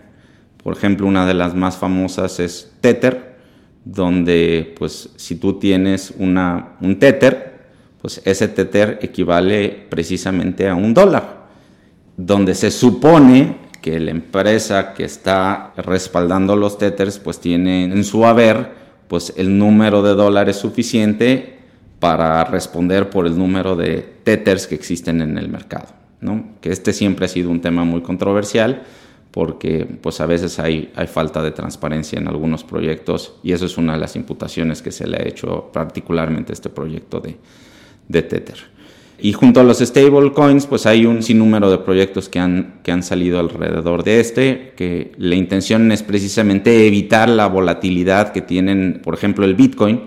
Por 0.63 0.77
ejemplo, 0.77 1.07
una 1.07 1.27
de 1.27 1.35
las 1.35 1.55
más 1.55 1.77
famosas 1.77 2.41
es 2.41 2.73
Tether, 2.81 3.37
donde 3.85 4.75
pues 4.79 5.11
si 5.17 5.37
tú 5.37 5.59
tienes 5.59 6.13
un 6.19 6.97
tether, 6.99 7.69
pues 8.03 8.21
ese 8.25 8.49
tether 8.49 8.99
equivale 9.01 9.87
precisamente 9.89 10.69
a 10.69 10.75
un 10.75 10.93
dólar, 10.93 11.47
donde 12.17 12.55
se 12.57 12.73
supone 12.73 13.66
que 13.87 14.01
la 14.01 14.11
empresa 14.11 14.95
que 14.95 15.05
está 15.05 15.73
respaldando 15.77 16.57
los 16.57 16.77
tethers 16.77 17.21
pues 17.21 17.39
tiene 17.39 17.85
en 17.85 18.03
su 18.03 18.27
haber 18.27 18.73
pues 19.07 19.33
el 19.37 19.57
número 19.57 20.03
de 20.03 20.15
dólares 20.15 20.57
suficiente 20.57 21.61
para 22.01 22.43
responder 22.43 23.11
por 23.11 23.29
el 23.29 23.39
número 23.39 23.77
de 23.77 23.99
tethers 24.25 24.67
que 24.67 24.75
existen 24.75 25.23
en 25.23 25.39
el 25.39 25.49
mercado, 25.49 25.87
¿no? 26.21 26.57
Que 26.61 26.71
este 26.71 26.93
siempre 26.93 27.27
ha 27.27 27.29
sido 27.29 27.49
un 27.49 27.61
tema 27.61 27.85
muy 27.85 28.01
controversial 28.01 28.83
porque 29.31 29.87
pues 30.03 30.21
a 30.21 30.27
veces 30.27 30.59
hay, 30.59 30.91
hay 30.97 31.07
falta 31.07 31.41
de 31.41 31.53
transparencia 31.53 32.19
en 32.19 32.27
algunos 32.27 32.65
proyectos 32.65 33.37
y 33.45 33.53
eso 33.53 33.67
es 33.67 33.79
una 33.79 33.93
de 33.93 34.01
las 34.01 34.17
imputaciones 34.17 34.83
que 34.83 34.91
se 34.91 35.07
le 35.07 35.19
ha 35.19 35.29
hecho 35.29 35.71
particularmente 35.73 36.51
a 36.51 36.55
este 36.55 36.71
proyecto 36.71 37.21
de, 37.21 37.37
de 38.09 38.23
Tether. 38.23 38.76
Y 39.19 39.33
junto 39.33 39.61
a 39.61 39.65
los 39.65 39.79
stablecoins, 39.79 40.67
pues 40.67 40.85
hay 40.85 41.07
un 41.07 41.23
sinnúmero 41.23 41.71
de 41.71 41.79
proyectos 41.79 42.29
que 42.29 42.39
han, 42.39 42.81
que 42.83 42.93
han 42.93 43.03
salido 43.03 43.39
alrededor 43.39 44.05
de 44.05 44.21
este, 44.21 44.73
que 44.77 45.13
la 45.17 45.35
intención 45.35 45.91
es 45.91 46.03
precisamente 46.03 46.87
evitar 46.87 47.29
la 47.29 47.47
volatilidad 47.47 48.33
que 48.33 48.43
tienen, 48.43 49.01
por 49.03 49.15
ejemplo, 49.15 49.45
el 49.45 49.55
Bitcoin, 49.55 50.03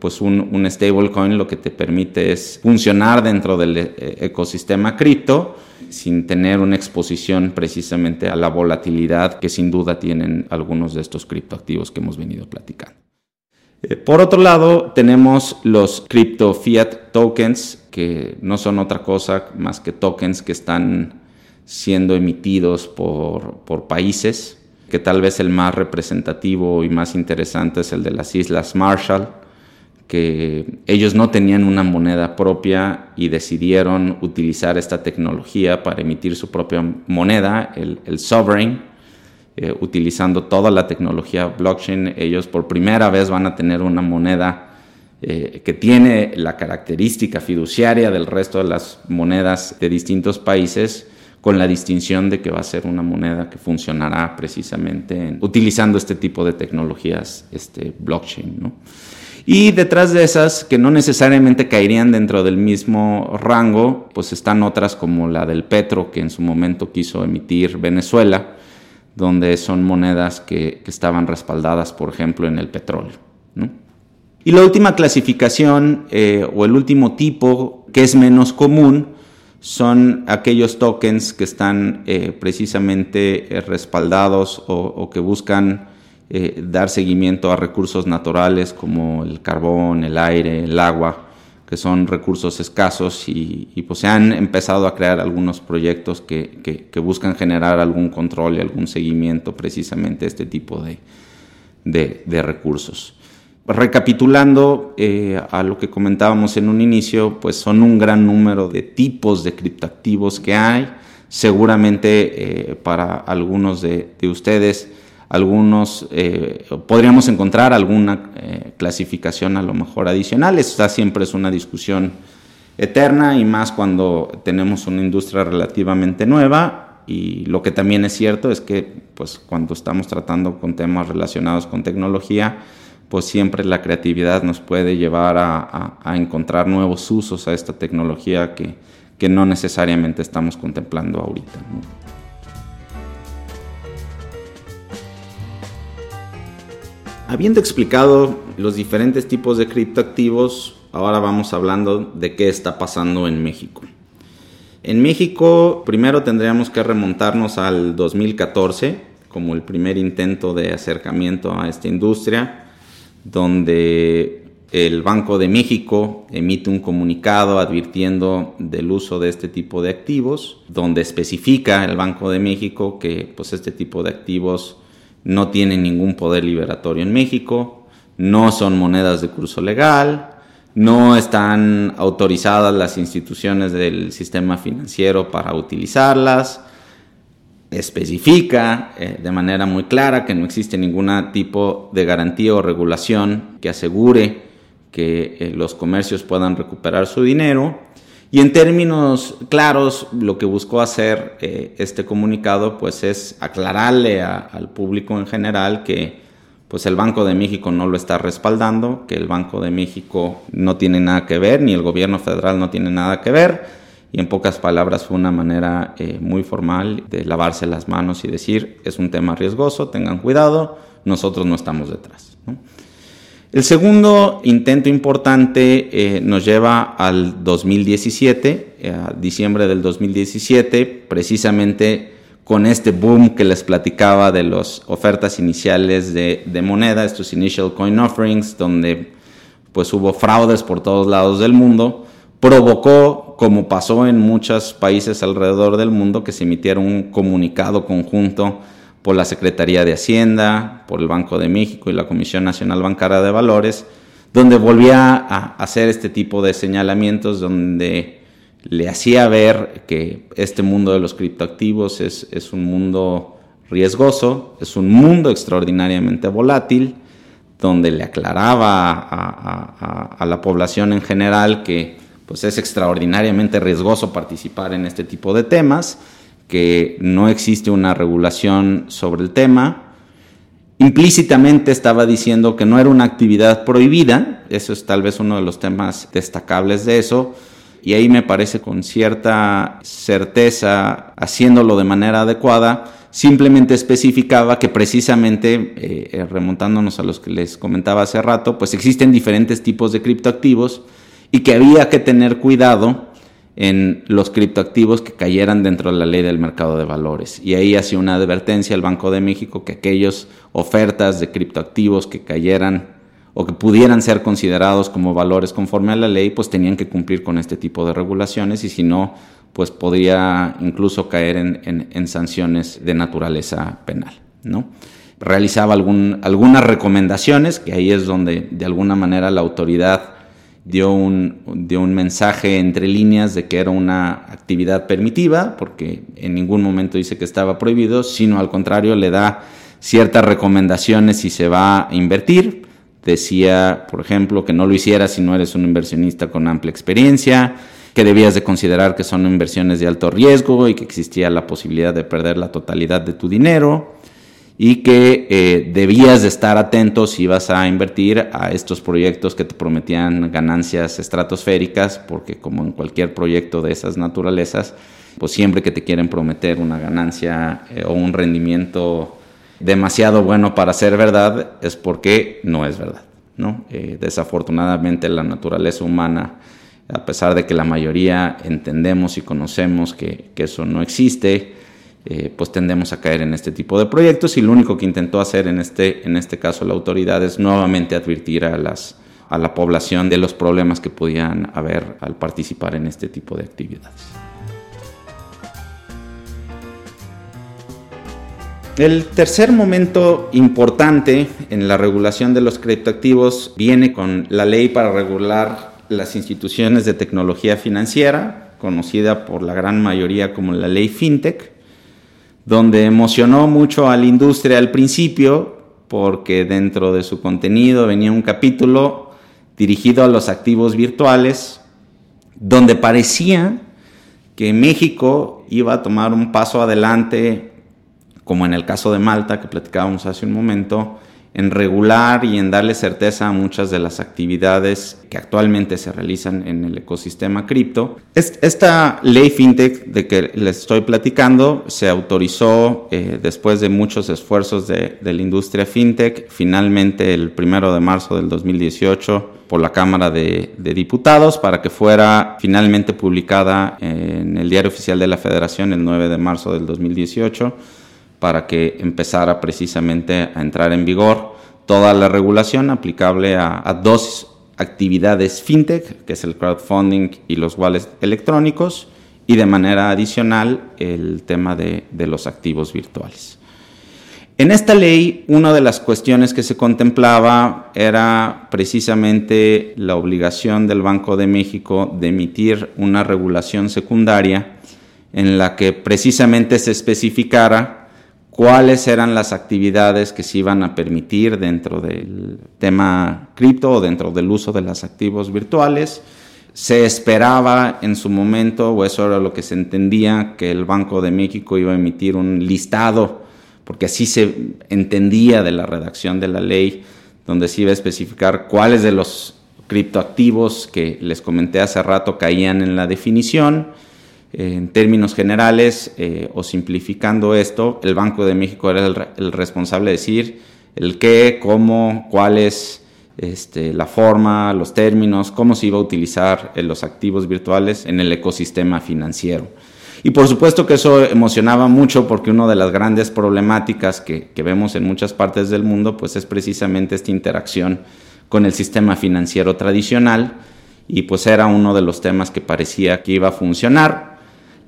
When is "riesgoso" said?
219.36-219.88, 263.70-264.56, 273.58-274.12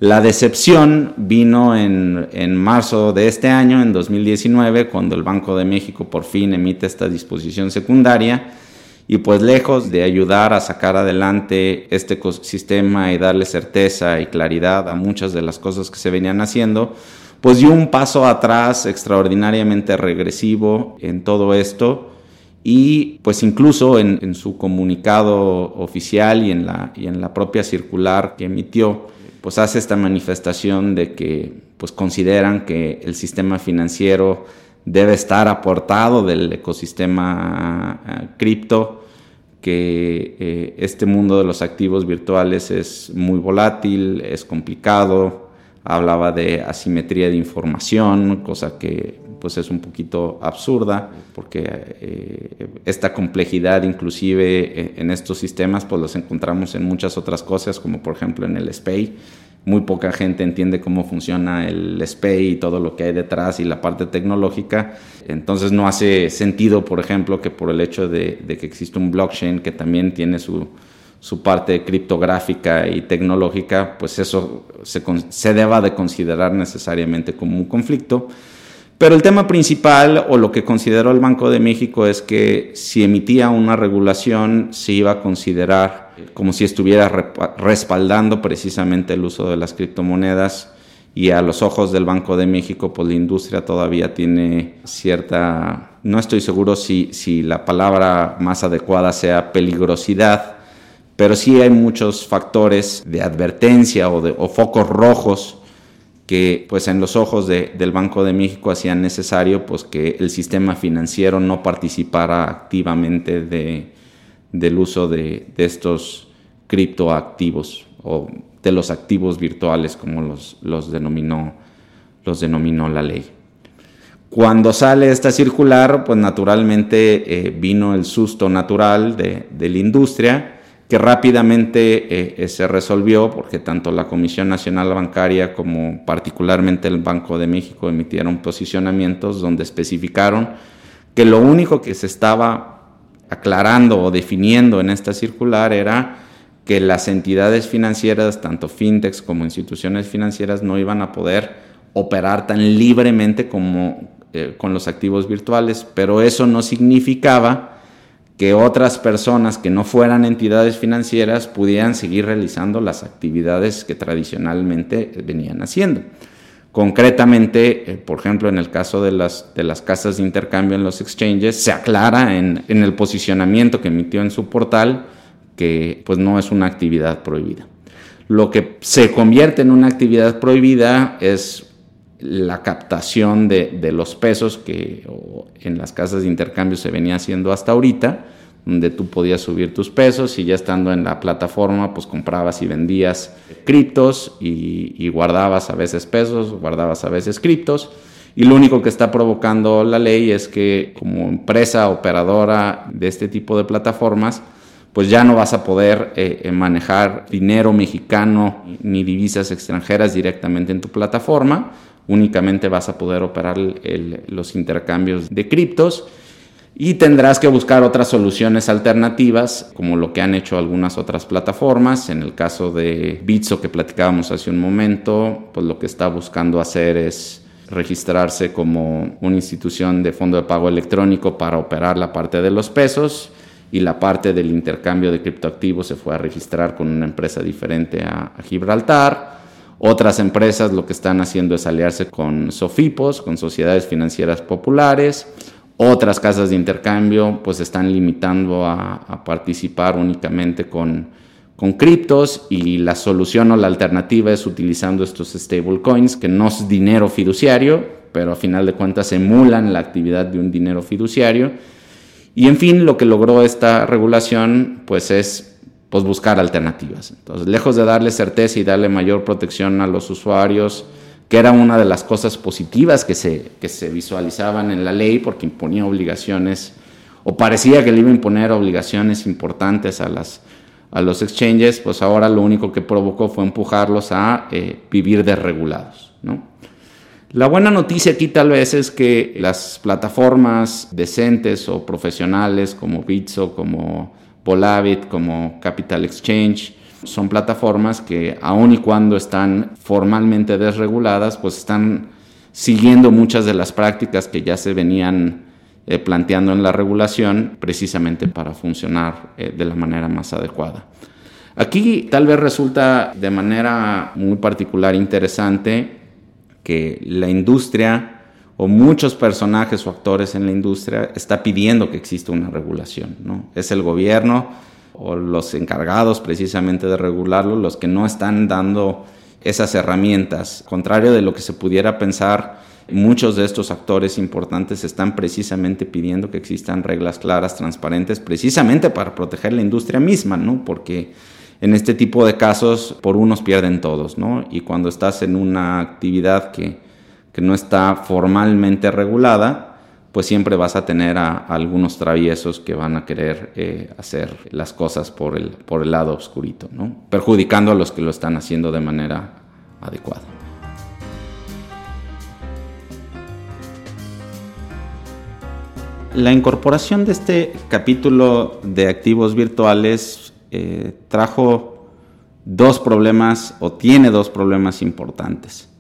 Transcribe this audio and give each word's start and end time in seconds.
La 0.03 0.21
decepción 0.21 1.15
vino 1.17 1.77
en, 1.77 2.57
marzo 2.57 3.12
de 3.12 3.29
este 3.29 3.49
año, 3.49 3.81
en 3.81 3.93
2019, 3.93 4.88
cuando 4.88 5.15
el 5.15 5.23
Banco 5.23 5.57
de 5.57 5.65
México 5.65 6.11
por 6.11 6.25
fin 6.25 6.53
emite 6.53 6.87
esta 6.87 7.09
disposición 7.09 7.71
secundaria 7.71 8.53
y 9.07 9.19
pues 9.19 9.43
lejos 9.43 9.93
de 9.93 10.03
ayudar 10.03 10.55
a 10.55 10.61
sacar 10.61 10.97
adelante 10.97 11.87
este 11.95 12.15
ecosistema 12.15 13.12
y 13.12 13.19
darle 13.19 13.45
certeza 13.45 14.21
y 14.21 14.27
claridad 14.27 14.88
a 14.88 14.97
muchas 14.97 15.33
de 15.33 15.43
las 15.43 15.61
cosas 15.61 15.88
que 15.88 16.01
se 16.01 16.11
venían 16.11 16.41
haciendo, 16.41 16.97
pues 17.41 17.59
dio 17.59 17.71
un 17.71 17.88
paso 17.88 18.27
atrás 18.27 18.87
extraordinariamente 18.87 19.97
regresivo 19.97 20.97
en 21.01 21.23
todo 21.23 21.55
esto 21.55 22.11
y 22.65 23.21
pues 23.23 23.45
incluso 23.45 24.01
en, 24.01 24.35
su 24.35 24.59
comunicado 24.59 25.75
oficial 25.77 26.43
y 26.43 26.51
en, 26.51 26.67
la, 26.67 26.93
y 26.97 27.07
en 27.07 27.21
la 27.21 27.33
propia 27.33 27.62
circular 27.62 28.35
que 28.37 28.47
emitió, 28.47 29.22
pues 29.43 29.59
hace 29.59 29.79
esta 29.79 29.97
manifestación 29.97 30.95
de 30.95 31.15
que 31.15 31.53
pues 31.77 31.93
consideran 31.93 32.65
que 32.65 33.01
el 33.03 33.15
sistema 33.15 33.59
financiero 33.59 34.47
debe 34.85 35.15
estar 35.15 35.49
aportado 35.49 36.25
del 36.25 36.53
ecosistema 36.53 38.01
eh, 38.07 38.29
cripto, 38.39 39.05
que 39.61 40.37
eh, 40.39 40.75
este 40.79 41.07
mundo 41.07 41.39
de 41.39 41.45
los 41.45 41.61
activos 41.61 42.07
virtuales 42.07 42.71
es 42.71 43.13
muy 43.15 43.39
volátil, 43.39 44.21
es 44.25 44.45
complicado, 44.45 45.51
hablaba 45.85 46.31
de 46.31 46.63
asimetría 46.63 47.29
de 47.29 47.37
información, 47.37 48.43
cosa 48.45 48.79
que 48.79 49.21
pues 49.43 49.59
es 49.59 49.71
un 49.71 49.81
poquito 49.81 50.39
absurda, 50.41 51.11
porque 51.35 51.65
eh, 51.67 52.69
esta 52.85 53.13
complejidad 53.13 53.83
inclusive 53.83 54.81
eh, 54.81 54.95
en 54.99 55.11
estos 55.11 55.39
sistemas 55.39 55.85
pues 55.85 56.01
los 56.01 56.15
encontramos 56.15 56.77
en 56.77 56.85
muchas 56.85 57.19
otras 57.19 57.43
cosas, 57.43 57.81
como 57.81 58.05
por 58.05 58.15
ejemplo 58.15 58.47
en 58.47 58.57
el 58.57 58.73
SPAY. 58.73 59.17
Muy 59.65 59.81
poca 59.81 60.13
gente 60.13 60.45
entiende 60.45 60.81
cómo 60.81 61.03
funciona 61.03 61.67
el 61.67 62.01
SPAY 62.07 62.51
y 62.51 62.57
todo 62.57 62.79
lo 62.79 62.95
que 62.95 63.03
hay 63.03 63.13
detrás 63.13 63.59
y 63.59 63.65
la 63.65 63.81
parte 63.81 64.07
tecnológica. 64.07 64.95
Entonces 65.27 65.73
no 65.73 65.89
hace 65.89 66.31
sentido, 66.31 66.85
por 66.85 67.01
ejemplo, 67.01 67.41
que 67.41 67.51
por 67.51 67.69
el 67.69 67.81
hecho 67.81 68.09
de, 68.09 68.45
que 68.47 68.67
existe 68.67 69.01
un 69.01 69.11
blockchain 69.11 69.59
que 69.59 69.73
también 69.73 70.15
tiene 70.15 70.39
su, 70.39 70.69
su 71.19 71.43
parte 71.43 71.83
criptográfica 71.83 72.87
y 72.87 73.01
tecnológica, 73.03 73.99
pues 73.99 74.21
eso 74.21 74.67
se, 74.85 75.03
se 75.31 75.53
deba 75.53 75.81
de 75.81 75.95
considerar 75.95 76.53
necesariamente 76.53 77.33
como 77.33 77.57
un 77.57 77.65
conflicto. 77.65 78.29
Pero 79.03 79.17
el 79.17 79.23
tema 79.23 79.49
principal 79.49 80.27
o 80.29 80.37
lo 80.37 80.53
que 80.53 80.62
consideró 80.62 81.11
el 81.11 81.19
Banco 81.19 81.51
de 81.51 81.59
México 81.59 82.07
es 82.07 82.23
que 82.23 82.71
si 82.77 83.03
emitía 83.03 83.51
una 83.51 83.75
regulación 83.75 84.69
se 84.71 84.93
iba 84.93 85.11
a 85.11 85.21
considerar 85.21 86.12
como 86.35 86.53
si 86.53 86.62
estuviera 86.62 87.09
respaldando 87.59 88.41
precisamente 88.41 89.15
el 89.15 89.25
uso 89.25 89.51
de 89.51 89.57
las 89.57 89.75
criptomonedas. 89.75 90.71
Y 91.17 91.31
a 91.31 91.43
los 91.43 91.62
ojos 91.62 91.91
del 91.91 92.05
Banco 92.05 92.37
de 92.37 92.47
México 92.47 92.93
pues 92.93 93.09
la 93.09 93.15
industria 93.15 93.65
todavía 93.65 94.15
tiene 94.15 94.77
cierta, 94.85 95.99
no 96.05 96.21
estoy 96.21 96.41
seguro 96.41 96.77
si, 96.77 97.09
si 97.11 97.43
la 97.43 97.65
palabra 97.65 98.37
más 98.38 98.62
adecuada 98.62 99.12
sea 99.12 99.53
peligrosidad, 99.53 100.59
pero 101.17 101.35
sí 101.35 101.61
hay 101.61 101.71
muchos 101.71 102.25
factores 102.25 103.03
de 103.05 103.21
advertencia 103.21 104.09
o, 104.09 104.21
de, 104.21 104.33
o 104.38 104.49
focos 104.49 104.88
rojos 104.88 105.59
que 106.33 106.64
pues 106.66 106.88
en 106.88 106.99
los 106.99 107.14
ojos 107.14 107.47
del 107.47 107.92
Banco 107.92 108.25
de 108.25 108.33
México 108.33 108.71
hacían 108.71 109.03
necesario 109.03 109.66
pues 109.66 109.85
que 109.85 110.16
el 110.18 110.31
sistema 110.31 110.75
financiero 110.75 111.40
no 111.40 111.62
participara 111.62 112.45
activamente 112.45 113.42
de, 113.42 113.92
del 114.51 114.79
uso 114.79 115.09
de, 115.09 115.53
estos 115.59 116.29
criptoactivos 116.68 117.85
o 118.03 118.31
de 118.62 118.73
los 118.73 118.90
activos 118.90 119.38
virtuales 119.38 119.95
como 119.95 120.23
los, 120.23 120.57
los, 120.62 120.90
denominó, 120.90 121.53
los 122.25 122.40
denominó 122.40 122.88
la 122.88 123.03
ley. 123.03 123.27
Cuando 124.31 124.73
sale 124.73 125.11
esta 125.11 125.33
circular, 125.33 126.03
pues 126.03 126.18
naturalmente 126.18 127.47
eh, 127.47 127.51
vino 127.51 127.95
el 127.95 128.07
susto 128.07 128.49
natural 128.49 129.18
de, 129.18 129.49
de 129.51 129.68
la 129.68 129.77
industria, 129.77 130.62
que 130.93 130.99
rápidamente 130.99 132.43
eh, 132.45 132.49
se 132.49 132.69
resolvió 132.69 133.31
porque 133.31 133.59
tanto 133.59 133.91
la 133.91 134.09
Comisión 134.09 134.51
Nacional 134.51 134.93
Bancaria 134.93 135.55
como 135.55 136.05
particularmente 136.05 136.87
el 136.87 136.99
Banco 136.99 137.39
de 137.39 137.47
México 137.47 137.89
emitieron 137.89 138.43
posicionamientos 138.43 139.41
donde 139.41 139.63
especificaron 139.63 140.51
que 141.15 141.25
lo 141.25 141.39
único 141.41 141.81
que 141.81 141.95
se 141.95 142.05
estaba 142.05 142.91
aclarando 143.31 144.03
o 144.03 144.11
definiendo 144.11 144.81
en 144.81 144.91
esta 144.91 145.15
circular 145.15 145.73
era 145.73 146.19
que 146.67 146.79
las 146.79 147.09
entidades 147.09 147.67
financieras, 147.67 148.43
tanto 148.43 148.69
fintechs 148.69 149.23
como 149.23 149.45
instituciones 149.45 150.09
financieras, 150.09 150.63
no 150.63 150.79
iban 150.79 151.01
a 151.01 151.11
poder 151.11 151.55
operar 151.95 152.47
tan 152.47 152.59
libremente 152.59 153.49
como 153.49 154.11
eh, 154.35 154.57
con 154.59 154.75
los 154.75 154.89
activos 154.89 155.27
virtuales, 155.27 155.87
pero 155.95 156.21
eso 156.21 156.47
no 156.47 156.61
significaba 156.61 157.72
que 158.37 158.55
otras 158.55 158.99
personas 158.99 159.59
que 159.59 159.71
no 159.71 159.85
fueran 159.85 160.25
entidades 160.25 160.77
financieras 160.79 161.47
pudieran 161.47 161.95
seguir 161.95 162.27
realizando 162.27 162.81
las 162.81 163.03
actividades 163.03 163.85
que 163.85 163.95
tradicionalmente 163.95 165.12
venían 165.25 165.62
haciendo. 165.62 166.03
Concretamente, 166.73 167.90
eh, 167.90 167.97
por 167.99 168.18
ejemplo, 168.18 168.49
en 168.49 168.57
el 168.57 168.71
caso 168.71 169.03
de 169.03 169.12
las, 169.12 169.53
de 169.55 169.62
las 169.62 169.83
casas 169.83 170.16
de 170.16 170.23
intercambio 170.23 170.75
en 170.75 170.85
los 170.85 171.03
exchanges, 171.03 171.62
se 171.62 171.71
aclara 171.71 172.37
en, 172.37 172.64
en 172.68 172.83
el 172.83 172.95
posicionamiento 172.95 173.83
que 173.83 173.88
emitió 173.88 174.23
en 174.23 174.31
su 174.31 174.49
portal 174.49 175.05
que 175.57 176.03
pues, 176.07 176.18
no 176.18 176.38
es 176.38 176.51
una 176.51 176.66
actividad 176.66 177.23
prohibida. 177.23 177.66
Lo 178.29 178.51
que 178.51 178.79
se 178.81 179.12
convierte 179.12 179.61
en 179.61 179.71
una 179.71 179.88
actividad 179.88 180.40
prohibida 180.40 181.18
es 181.21 181.72
la 182.23 182.63
captación 182.63 183.49
de, 183.49 183.93
los 183.93 184.15
pesos 184.15 184.59
que 184.59 185.07
en 185.61 185.79
las 185.79 185.93
casas 185.93 186.23
de 186.23 186.29
intercambio 186.29 186.77
se 186.77 186.91
venía 186.91 187.17
haciendo 187.17 187.53
hasta 187.53 187.73
ahorita, 187.73 188.25
donde 188.65 188.91
tú 188.91 189.07
podías 189.09 189.41
subir 189.41 189.75
tus 189.75 189.91
pesos 189.91 190.39
y 190.39 190.45
ya 190.45 190.55
estando 190.55 190.93
en 190.93 191.03
la 191.03 191.19
plataforma, 191.19 191.93
pues 191.93 192.07
comprabas 192.07 192.63
y 192.63 192.67
vendías 192.67 193.35
criptos 193.65 194.37
y, 194.41 194.95
y 194.99 195.09
guardabas 195.09 195.69
a 195.69 195.75
veces 195.75 196.07
pesos, 196.07 196.53
guardabas 196.53 197.05
a 197.05 197.09
veces 197.09 197.41
criptos. 197.41 197.91
Y 198.35 198.45
lo 198.45 198.55
único 198.55 198.81
que 198.81 198.89
está 198.89 199.11
provocando 199.11 199.85
la 199.85 199.99
ley 199.99 200.31
es 200.31 200.49
que 200.49 200.95
como 200.99 201.29
empresa 201.29 201.89
operadora 201.91 202.87
de 202.91 203.09
este 203.09 203.29
tipo 203.29 203.59
de 203.59 203.65
plataformas, 203.65 204.42
pues 204.92 205.09
ya 205.09 205.25
no 205.25 205.35
vas 205.35 205.53
a 205.55 205.65
poder 205.65 206.13
eh, 206.17 206.40
eh, 206.44 206.53
manejar 206.53 207.27
dinero 207.31 207.73
mexicano 207.73 208.63
ni 208.83 209.05
divisas 209.05 209.51
extranjeras 209.51 210.15
directamente 210.15 210.73
en 210.73 210.81
tu 210.81 210.88
plataforma, 210.88 211.73
únicamente 212.09 212.69
vas 212.69 212.88
a 212.88 212.98
poder 212.98 213.23
operar 213.23 213.59
los 213.59 214.55
intercambios 214.55 215.31
de 215.31 215.48
criptos 215.48 216.07
y 216.75 216.94
tendrás 216.94 217.38
que 217.38 217.48
buscar 217.48 217.83
otras 217.83 218.09
soluciones 218.09 218.69
alternativas, 218.69 219.71
como 219.75 219.96
lo 219.96 220.13
que 220.13 220.23
han 220.23 220.35
hecho 220.35 220.57
algunas 220.57 220.96
otras 220.96 221.27
plataformas. 221.27 222.09
En 222.09 222.23
el 222.23 222.35
caso 222.35 222.73
de 222.73 223.21
Bitso 223.23 223.61
que 223.61 223.69
platicábamos 223.69 224.31
hace 224.31 224.50
un 224.50 224.59
momento, 224.59 225.50
pues 225.53 225.67
lo 225.67 225.79
que 225.79 225.87
está 225.87 226.09
buscando 226.09 226.61
hacer 226.61 226.96
es 226.96 227.42
registrarse 227.69 228.53
como 228.53 229.17
una 229.21 229.37
institución 229.37 230.03
de 230.03 230.13
fondo 230.13 230.37
de 230.38 230.42
pago 230.44 230.69
electrónico 230.69 231.38
para 231.38 231.59
operar 231.59 231.98
la 231.98 232.13
parte 232.13 232.42
de 232.42 232.50
los 232.50 232.69
pesos 232.69 233.31
y 233.71 233.81
la 233.81 233.98
parte 233.98 234.33
del 234.35 234.50
intercambio 234.50 235.11
de 235.11 235.23
criptoactivos 235.23 235.87
se 235.87 235.96
fue 235.96 236.15
a 236.15 236.19
registrar 236.19 236.75
con 236.75 236.88
una 236.88 237.07
empresa 237.07 237.42
diferente 237.42 238.03
a 238.03 238.33
Gibraltar 238.44 239.42
Otras 239.85 240.21
empresas 240.21 240.73
lo 240.73 240.87
que 240.87 240.93
están 240.93 241.21
haciendo 241.21 241.57
es 241.57 241.67
aliarse 241.67 242.07
con 242.07 242.53
SOFIPOS, 242.53 243.21
con 243.21 243.37
sociedades 243.37 243.85
financieras 243.85 244.41
populares. 244.41 245.27
Otras 245.77 246.21
casas 246.21 246.51
de 246.51 246.55
intercambio 246.55 247.41
pues 247.43 247.59
están 247.59 247.93
limitando 247.93 248.65
a, 248.65 249.25
participar 249.25 249.97
únicamente 249.97 250.69
con, 250.69 251.09
con 251.57 251.73
criptos 251.73 252.47
y 252.49 252.79
la 252.79 252.95
solución 252.95 253.51
o 253.51 253.57
la 253.57 253.67
alternativa 253.67 254.31
es 254.31 254.47
utilizando 254.47 255.03
estos 255.03 255.33
stablecoins 255.33 256.17
que 256.17 256.29
no 256.29 256.47
es 256.47 256.69
dinero 256.69 257.09
fiduciario, 257.09 257.85
pero 258.13 258.31
a 258.31 258.37
final 258.37 258.65
de 258.67 258.75
cuentas 258.75 259.11
emulan 259.11 259.73
la 259.73 259.81
actividad 259.81 260.27
de 260.27 260.39
un 260.39 260.53
dinero 260.53 260.83
fiduciario. 260.83 261.51
Y 262.37 262.47
en 262.47 262.57
fin, 262.57 262.87
lo 262.87 262.97
que 262.97 263.05
logró 263.05 263.43
esta 263.43 263.85
regulación 263.85 264.83
pues 264.87 265.11
es 265.11 265.53
pues 265.93 266.05
buscar 266.05 266.40
alternativas. 266.40 267.11
Entonces, 267.11 267.47
lejos 267.47 267.77
de 267.77 267.85
darle 267.85 268.11
certeza 268.11 268.59
y 268.59 268.65
darle 268.65 268.88
mayor 268.88 269.25
protección 269.25 269.83
a 269.83 269.87
los 269.87 270.09
usuarios, 270.09 270.87
que 271.29 271.37
era 271.37 271.53
una 271.53 271.77
de 271.77 271.85
las 271.85 272.03
cosas 272.03 272.38
positivas 272.38 273.05
que 273.05 273.15
se, 273.15 273.51
que 273.61 273.69
se 273.69 273.90
visualizaban 273.90 274.71
en 274.71 274.87
la 274.87 274.93
ley 274.93 275.19
porque 275.19 275.45
imponía 275.45 275.85
obligaciones, 275.85 276.73
o 277.25 277.37
parecía 277.37 277.85
que 277.85 277.93
le 277.93 277.99
iba 277.99 278.09
a 278.09 278.15
imponer 278.15 278.53
obligaciones 278.53 279.27
importantes 279.27 280.01
a, 280.01 280.09
las, 280.09 280.40
a 280.90 281.03
los 281.03 281.21
exchanges, 281.21 281.79
pues 281.81 282.01
ahora 282.01 282.27
lo 282.31 282.40
único 282.40 282.73
que 282.73 282.81
provocó 282.81 283.29
fue 283.29 283.45
empujarlos 283.45 284.13
a 284.13 284.49
eh, 284.51 284.79
vivir 284.90 285.23
desregulados. 285.23 286.15
¿no? 286.23 286.43
La 287.33 287.49
buena 287.49 287.71
noticia 287.71 288.13
aquí 288.13 288.29
tal 288.29 288.49
vez 288.49 288.73
es 288.73 288.90
que 288.90 289.37
las 289.38 289.79
plataformas 289.83 290.88
decentes 290.90 291.69
o 291.69 291.85
profesionales 291.85 292.75
como 292.75 293.03
Bitso, 293.03 293.55
como 293.55 294.23
Polavit, 294.45 295.09
como 295.09 295.59
Capital 295.61 296.05
Exchange. 296.05 296.75
Son 297.05 297.29
plataformas 297.29 298.01
que 298.01 298.38
aun 298.40 298.73
y 298.73 298.79
cuando 298.79 299.17
están 299.17 299.73
formalmente 299.81 300.59
desreguladas, 300.59 301.37
pues 301.37 301.59
están 301.59 302.09
siguiendo 302.53 303.11
muchas 303.11 303.45
de 303.45 303.55
las 303.55 303.73
prácticas 303.73 304.29
que 304.29 304.43
ya 304.43 304.57
se 304.57 304.75
venían 304.75 305.47
eh, 305.87 305.99
planteando 305.99 306.53
en 306.53 306.63
la 306.63 306.71
regulación 306.71 307.57
precisamente 307.59 308.29
para 308.29 308.53
funcionar 308.53 309.33
eh, 309.37 309.53
de 309.57 309.65
la 309.65 309.75
manera 309.75 310.09
más 310.09 310.33
adecuada. 310.33 310.85
Aquí 311.57 312.09
tal 312.11 312.27
vez 312.27 312.38
resulta 312.38 313.13
de 313.15 313.31
manera 313.31 314.13
muy 314.15 314.37
particular 314.37 314.95
interesante 314.95 316.01
que 316.63 317.01
la 317.05 317.29
industria 317.29 318.21
o 318.57 318.69
muchos 318.69 319.15
personajes 319.15 319.87
o 319.87 319.90
actores 319.90 320.35
en 320.35 320.46
la 320.46 320.53
industria 320.53 321.11
está 321.15 321.42
pidiendo 321.42 321.90
que 321.90 321.96
exista 321.96 322.33
una 322.33 322.50
regulación. 322.50 323.17
¿no? 323.25 323.46
Es 323.55 323.71
el 323.71 323.83
gobierno 323.83 324.48
o 324.94 325.17
los 325.17 325.55
encargados 325.55 326.21
precisamente 326.21 326.87
de 326.87 326.96
regularlo 326.96 327.57
los 327.57 327.77
que 327.77 327.88
no 327.88 328.05
están 328.05 328.48
dando 328.48 329.05
esas 329.42 329.75
herramientas. 329.75 330.65
Contrario 330.69 331.13
de 331.13 331.23
lo 331.23 331.35
que 331.35 331.40
se 331.40 331.55
pudiera 331.55 331.98
pensar, 331.98 332.61
muchos 332.90 333.37
de 333.37 333.44
estos 333.44 333.71
actores 333.71 334.19
importantes 334.19 334.85
están 334.85 335.17
precisamente 335.17 335.87
pidiendo 335.87 336.31
que 336.31 336.38
existan 336.38 336.83
reglas 336.83 337.19
claras, 337.19 337.57
transparentes, 337.57 338.21
precisamente 338.21 338.90
para 338.90 339.15
proteger 339.15 339.53
la 339.53 339.63
industria 339.63 340.00
misma, 340.00 340.37
¿no? 340.37 340.65
Porque 340.65 341.13
en 341.61 341.75
este 341.75 341.94
tipo 341.94 342.27
de 342.27 342.37
casos 342.37 342.96
por 343.00 343.17
unos 343.17 343.42
pierden 343.42 343.81
todos, 343.81 344.19
¿no? 344.19 344.44
Y 344.50 344.61
cuando 344.61 344.88
estás 344.88 345.23
en 345.23 345.37
una 345.37 345.81
actividad 345.81 346.50
que 346.50 346.79
que 347.33 347.41
no 347.41 347.55
está 347.55 347.97
formalmente 347.97 348.91
regulada, 348.91 349.73
pues 350.13 350.27
siempre 350.27 350.57
vas 350.57 350.77
a 350.77 350.85
tener 350.85 351.17
a, 351.17 351.39
algunos 351.39 351.97
traviesos 351.97 352.61
que 352.61 352.75
van 352.75 352.97
a 352.97 353.07
querer 353.07 353.53
eh, 353.57 353.91
hacer 353.97 354.37
las 354.51 354.75
cosas 354.75 355.11
por 355.11 355.37
el, 355.37 355.51
por 355.51 355.83
el 355.83 355.91
lado 355.91 356.15
oscurito, 356.15 356.69
perjudicando 357.09 357.73
a 357.73 357.75
los 357.75 357.91
que 357.93 358.03
lo 358.03 358.11
están 358.11 358.37
haciendo 358.37 358.71
de 358.71 358.81
manera 358.81 359.35
adecuada. 359.81 360.23
La 366.15 366.31
incorporación 366.31 367.07
de 367.07 367.13
este 367.13 367.55
capítulo 367.69 368.61
de 368.63 368.89
activos 368.89 369.35
virtuales 369.35 370.35
eh, 370.51 370.95
trajo 371.09 371.89
dos 372.45 372.79
problemas 372.79 373.57
o 373.61 373.73
tiene 373.73 374.11
dos 374.11 374.29
problemas 374.29 374.83
importantes. 374.83 375.71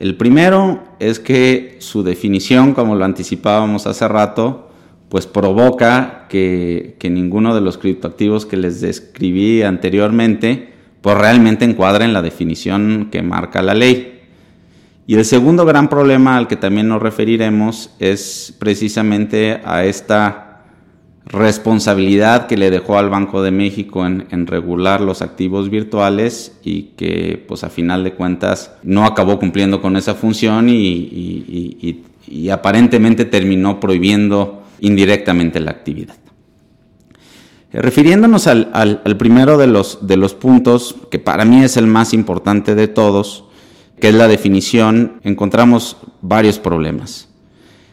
El 0.00 0.16
primero 0.16 0.82
es 0.98 1.20
que 1.20 1.76
su 1.80 2.02
definición, 2.02 2.72
como 2.72 2.96
lo 2.96 3.04
anticipábamos 3.04 3.86
hace 3.86 4.08
rato, 4.08 4.70
pues 5.10 5.26
provoca 5.26 6.24
que, 6.30 6.96
ninguno 7.10 7.54
de 7.54 7.60
los 7.60 7.76
criptoactivos 7.76 8.46
que 8.46 8.56
les 8.56 8.80
describí 8.80 9.60
anteriormente, 9.60 10.72
pues 11.02 11.18
realmente 11.18 11.66
encuadre 11.66 12.06
en 12.06 12.14
la 12.14 12.22
definición 12.22 13.10
que 13.12 13.20
marca 13.20 13.60
la 13.60 13.74
ley. 13.74 14.22
Y 15.06 15.16
el 15.16 15.26
segundo 15.26 15.66
gran 15.66 15.90
problema 15.90 16.38
al 16.38 16.48
que 16.48 16.56
también 16.56 16.88
nos 16.88 17.02
referiremos 17.02 17.94
es 17.98 18.56
precisamente 18.58 19.60
a 19.66 19.84
esta 19.84 20.49
responsabilidad 21.32 22.48
que 22.48 22.56
le 22.56 22.70
dejó 22.70 22.98
al 22.98 23.08
Banco 23.08 23.42
de 23.42 23.52
México 23.52 24.04
en, 24.04 24.46
regular 24.46 25.00
los 25.00 25.22
activos 25.22 25.70
virtuales 25.70 26.58
y 26.64 26.90
que 26.96 27.44
pues 27.46 27.62
a 27.62 27.70
final 27.70 28.02
de 28.02 28.14
cuentas 28.14 28.72
no 28.82 29.04
acabó 29.04 29.38
cumpliendo 29.38 29.80
con 29.80 29.96
esa 29.96 30.14
función 30.14 30.68
y, 30.68 32.04
aparentemente 32.50 33.24
terminó 33.24 33.80
prohibiendo 33.80 34.62
indirectamente 34.80 35.60
la 35.60 35.70
actividad. 35.70 36.16
Refiriéndonos 37.72 38.48
al, 38.48 39.00
primero 39.18 39.56
de 39.56 39.68
los, 39.68 40.06
de 40.06 40.16
los 40.16 40.34
puntos, 40.34 40.96
que 41.10 41.20
para 41.20 41.44
mí 41.44 41.62
es 41.62 41.76
el 41.76 41.86
más 41.86 42.12
importante 42.12 42.74
de 42.74 42.88
todos, 42.88 43.44
que 44.00 44.08
es 44.08 44.14
la 44.14 44.26
definición, 44.26 45.20
encontramos 45.22 45.96
varios 46.22 46.58
problemas. 46.58 47.28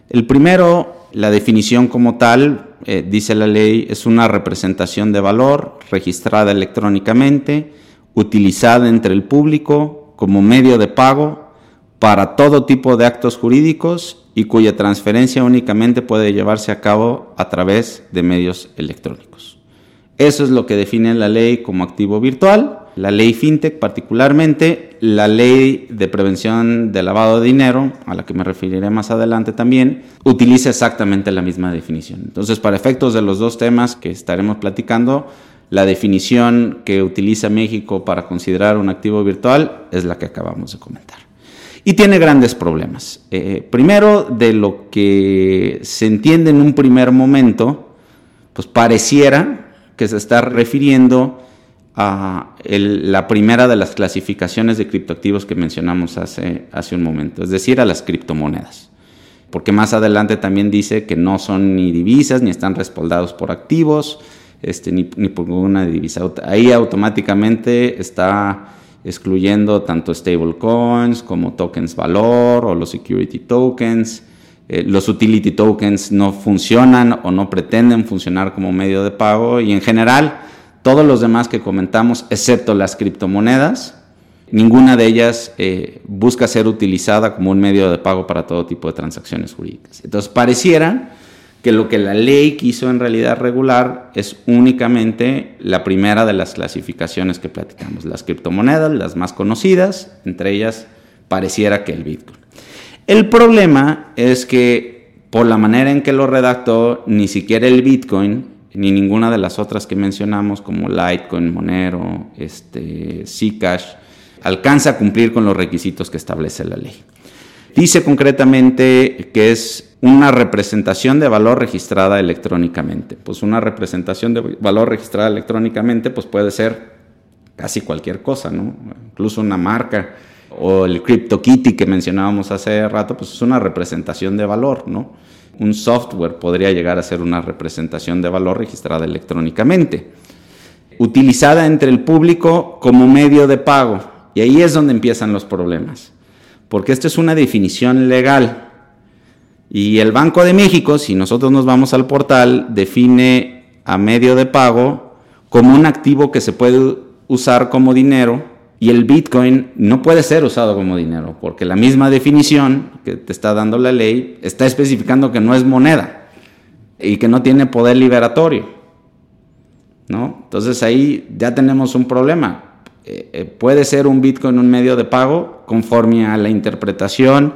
El 0.10 0.26
primero 0.26 0.97
la 1.18 1.32
definición 1.32 1.88
como 1.88 2.20
tal, 2.20 2.76
eh, 2.86 3.04
dice 3.08 3.34
la 3.34 3.48
ley, 3.48 3.88
es 3.90 4.06
una 4.06 4.28
representación 4.28 5.12
de 5.12 5.20
valor 5.20 5.80
registrada 5.90 6.52
electrónicamente, 6.52 7.74
utilizada 8.14 8.88
entre 8.88 9.16
el 9.16 9.24
público 9.24 10.14
como 10.16 10.44
medio 10.44 10.78
de 10.78 10.88
pago 10.88 11.54
para 11.98 12.36
todo 12.36 12.66
tipo 12.66 12.98
de 12.98 13.08
actos 13.08 13.36
jurídicos 13.36 14.26
y 14.36 14.44
cuya 14.44 14.76
transferencia 14.76 15.44
únicamente 15.44 16.04
puede 16.04 16.34
llevarse 16.34 16.72
a 16.72 16.82
cabo 16.82 17.34
a 17.36 17.50
través 17.50 18.04
de 18.12 18.22
medios 18.22 18.70
electrónicos. 18.78 19.58
Eso 20.20 20.44
es 20.44 20.52
lo 20.52 20.68
que 20.68 20.76
define 20.76 21.16
la 21.16 21.30
ley 21.30 21.64
como 21.64 21.84
activo 21.84 22.20
virtual 22.20 22.87
la 22.98 23.12
ley 23.12 23.34
FinTech 23.34 23.80
particularmente, 23.80 24.98
la 25.02 25.28
ley 25.28 25.88
de 25.90 26.08
prevención 26.08 26.92
de 26.92 27.04
lavado 27.04 27.40
de 27.40 27.46
dinero, 27.46 27.94
a 28.06 28.16
la 28.16 28.26
que 28.26 28.34
me 28.34 28.44
referiré 28.44 28.90
más 28.90 29.12
adelante 29.12 29.54
también, 29.54 30.04
utiliza 30.24 30.70
exactamente 30.70 31.32
la 31.32 31.42
misma 31.42 31.72
definición. 31.72 32.22
Entonces, 32.26 32.60
para 32.60 32.76
efectos 32.76 33.14
de 33.14 33.22
los 33.22 33.38
dos 33.38 33.58
temas 33.58 33.96
que 33.96 34.10
estaremos 34.10 34.58
platicando, 34.58 35.28
la 35.70 35.86
definición 35.86 36.80
que 36.86 37.04
utiliza 37.04 37.50
México 37.50 38.04
para 38.04 38.28
considerar 38.28 38.78
un 38.78 38.90
activo 38.90 39.24
virtual 39.24 39.88
es 39.92 40.04
la 40.04 40.18
que 40.18 40.26
acabamos 40.26 40.72
de 40.72 40.80
comentar. 40.80 41.20
Y 41.84 41.94
tiene 41.94 42.20
grandes 42.20 42.56
problemas. 42.56 43.26
Eh, 43.32 43.66
primero, 43.70 44.24
de 44.24 44.54
lo 44.54 44.90
que 44.90 45.80
se 45.84 46.08
entiende 46.08 46.50
en 46.50 46.62
un 46.62 46.74
primer 46.74 47.12
momento, 47.12 47.96
pues 48.54 48.68
pareciera 48.68 49.76
que 49.96 50.08
se 50.08 50.18
está 50.18 50.42
refiriendo 50.42 51.47
la 51.98 53.28
primera 53.28 53.68
de 53.68 53.76
las 53.76 53.96
clasificaciones 53.96 54.78
de 54.78 54.88
criptoactivos 54.88 55.46
que 55.46 55.56
mencionamos 55.56 56.18
hace, 56.18 56.66
hace 56.72 56.96
un 56.96 57.02
momento, 57.02 57.44
es 57.44 57.50
decir, 57.50 57.82
a 57.82 57.86
las 57.86 58.04
criptomonedas. 58.04 58.90
Porque 59.50 59.72
más 59.72 59.94
adelante 59.94 60.38
también 60.38 60.70
dice 60.70 61.06
que 61.06 61.16
no 61.16 61.40
son 61.40 61.76
ni 61.76 61.92
divisas, 61.92 62.42
ni 62.42 62.52
están 62.52 62.76
respaldados 62.76 63.34
por 63.34 63.50
activos, 63.50 64.20
este, 64.62 64.92
ni, 64.92 65.04
por 65.04 65.50
una 65.50 65.86
divisa. 65.86 66.22
Ahí 66.44 66.72
automáticamente 66.72 68.00
está 68.00 68.74
excluyendo 69.04 69.84
tanto 69.84 70.14
stablecoins 70.14 71.24
como 71.24 71.54
tokens 71.54 71.96
valor 71.96 72.66
o 72.66 72.76
los 72.76 72.90
security 72.90 73.40
tokens. 73.40 74.24
Eh, 74.70 74.84
los 74.84 75.08
utility 75.08 75.52
tokens 75.52 76.12
no 76.12 76.34
funcionan 76.34 77.22
o 77.24 77.32
no 77.32 77.50
pretenden 77.50 78.04
funcionar 78.04 78.54
como 78.54 78.74
medio 78.74 79.04
de 79.04 79.12
pago 79.12 79.62
y 79.62 79.72
en 79.72 79.80
general 79.80 80.42
todos 80.88 81.06
los 81.06 81.20
demás 81.20 81.50
que 81.50 81.60
comentamos, 81.60 82.26
excepto 82.30 82.74
las 82.74 82.96
criptomonedas, 82.96 83.96
ninguna 84.52 84.96
de 84.96 85.06
ellas 85.06 85.52
eh, 85.58 86.00
busca 86.08 86.48
ser 86.48 86.66
utilizada 86.66 87.36
como 87.36 87.52
un 87.52 87.60
medio 87.60 87.92
de 87.92 87.98
pago 87.98 88.26
para 88.26 88.48
todo 88.48 88.66
tipo 88.66 88.88
de 88.88 88.94
transacciones 88.94 89.54
jurídicas. 89.54 90.00
Entonces, 90.06 90.30
pareciera 90.30 91.10
que 91.62 91.74
lo 91.74 91.90
que 91.90 91.98
la 91.98 92.14
ley 92.14 92.56
quiso 92.56 92.90
en 92.90 93.02
realidad 93.02 93.38
regular 93.38 94.14
es 94.16 94.38
únicamente 94.46 95.58
la 95.60 95.84
primera 95.84 96.26
de 96.26 96.32
las 96.32 96.54
clasificaciones 96.54 97.40
que 97.40 97.50
platicamos, 97.50 98.06
las 98.06 98.24
criptomonedas, 98.24 98.90
las 98.94 99.18
más 99.18 99.34
conocidas, 99.34 100.14
entre 100.24 100.52
ellas 100.52 100.88
pareciera 101.28 101.84
que 101.84 101.92
el 101.92 102.06
Bitcoin. 102.06 102.40
El 103.08 103.28
problema 103.28 104.14
es 104.16 104.46
que 104.46 105.18
por 105.32 105.48
la 105.48 105.58
manera 105.58 105.92
en 105.92 106.02
que 106.02 106.14
lo 106.14 106.28
redactó, 106.28 107.04
ni 107.08 107.28
siquiera 107.28 107.68
el 107.68 107.82
Bitcoin 107.82 108.56
ni 108.78 108.92
ninguna 108.92 109.32
de 109.32 109.40
las 109.40 109.58
otras 109.58 109.88
que 109.88 109.96
mencionamos 109.96 110.62
como 110.62 110.88
Litecoin, 110.88 111.52
Monero, 111.52 112.28
este, 112.38 113.24
Zcash, 113.26 113.86
alcanza 114.44 114.92
a 114.92 114.98
cumplir 115.00 115.34
con 115.34 115.46
los 115.46 115.58
requisitos 115.58 116.12
que 116.12 116.18
establece 116.18 116.64
la 116.64 116.78
ley. 116.78 116.94
Dice 117.76 118.04
concretamente 118.04 119.32
que 119.34 119.52
es 119.52 119.98
una 120.02 120.30
representación 120.30 121.20
de 121.20 121.28
valor 121.28 121.60
registrada 121.60 122.20
electrónicamente. 122.20 123.16
Pues 123.16 123.42
una 123.42 123.60
representación 123.60 124.36
de 124.36 124.42
valor 124.60 124.90
registrada 124.90 125.30
electrónicamente 125.30 126.12
pues 126.12 126.28
puede 126.28 126.52
ser 126.52 126.98
casi 127.56 127.82
cualquier 127.82 128.22
cosa, 128.22 128.52
¿no? 128.52 128.76
Incluso 129.10 129.42
una 129.42 129.58
marca 129.58 130.18
o 130.60 130.86
el 130.86 131.04
CryptoKitty 131.04 131.74
que 131.74 131.86
mencionábamos 131.86 132.52
hace 132.52 132.88
rato, 132.88 133.16
pues 133.16 133.32
es 133.32 133.42
una 133.42 133.60
representación 133.60 134.38
de 134.38 134.46
valor, 134.46 134.84
¿no? 134.88 135.14
Un 135.60 135.74
software 135.74 136.38
podría 136.40 136.72
llegar 136.72 136.98
a 136.98 137.04
ser 137.04 137.22
una 137.22 137.42
representación 137.42 138.22
de 138.22 138.30
valor 138.30 138.58
registrada 138.58 139.06
electrónicamente, 139.06 140.12
utilizada 141.00 141.66
entre 141.66 141.90
el 141.90 142.02
público 142.02 142.80
como 142.80 143.08
medio 143.08 143.48
de 143.48 143.58
pago. 143.58 144.00
Y 144.34 144.42
ahí 144.42 144.62
es 144.62 144.74
donde 144.74 144.94
empiezan 144.94 145.34
los 145.34 145.46
problemas, 145.46 146.12
porque 146.70 146.92
esto 146.92 147.08
es 147.08 147.18
una 147.18 147.36
definición 147.36 148.10
legal. 148.10 148.70
Y 149.70 150.00
el 150.00 150.12
Banco 150.12 150.44
de 150.44 150.54
México, 150.54 150.98
si 150.98 151.16
nosotros 151.16 151.52
nos 151.52 151.66
vamos 151.66 151.94
al 151.94 152.08
portal, 152.08 152.68
define 152.70 153.82
a 153.84 153.98
medio 153.98 154.36
de 154.36 154.46
pago 154.46 155.16
como 155.50 155.74
un 155.74 155.86
activo 155.86 156.32
que 156.32 156.42
se 156.42 156.54
puede 156.54 156.98
usar 157.28 157.70
como 157.70 157.94
dinero 157.94 158.57
y 158.80 158.90
el 158.90 159.06
Bitcoin 159.06 159.72
no 159.76 160.02
puede 160.02 160.22
ser 160.22 160.44
usado 160.44 160.76
como 160.76 160.98
dinero, 160.98 161.38
porque 161.42 161.66
la 161.66 161.76
misma 161.76 162.10
definición 162.10 162.92
que 163.04 163.16
te 163.16 163.32
está 163.32 163.54
dando 163.54 163.78
la 163.78 163.92
ley 163.92 164.38
está 164.42 164.66
especificando 164.66 165.32
que 165.32 165.40
no 165.40 165.56
es 165.56 165.64
moneda 165.64 166.28
y 167.00 167.18
que 167.18 167.28
no 167.28 167.42
tiene 167.42 167.66
poder 167.66 167.98
liberatorio. 167.98 168.78
¿no? 170.08 170.42
Entonces 170.44 170.84
ahí 170.84 171.28
ya 171.36 171.56
tenemos 171.56 171.96
un 171.96 172.06
problema. 172.06 172.64
Eh, 173.04 173.30
eh, 173.34 173.46
puede 173.46 173.84
ser 173.86 174.06
un 174.06 174.22
Bitcoin 174.22 174.60
un 174.60 174.70
medio 174.70 174.96
de 174.96 175.06
pago 175.06 175.64
conforme 175.66 176.26
a 176.26 176.38
la 176.38 176.50
interpretación 176.50 177.56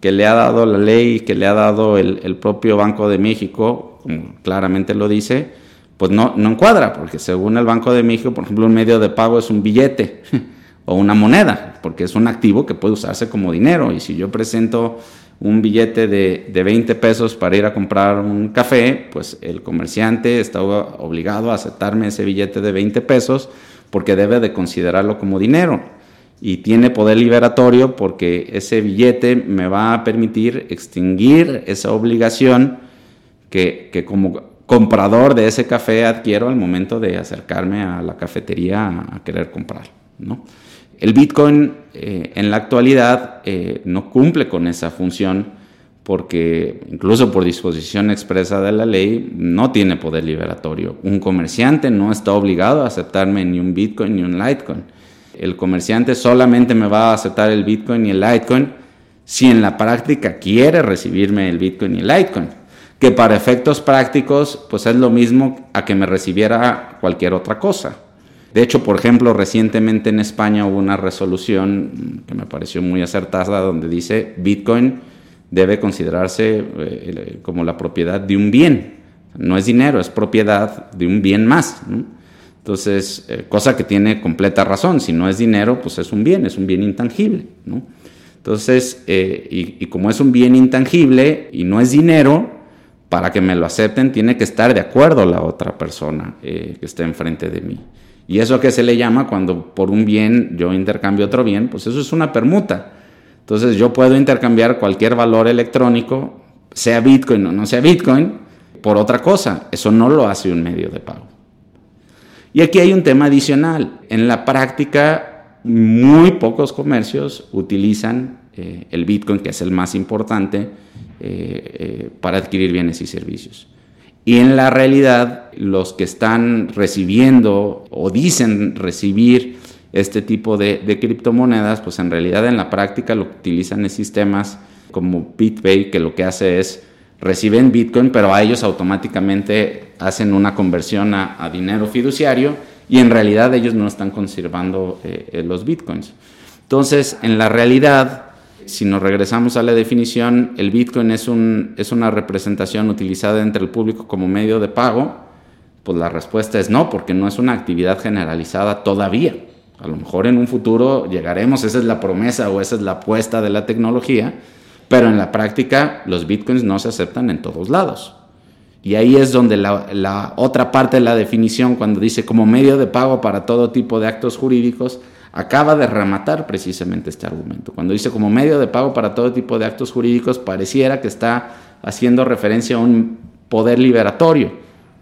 que 0.00 0.12
le 0.12 0.26
ha 0.26 0.34
dado 0.34 0.66
la 0.66 0.78
ley, 0.78 1.20
que 1.20 1.34
le 1.34 1.46
ha 1.46 1.54
dado 1.54 1.98
el, 1.98 2.36
propio 2.36 2.76
Banco 2.76 3.08
de 3.08 3.18
México, 3.18 3.98
como 4.02 4.36
claramente 4.42 4.94
lo 4.94 5.08
dice, 5.08 5.50
pues 5.96 6.12
no, 6.12 6.34
no 6.36 6.50
encuadra, 6.50 6.92
porque 6.92 7.18
según 7.18 7.56
el 7.56 7.64
Banco 7.64 7.92
de 7.92 8.04
México, 8.04 8.32
por 8.32 8.44
ejemplo, 8.44 8.66
un 8.66 8.74
medio 8.74 9.00
de 9.00 9.08
pago 9.08 9.38
es 9.38 9.50
un 9.50 9.62
billete. 9.62 10.22
o 10.88 10.94
una 10.94 11.12
moneda, 11.12 11.74
porque 11.82 12.04
es 12.04 12.14
un 12.14 12.28
activo 12.28 12.64
que 12.64 12.74
puede 12.74 12.94
usarse 12.94 13.28
como 13.28 13.52
dinero. 13.52 13.92
Y 13.92 14.00
si 14.00 14.16
yo 14.16 14.30
presento 14.30 14.98
un 15.38 15.60
billete 15.60 16.08
de, 16.08 16.48
de 16.50 16.62
20 16.62 16.94
pesos 16.94 17.36
para 17.36 17.56
ir 17.58 17.66
a 17.66 17.74
comprar 17.74 18.20
un 18.20 18.48
café, 18.48 19.06
pues 19.12 19.36
el 19.42 19.62
comerciante 19.62 20.40
está 20.40 20.62
obligado 20.62 21.50
a 21.50 21.56
aceptarme 21.56 22.06
ese 22.06 22.24
billete 22.24 22.62
de 22.62 22.72
20 22.72 23.02
pesos 23.02 23.50
porque 23.90 24.16
debe 24.16 24.40
de 24.40 24.54
considerarlo 24.54 25.18
como 25.18 25.38
dinero. 25.38 25.82
Y 26.40 26.58
tiene 26.58 26.88
poder 26.88 27.18
liberatorio 27.18 27.94
porque 27.94 28.48
ese 28.54 28.80
billete 28.80 29.36
me 29.36 29.68
va 29.68 29.92
a 29.92 30.04
permitir 30.04 30.68
extinguir 30.70 31.64
esa 31.66 31.92
obligación 31.92 32.78
que, 33.50 33.90
que 33.92 34.06
como 34.06 34.40
comprador 34.64 35.34
de 35.34 35.48
ese 35.48 35.66
café 35.66 36.06
adquiero 36.06 36.48
al 36.48 36.56
momento 36.56 36.98
de 36.98 37.18
acercarme 37.18 37.82
a 37.82 38.00
la 38.00 38.16
cafetería 38.16 39.06
a, 39.10 39.20
querer 39.22 39.50
comprar, 39.50 39.84
¿no? 40.18 40.44
El 40.98 41.12
Bitcoin 41.12 41.74
eh, 41.94 42.32
en 42.34 42.50
la 42.50 42.56
actualidad 42.56 43.40
eh, 43.44 43.82
no 43.84 44.10
cumple 44.10 44.48
con 44.48 44.66
esa 44.66 44.90
función 44.90 45.46
porque 46.02 46.80
incluso 46.90 47.30
por 47.30 47.44
disposición 47.44 48.10
expresa 48.10 48.60
de 48.60 48.72
la 48.72 48.84
ley 48.84 49.32
no 49.36 49.70
tiene 49.70 49.96
poder 49.96 50.24
liberatorio. 50.24 50.96
Un 51.04 51.20
comerciante 51.20 51.90
no 51.90 52.10
está 52.10 52.32
obligado 52.32 52.82
a 52.82 52.86
aceptarme 52.86 53.44
ni 53.44 53.60
un 53.60 53.74
Bitcoin 53.74 54.16
ni 54.16 54.22
un 54.22 54.38
Litecoin. 54.38 54.84
El 55.38 55.54
comerciante 55.54 56.14
solamente 56.16 56.74
me 56.74 56.88
va 56.88 57.10
a 57.10 57.14
aceptar 57.14 57.50
el 57.50 57.62
Bitcoin 57.62 58.06
y 58.06 58.10
el 58.10 58.20
Litecoin 58.20 58.72
si 59.24 59.50
en 59.50 59.60
la 59.60 59.76
práctica 59.76 60.38
quiere 60.38 60.82
recibirme 60.82 61.48
el 61.48 61.58
Bitcoin 61.58 61.94
y 61.94 61.98
el 61.98 62.08
Litecoin, 62.08 62.48
que 62.98 63.12
para 63.12 63.36
efectos 63.36 63.80
prácticos 63.80 64.66
pues 64.68 64.86
es 64.86 64.96
lo 64.96 65.10
mismo 65.10 65.68
a 65.74 65.84
que 65.84 65.94
me 65.94 66.06
recibiera 66.06 66.96
cualquier 67.00 67.34
otra 67.34 67.58
cosa. 67.58 68.07
De 68.52 68.62
hecho, 68.62 68.82
por 68.82 68.96
ejemplo, 68.96 69.34
recientemente 69.34 70.10
en 70.10 70.20
España 70.20 70.66
hubo 70.66 70.78
una 70.78 70.96
resolución 70.96 72.22
que 72.26 72.34
me 72.34 72.46
pareció 72.46 72.80
muy 72.80 73.02
acertada 73.02 73.60
donde 73.60 73.88
dice 73.88 74.34
Bitcoin 74.38 75.00
debe 75.50 75.80
considerarse 75.80 76.64
eh, 76.78 77.38
como 77.42 77.64
la 77.64 77.76
propiedad 77.76 78.20
de 78.20 78.36
un 78.36 78.50
bien. 78.50 78.98
No 79.36 79.56
es 79.56 79.66
dinero, 79.66 80.00
es 80.00 80.08
propiedad 80.08 80.90
de 80.92 81.06
un 81.06 81.22
bien 81.22 81.46
más. 81.46 81.82
Entonces, 82.58 83.26
eh, 83.28 83.44
cosa 83.48 83.76
que 83.76 83.84
tiene 83.84 84.20
completa 84.20 84.64
razón. 84.64 85.00
Si 85.00 85.12
no 85.12 85.28
es 85.28 85.38
dinero, 85.38 85.80
pues 85.80 85.98
es 85.98 86.12
un 86.12 86.24
bien, 86.24 86.44
es 86.44 86.58
un 86.58 86.66
bien 86.66 86.82
intangible. 86.82 87.46
Entonces, 88.36 89.04
eh, 89.06 89.76
y, 89.80 89.86
como 89.86 90.10
es 90.10 90.20
un 90.20 90.32
bien 90.32 90.54
intangible 90.54 91.48
y 91.52 91.64
no 91.64 91.80
es 91.80 91.90
dinero, 91.90 92.58
para 93.08 93.32
que 93.32 93.40
me 93.40 93.54
lo 93.54 93.64
acepten 93.64 94.12
tiene 94.12 94.36
que 94.36 94.44
estar 94.44 94.74
de 94.74 94.80
acuerdo 94.80 95.24
la 95.24 95.40
otra 95.40 95.78
persona 95.78 96.34
que 96.42 96.78
esté 96.82 97.04
enfrente 97.04 97.48
de 97.48 97.62
mí. 97.62 97.80
¿Y 98.28 98.40
eso 98.40 98.60
que 98.60 98.70
se 98.70 98.82
le 98.82 98.98
llama 98.98 99.26
cuando 99.26 99.74
por 99.74 99.90
un 99.90 100.04
bien 100.04 100.54
yo 100.58 100.74
intercambio 100.74 101.26
otro 101.26 101.42
bien? 101.42 101.68
Pues 101.68 101.86
eso 101.86 101.98
es 101.98 102.12
una 102.12 102.30
permuta. 102.30 102.92
Entonces 103.40 103.76
yo 103.76 103.90
puedo 103.94 104.14
intercambiar 104.14 104.78
cualquier 104.78 105.14
valor 105.14 105.48
electrónico, 105.48 106.42
sea 106.70 107.00
Bitcoin 107.00 107.46
o 107.46 107.52
no 107.52 107.64
sea 107.64 107.80
Bitcoin, 107.80 108.34
por 108.82 108.98
otra 108.98 109.20
cosa. 109.22 109.68
Eso 109.72 109.90
no 109.90 110.10
lo 110.10 110.28
hace 110.28 110.52
un 110.52 110.62
medio 110.62 110.90
de 110.90 111.00
pago. 111.00 111.26
Y 112.52 112.60
aquí 112.60 112.78
hay 112.78 112.92
un 112.92 113.02
tema 113.02 113.24
adicional. 113.24 114.00
En 114.10 114.28
la 114.28 114.44
práctica, 114.44 115.60
muy 115.64 116.32
pocos 116.32 116.74
comercios 116.74 117.48
utilizan 117.52 118.40
eh, 118.54 118.88
el 118.90 119.06
Bitcoin, 119.06 119.38
que 119.38 119.50
es 119.50 119.62
el 119.62 119.70
más 119.70 119.94
importante, 119.94 120.58
eh, 120.58 120.70
eh, 121.20 122.10
para 122.20 122.36
adquirir 122.36 122.72
bienes 122.72 123.00
y 123.00 123.06
servicios. 123.06 123.68
Y 124.28 124.40
en 124.40 124.56
la 124.56 124.68
realidad, 124.68 125.44
los 125.56 125.94
que 125.94 126.04
están 126.04 126.68
recibiendo 126.74 127.86
o 127.88 128.10
dicen 128.10 128.76
recibir 128.76 129.56
este 129.94 130.20
tipo 130.20 130.58
de, 130.58 130.98
criptomonedas, 131.00 131.80
pues 131.80 131.98
en 131.98 132.10
realidad 132.10 132.46
en 132.46 132.58
la 132.58 132.68
práctica 132.68 133.14
lo 133.14 133.30
que 133.30 133.36
utilizan 133.36 133.86
es 133.86 133.94
sistemas 133.94 134.58
como 134.90 135.32
BitPay, 135.38 135.90
que 135.90 135.98
lo 135.98 136.14
que 136.14 136.24
hace 136.24 136.60
es 136.60 136.82
reciben 137.22 137.72
Bitcoin, 137.72 138.10
pero 138.10 138.34
a 138.34 138.42
ellos 138.42 138.64
automáticamente 138.64 139.92
hacen 139.98 140.34
una 140.34 140.54
conversión 140.54 141.14
a, 141.14 141.48
dinero 141.50 141.86
fiduciario 141.86 142.54
y 142.86 142.98
en 142.98 143.08
realidad 143.08 143.54
ellos 143.54 143.72
no 143.72 143.86
están 143.86 144.10
conservando 144.10 145.00
eh, 145.04 145.42
los 145.42 145.64
Bitcoins. 145.64 146.12
Entonces, 146.64 147.16
en 147.22 147.38
la 147.38 147.48
realidad, 147.48 148.27
si 148.68 148.84
nos 148.84 149.02
regresamos 149.02 149.56
a 149.56 149.62
la 149.62 149.72
definición, 149.72 150.52
el 150.58 150.70
Bitcoin 150.70 151.10
es, 151.10 151.26
un, 151.26 151.74
es 151.78 151.90
una 151.90 152.10
representación 152.10 152.90
utilizada 152.90 153.40
entre 153.42 153.62
el 153.62 153.70
público 153.70 154.06
como 154.06 154.28
medio 154.28 154.60
de 154.60 154.68
pago, 154.68 155.16
pues 155.82 155.96
la 155.96 156.08
respuesta 156.10 156.60
es 156.60 156.68
no, 156.68 156.90
porque 156.90 157.14
no 157.14 157.26
es 157.26 157.38
una 157.38 157.54
actividad 157.54 157.98
generalizada 157.98 158.84
todavía. 158.84 159.34
A 159.78 159.88
lo 159.88 159.96
mejor 159.96 160.26
en 160.26 160.36
un 160.36 160.46
futuro 160.46 161.08
llegaremos, 161.10 161.64
esa 161.64 161.78
es 161.78 161.84
la 161.84 161.98
promesa 161.98 162.50
o 162.50 162.60
esa 162.60 162.76
es 162.76 162.82
la 162.82 162.92
apuesta 162.92 163.40
de 163.40 163.48
la 163.48 163.64
tecnología, 163.64 164.34
pero 164.88 165.08
en 165.08 165.16
la 165.16 165.32
práctica 165.32 166.02
los 166.04 166.26
bitcoins 166.26 166.62
no 166.62 166.78
se 166.78 166.88
aceptan 166.88 167.30
en 167.30 167.40
todos 167.40 167.70
lados. 167.70 168.14
Y 168.82 168.96
ahí 168.96 169.16
es 169.16 169.32
donde 169.32 169.56
la 169.56 170.34
otra 170.36 170.70
parte 170.70 170.98
de 170.98 171.02
la 171.02 171.16
definición, 171.16 171.74
cuando 171.76 172.00
dice 172.00 172.24
como 172.24 172.44
medio 172.44 172.76
de 172.76 172.86
pago 172.86 173.20
para 173.20 173.46
todo 173.46 173.70
tipo 173.70 173.98
de 173.98 174.08
actos 174.08 174.36
jurídicos, 174.36 175.00
acaba 175.32 175.76
de 175.76 175.86
rematar 175.86 176.46
precisamente 176.46 177.10
este 177.10 177.26
argumento. 177.26 177.72
Cuando 177.72 177.92
dice 177.92 178.10
como 178.10 178.30
medio 178.30 178.58
de 178.58 178.66
pago 178.66 178.92
para 178.94 179.14
todo 179.14 179.32
tipo 179.32 179.58
de 179.58 179.66
actos 179.66 179.92
jurídicos, 179.92 180.38
pareciera 180.38 181.00
que 181.00 181.08
está 181.08 181.50
haciendo 181.82 182.24
referencia 182.24 182.76
a 182.76 182.80
un 182.80 183.18
poder 183.48 183.78
liberatorio 183.78 184.52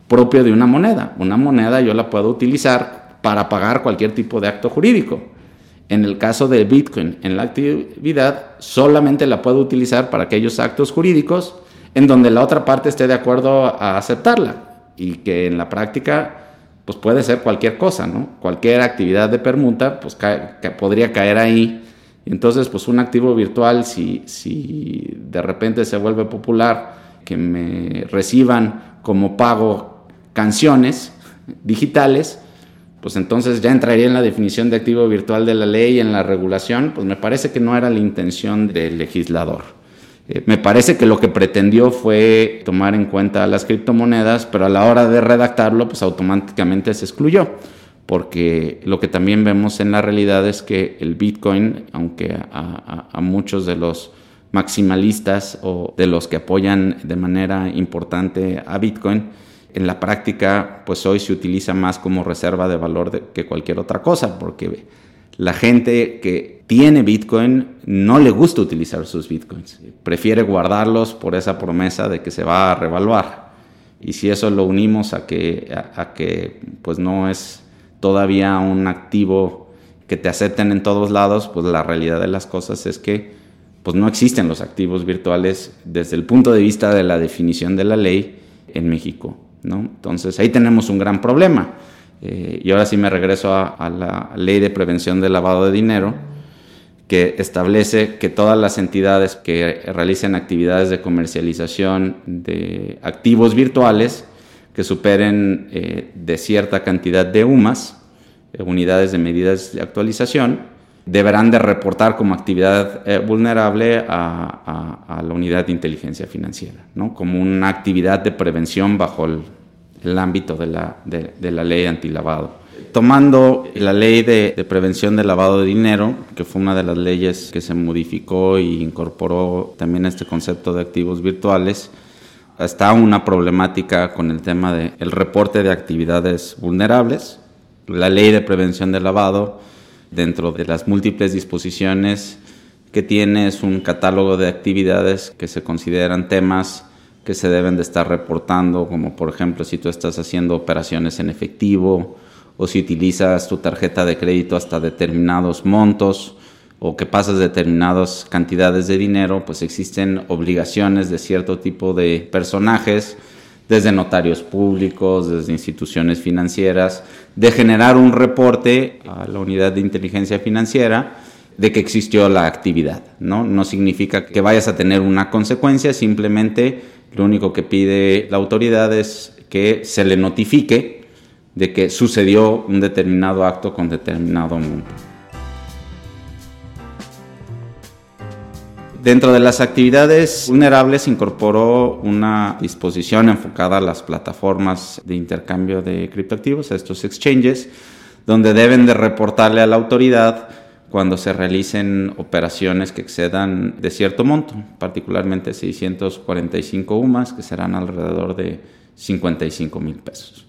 propio 0.09 0.45
de 0.45 0.53
una 0.53 0.67
moneda. 0.67 1.15
Una 1.19 1.37
moneda 1.37 1.81
yo 1.81 1.95
la 1.95 2.11
puedo 2.11 2.29
utilizar 2.29 3.19
para 3.23 3.49
pagar 3.49 3.83
cualquier 3.83 4.13
tipo 4.13 4.41
de 4.41 4.49
acto 4.49 4.71
jurídico. 4.71 5.21
En 5.89 6.05
el 6.05 6.19
caso 6.19 6.49
del 6.49 6.65
Bitcoin, 6.65 7.19
en 7.23 7.37
la 7.37 7.45
actividad, 7.45 8.53
solamente 8.59 9.27
la 9.27 9.41
puedo 9.43 9.59
utilizar 9.59 10.11
para 10.11 10.25
aquellos 10.25 10.59
actos 10.59 10.91
jurídicos 10.91 11.55
en 11.95 12.07
donde 12.07 12.31
la 12.31 12.43
otra 12.43 12.65
parte 12.65 12.89
esté 12.89 13.07
de 13.07 13.15
acuerdo 13.15 13.65
a 13.65 13.97
aceptarla 13.97 14.57
y 14.97 15.19
que 15.19 15.47
en 15.47 15.57
la 15.57 15.69
práctica 15.69 16.46
pues 16.87 16.97
puede 16.97 17.25
ser 17.25 17.41
cualquier 17.41 17.77
cosa, 17.77 18.07
¿no? 18.07 18.39
Cualquier 18.41 18.81
actividad 18.81 19.29
de 19.29 19.41
permuta, 19.41 19.99
pues 19.99 20.17
podría 20.79 21.13
caer 21.13 21.37
ahí. 21.37 21.83
Entonces, 22.25 22.69
pues 22.69 22.87
un 22.87 23.01
activo 23.01 23.35
virtual, 23.35 23.85
si, 23.85 24.23
si 24.27 25.13
de 25.17 25.43
repente 25.43 25.85
se 25.85 25.97
vuelve 25.97 26.25
popular, 26.25 26.95
que 27.25 27.37
me 27.37 28.05
reciban 28.09 28.99
como 29.03 29.37
pago 29.37 30.07
canciones 30.33 31.13
digitales, 31.65 32.39
pues 33.01 33.17
entonces 33.17 33.61
ya 33.61 33.73
entraría 33.73 34.07
en 34.07 34.15
la 34.15 34.23
definición 34.23 34.71
de 34.71 34.77
activo 34.77 35.09
virtual 35.09 35.45
de 35.45 35.55
la 35.55 35.67
ley, 35.67 35.99
en 35.99 36.13
la 36.13 36.23
regulación, 36.23 36.93
pues 36.95 37.05
me 37.05 37.17
parece 37.17 37.51
que 37.51 37.61
no 37.61 37.77
era 37.77 37.91
la 37.91 37.99
intención 37.99 38.69
del 38.73 38.99
legislador. 38.99 39.76
Eh, 40.29 40.43
me 40.47 40.59
parece 40.59 40.97
que 40.97 41.07
lo 41.07 41.19
que 41.19 41.29
pretendió 41.29 41.91
fue 41.91 42.63
tomar 42.65 42.95
en 42.95 43.07
cuenta 43.07 43.47
las 43.47 43.65
criptomonedas, 43.65 44.47
pero 44.47 44.67
a 44.67 44.69
la 44.69 44.85
hora 44.87 45.09
de 45.09 45.21
redactarlo, 45.21 45.89
pues 45.89 46.03
automáticamente 46.03 46.93
se 46.95 47.05
excluyó, 47.05 47.51
porque 48.07 48.81
lo 48.85 48.99
que 48.99 49.09
también 49.09 49.45
vemos 49.45 49.79
en 49.79 49.93
la 49.93 50.03
realidad 50.03 50.47
es 50.49 50.63
que 50.63 50.97
el 51.01 51.15
Bitcoin, 51.15 51.85
aunque 51.93 52.37
a, 52.53 53.21
muchos 53.21 53.67
de 53.67 53.77
los 53.77 54.11
maximalistas 54.53 55.59
o 55.63 55.95
de 55.97 56.07
los 56.07 56.29
que 56.29 56.37
apoyan 56.37 56.99
de 57.03 57.17
manera 57.17 57.69
importante 57.69 58.63
a 58.65 58.79
Bitcoin, 58.79 59.31
en 59.75 59.87
la 59.87 60.01
práctica, 60.01 60.83
pues 60.87 61.05
hoy 61.05 61.21
se 61.21 61.33
utiliza 61.33 61.75
más 61.75 61.99
como 61.99 62.25
reserva 62.25 62.67
de 62.67 62.77
valor 62.77 63.31
que 63.35 63.45
cualquier 63.45 63.79
otra 63.79 64.01
cosa, 64.01 64.39
porque 64.39 64.87
la 65.37 65.53
gente 65.53 66.19
que 66.21 66.56
tiene 66.67 67.03
Bitcoin 67.03 67.77
no 67.87 68.19
le 68.19 68.31
gusta 68.31 68.61
utilizar 68.61 69.07
sus 69.07 69.29
Bitcoins, 69.29 69.81
prefiere 70.03 70.43
guardarlos 70.43 71.15
por 71.15 71.35
esa 71.35 71.59
promesa 71.59 72.09
de 72.09 72.23
que 72.23 72.31
se 72.31 72.45
va 72.45 72.73
a 72.73 72.75
revaluar. 72.75 73.47
Y 74.01 74.13
si 74.13 74.29
eso 74.29 74.51
lo 74.51 74.65
unimos 74.65 75.15
a 75.15 75.27
que, 75.27 75.73
a 75.95 76.13
que 76.13 76.61
pues 76.83 76.99
no 76.99 77.31
es 77.31 77.63
todavía 78.01 78.59
un 78.59 78.87
activo 78.89 79.67
que 80.07 80.17
te 80.17 80.29
acepten 80.29 80.71
en 80.73 80.83
todos 80.83 81.11
lados, 81.11 81.49
pues 81.49 81.65
la 81.67 81.83
realidad 81.83 82.21
de 82.21 82.27
las 82.27 82.47
cosas 82.47 82.87
es 82.87 82.99
que 82.99 83.35
pues 83.83 83.95
no 83.95 84.09
existen 84.09 84.49
los 84.49 84.61
activos 84.61 85.05
virtuales 85.05 85.73
desde 85.85 86.17
el 86.17 86.25
punto 86.25 86.53
de 86.53 86.61
vista 86.61 86.93
de 86.93 87.05
la 87.05 87.19
definición 87.19 87.77
de 87.77 87.85
la 87.85 87.97
ley 87.97 88.41
en 88.75 88.89
México. 88.89 89.37
¿no? 89.63 89.79
Entonces 89.79 90.39
ahí 90.41 90.49
tenemos 90.49 90.91
un 90.91 90.99
gran 90.99 91.21
problema. 91.21 91.75
Eh, 92.23 92.61
y 92.65 92.71
ahora 92.71 92.87
sí 92.87 92.97
me 92.97 93.11
regreso 93.11 93.53
a, 93.53 93.69
a, 93.69 93.91
la 93.91 94.31
ley 94.37 94.59
de 94.59 94.71
prevención 94.71 95.21
del 95.21 95.35
lavado 95.35 95.67
de 95.67 95.73
dinero, 95.73 96.15
que 97.07 97.37
establece 97.39 98.17
que 98.17 98.29
todas 98.29 98.59
las 98.59 98.79
entidades 98.79 99.37
que 99.37 99.83
realicen 99.87 100.35
actividades 100.35 100.91
de 100.91 101.01
comercialización 101.01 102.17
de 102.27 102.99
activos 103.03 103.55
virtuales 103.55 104.25
que 104.75 104.85
superen 104.85 105.69
eh, 105.73 106.11
de 106.15 106.37
cierta 106.37 106.83
cantidad 106.83 107.25
de 107.25 107.45
UMAS, 107.45 107.97
eh, 108.53 108.63
unidades 108.63 109.13
de 109.13 109.19
medidas 109.19 109.73
de 109.73 109.81
actualización, 109.81 110.61
deberán 111.07 111.53
de 111.53 111.61
reportar 111.61 112.17
como 112.17 112.35
actividad 112.35 113.09
eh, 113.09 113.19
vulnerable 113.19 114.05
a, 114.09 115.23
la 115.25 115.33
unidad 115.33 115.65
de 115.65 115.73
inteligencia 115.73 116.27
financiera, 116.27 116.85
¿no? 116.95 117.15
como 117.15 117.41
una 117.41 117.69
actividad 117.69 118.19
de 118.19 118.33
prevención 118.33 118.99
bajo 118.99 119.25
el, 119.25 120.19
ámbito 120.19 120.57
de 120.57 120.67
la, 120.67 120.97
de, 121.05 121.51
la 121.51 121.65
ley 121.65 121.87
antilavado. 121.87 122.66
Tomando 122.93 123.69
la 123.75 123.93
ley 123.93 124.23
de, 124.23 124.55
de, 124.57 124.65
prevención 124.65 125.17
del 125.17 125.27
lavado 125.27 125.61
de 125.61 125.67
dinero, 125.67 126.15
que 126.35 126.45
fue 126.45 126.63
una 126.63 126.75
de 126.75 126.83
las 126.83 126.97
leyes 126.97 127.51
que 127.53 127.61
se 127.61 127.75
modificó 127.75 128.57
e 128.57 128.63
incorporó 128.63 129.75
también 129.77 130.07
este 130.07 130.25
concepto 130.25 130.73
de 130.73 130.81
activos 130.81 131.23
virtuales, 131.23 131.91
está 132.59 132.93
una 132.93 133.25
problemática 133.25 134.15
con 134.15 134.31
el 134.31 134.41
tema 134.41 134.73
del 134.73 135.11
reporte 135.11 135.63
de 135.63 135.71
actividades 135.71 136.57
vulnerables. 136.59 137.39
La 137.87 138.09
ley 138.09 138.31
de 138.33 138.41
prevención 138.41 138.93
del 138.93 139.05
lavado, 139.05 139.61
dentro 140.11 140.53
de 140.53 140.65
las 140.65 140.89
múltiples 140.89 141.33
disposiciones 141.33 142.39
que 142.93 143.03
tiene, 143.03 143.47
es 143.47 143.63
un 143.63 143.81
catálogo 143.81 144.37
de 144.37 144.49
actividades 144.49 145.31
que 145.37 145.49
se 145.49 145.63
consideran 145.63 146.29
temas 146.29 146.85
que 147.25 147.35
se 147.35 147.49
deben 147.49 147.75
de 147.75 147.83
estar 147.83 148.09
reportando, 148.09 148.89
como 148.89 149.17
por 149.17 149.29
ejemplo 149.29 149.65
si 149.65 149.79
tú 149.79 149.89
estás 149.89 150.17
haciendo 150.19 150.55
operaciones 150.55 151.19
en 151.19 151.29
efectivo 151.29 152.17
o 152.57 152.67
si 152.67 152.81
utilizas 152.81 153.49
tu 153.49 153.59
tarjeta 153.59 154.05
de 154.05 154.17
crédito 154.17 154.57
hasta 154.57 154.81
determinados 154.81 155.65
montos 155.65 156.37
o 156.79 156.97
que 156.97 157.07
pasas 157.07 157.39
determinadas 157.39 158.27
cantidades 158.29 158.87
de 158.87 158.99
dinero, 158.99 159.45
pues 159.47 159.63
existen 159.63 160.23
obligaciones 160.29 161.11
de 161.11 161.19
cierto 161.19 161.59
tipo 161.59 161.95
de 161.95 162.29
personajes, 162.31 163.17
desde 163.69 163.93
notarios 163.93 164.43
públicos, 164.43 165.29
desde 165.29 165.53
instituciones 165.53 166.21
financieras, 166.21 167.03
de 167.35 167.51
generar 167.51 167.97
un 167.97 168.13
reporte 168.13 169.01
a 169.07 169.27
la 169.27 169.41
unidad 169.41 169.73
de 169.73 169.81
inteligencia 169.81 170.39
financiera 170.39 171.17
de 171.57 171.73
que 171.73 171.81
existió 171.81 172.29
la 172.29 172.47
actividad. 172.47 173.03
No, 173.19 173.43
no 173.43 173.65
significa 173.65 174.27
que 174.27 174.41
vayas 174.41 174.69
a 174.69 174.77
tener 174.77 175.01
una 175.01 175.31
consecuencia, 175.31 175.93
simplemente 175.95 176.83
lo 177.15 177.25
único 177.25 177.53
que 177.53 177.63
pide 177.63 178.29
la 178.31 178.37
autoridad 178.37 178.93
es 178.93 179.33
que 179.49 179.81
se 179.85 180.05
le 180.05 180.17
notifique 180.17 181.06
de 181.57 181.73
que 181.73 181.91
sucedió 181.91 182.65
un 182.69 182.81
determinado 182.81 183.45
acto 183.45 183.75
con 183.75 183.89
determinado 183.89 184.59
monto. 184.59 184.91
Dentro 189.03 189.33
de 189.33 189.41
las 189.41 189.61
actividades 189.61 190.47
vulnerables 190.49 191.09
incorporó 191.09 191.95
una 192.03 192.59
disposición 192.61 193.29
enfocada 193.29 193.79
a 193.79 193.81
las 193.81 194.03
plataformas 194.03 195.01
de 195.05 195.15
intercambio 195.15 195.81
de 195.81 196.11
criptoactivos, 196.11 196.73
a 196.73 196.75
estos 196.75 197.05
exchanges, 197.05 197.69
donde 198.27 198.53
deben 198.53 198.85
de 198.85 198.95
reportarle 198.95 199.61
a 199.61 199.67
la 199.67 199.77
autoridad 199.77 200.49
cuando 200.91 201.17
se 201.17 201.33
realicen 201.33 202.15
operaciones 202.17 202.91
que 202.93 203.03
excedan 203.03 203.81
de 203.81 203.91
cierto 203.91 204.25
monto, 204.25 204.55
particularmente 204.79 205.55
645 205.55 206.97
UMAS, 206.97 207.33
que 207.33 207.43
serán 207.43 207.77
alrededor 207.77 208.35
de 208.35 208.61
55 208.97 209.81
mil 209.81 209.97
pesos. 209.97 210.46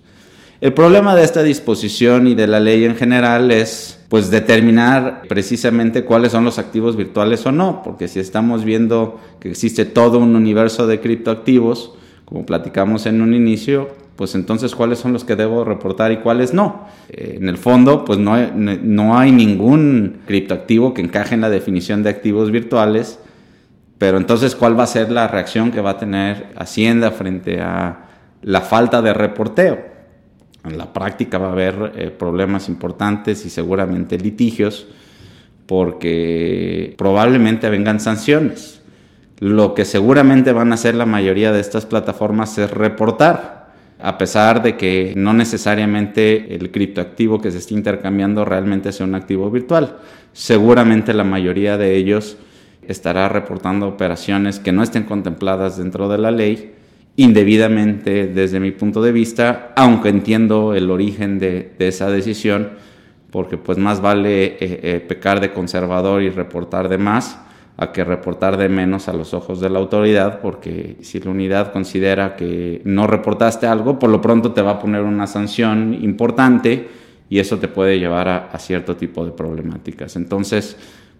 El 0.59 0.73
problema 0.73 1.15
de 1.15 1.23
esta 1.23 1.43
disposición 1.43 2.25
y 2.25 2.33
de 2.33 2.47
la 2.47 2.59
ley 2.59 2.83
en 2.83 2.95
general 2.95 3.51
es 3.51 3.99
pues 4.09 4.31
determinar 4.31 5.21
precisamente 5.29 6.03
cuáles 6.03 6.31
son 6.31 6.45
los 6.45 6.57
activos 6.57 6.95
virtuales 6.95 7.45
o 7.45 7.51
no, 7.51 7.83
porque 7.83 8.07
si 8.07 8.19
estamos 8.19 8.65
viendo 8.65 9.19
que 9.39 9.51
existe 9.51 9.85
todo 9.85 10.17
un 10.17 10.35
universo 10.35 10.87
de 10.87 10.99
criptoactivos, 10.99 11.93
como 12.25 12.43
platicamos 12.43 13.05
en 13.05 13.21
un 13.21 13.35
inicio, 13.35 13.89
pues 14.15 14.33
entonces 14.33 14.73
cuáles 14.73 14.97
son 14.97 15.13
los 15.13 15.23
que 15.23 15.35
debo 15.35 15.63
reportar 15.63 16.11
y 16.11 16.17
cuáles 16.17 16.55
no. 16.55 16.87
Eh, 17.09 17.35
en 17.39 17.49
el 17.49 17.57
fondo, 17.57 18.03
pues 18.03 18.17
no 18.17 18.35
no 18.55 19.15
hay 19.15 19.31
ningún 19.31 20.21
criptoactivo 20.25 20.91
que 20.95 21.03
encaje 21.03 21.35
en 21.35 21.41
la 21.41 21.51
definición 21.51 22.01
de 22.01 22.09
activos 22.09 22.49
virtuales, 22.49 23.19
pero 23.99 24.17
entonces 24.17 24.55
cuál 24.55 24.79
va 24.79 24.85
a 24.85 24.87
ser 24.87 25.11
la 25.11 25.27
reacción 25.27 25.71
que 25.71 25.81
va 25.81 25.91
a 25.91 25.97
tener 25.99 26.47
Hacienda 26.55 27.11
frente 27.11 27.61
a 27.61 28.07
la 28.41 28.61
falta 28.61 29.03
de 29.03 29.13
reporteo 29.13 29.96
en 30.67 30.77
la 30.77 30.93
práctica 30.93 31.37
va 31.37 31.49
a 31.49 31.51
haber 31.51 31.93
eh, 31.95 32.11
problemas 32.11 32.69
importantes 32.69 33.45
y 33.45 33.49
seguramente 33.49 34.17
litigios 34.17 34.87
porque 35.65 36.95
probablemente 36.97 37.69
vengan 37.69 37.99
sanciones. 37.99 38.81
Lo 39.39 39.75
que 39.75 39.85
seguramente 39.85 40.51
van 40.51 40.71
a 40.71 40.75
hacer 40.75 40.95
la 40.95 41.05
mayoría 41.05 41.51
de 41.51 41.59
estas 41.59 41.85
plataformas 41.85 42.57
es 42.57 42.71
reportar, 42.71 43.67
a 43.99 44.17
pesar 44.17 44.63
de 44.63 44.77
que 44.77 45.13
no 45.15 45.33
necesariamente 45.33 46.55
el 46.55 46.71
criptoactivo 46.71 47.39
que 47.39 47.51
se 47.51 47.59
está 47.59 47.73
intercambiando 47.73 48.45
realmente 48.45 48.91
sea 48.91 49.05
un 49.05 49.15
activo 49.15 49.51
virtual. 49.51 49.97
Seguramente 50.33 51.13
la 51.13 51.23
mayoría 51.23 51.77
de 51.77 51.95
ellos 51.95 52.37
estará 52.87 53.27
reportando 53.29 53.87
operaciones 53.87 54.59
que 54.59 54.71
no 54.71 54.81
estén 54.81 55.03
contempladas 55.03 55.77
dentro 55.77 56.07
de 56.09 56.17
la 56.17 56.31
ley 56.31 56.76
indebidamente 57.17 58.27
desde 58.27 58.59
mi 58.59 58.71
punto 58.71 59.01
de 59.01 59.11
vista, 59.11 59.73
aunque 59.75 60.09
entiendo 60.09 60.75
el 60.75 60.89
origen 60.91 61.39
de, 61.39 61.73
esa 61.79 62.09
decisión, 62.09 62.69
porque 63.31 63.57
pues 63.57 63.77
más 63.79 64.01
vale 64.01 64.45
eh, 64.45 64.57
eh, 64.59 65.05
pecar 65.05 65.41
de 65.41 65.51
conservador 65.51 66.21
y 66.21 66.29
reportar 66.29 66.87
de 66.87 66.99
más 66.99 67.39
a 67.75 67.91
que 67.91 68.03
reportar 68.03 68.57
de 68.57 68.69
menos 68.69 69.07
a 69.07 69.13
los 69.13 69.33
ojos 69.33 69.59
de 69.59 69.69
la 69.69 69.79
autoridad, 69.79 70.39
porque 70.41 70.97
si 71.01 71.19
la 71.19 71.31
unidad 71.31 71.71
considera 71.71 72.35
que 72.35 72.81
no 72.85 73.07
reportaste 73.07 73.67
algo, 73.67 73.99
por 73.99 74.09
lo 74.09 74.21
pronto 74.21 74.51
te 74.51 74.61
va 74.61 74.71
a 74.71 74.79
poner 74.79 75.01
una 75.01 75.27
sanción 75.27 75.95
importante 76.01 76.87
y 77.29 77.39
eso 77.39 77.57
te 77.57 77.67
puede 77.67 77.99
llevar 77.99 78.27
a, 78.29 78.37
a 78.51 78.59
cierto 78.59 78.95
tipo 78.95 79.25
de 79.25 79.31
problemáticas. 79.31 80.15
Entonces, 80.15 80.77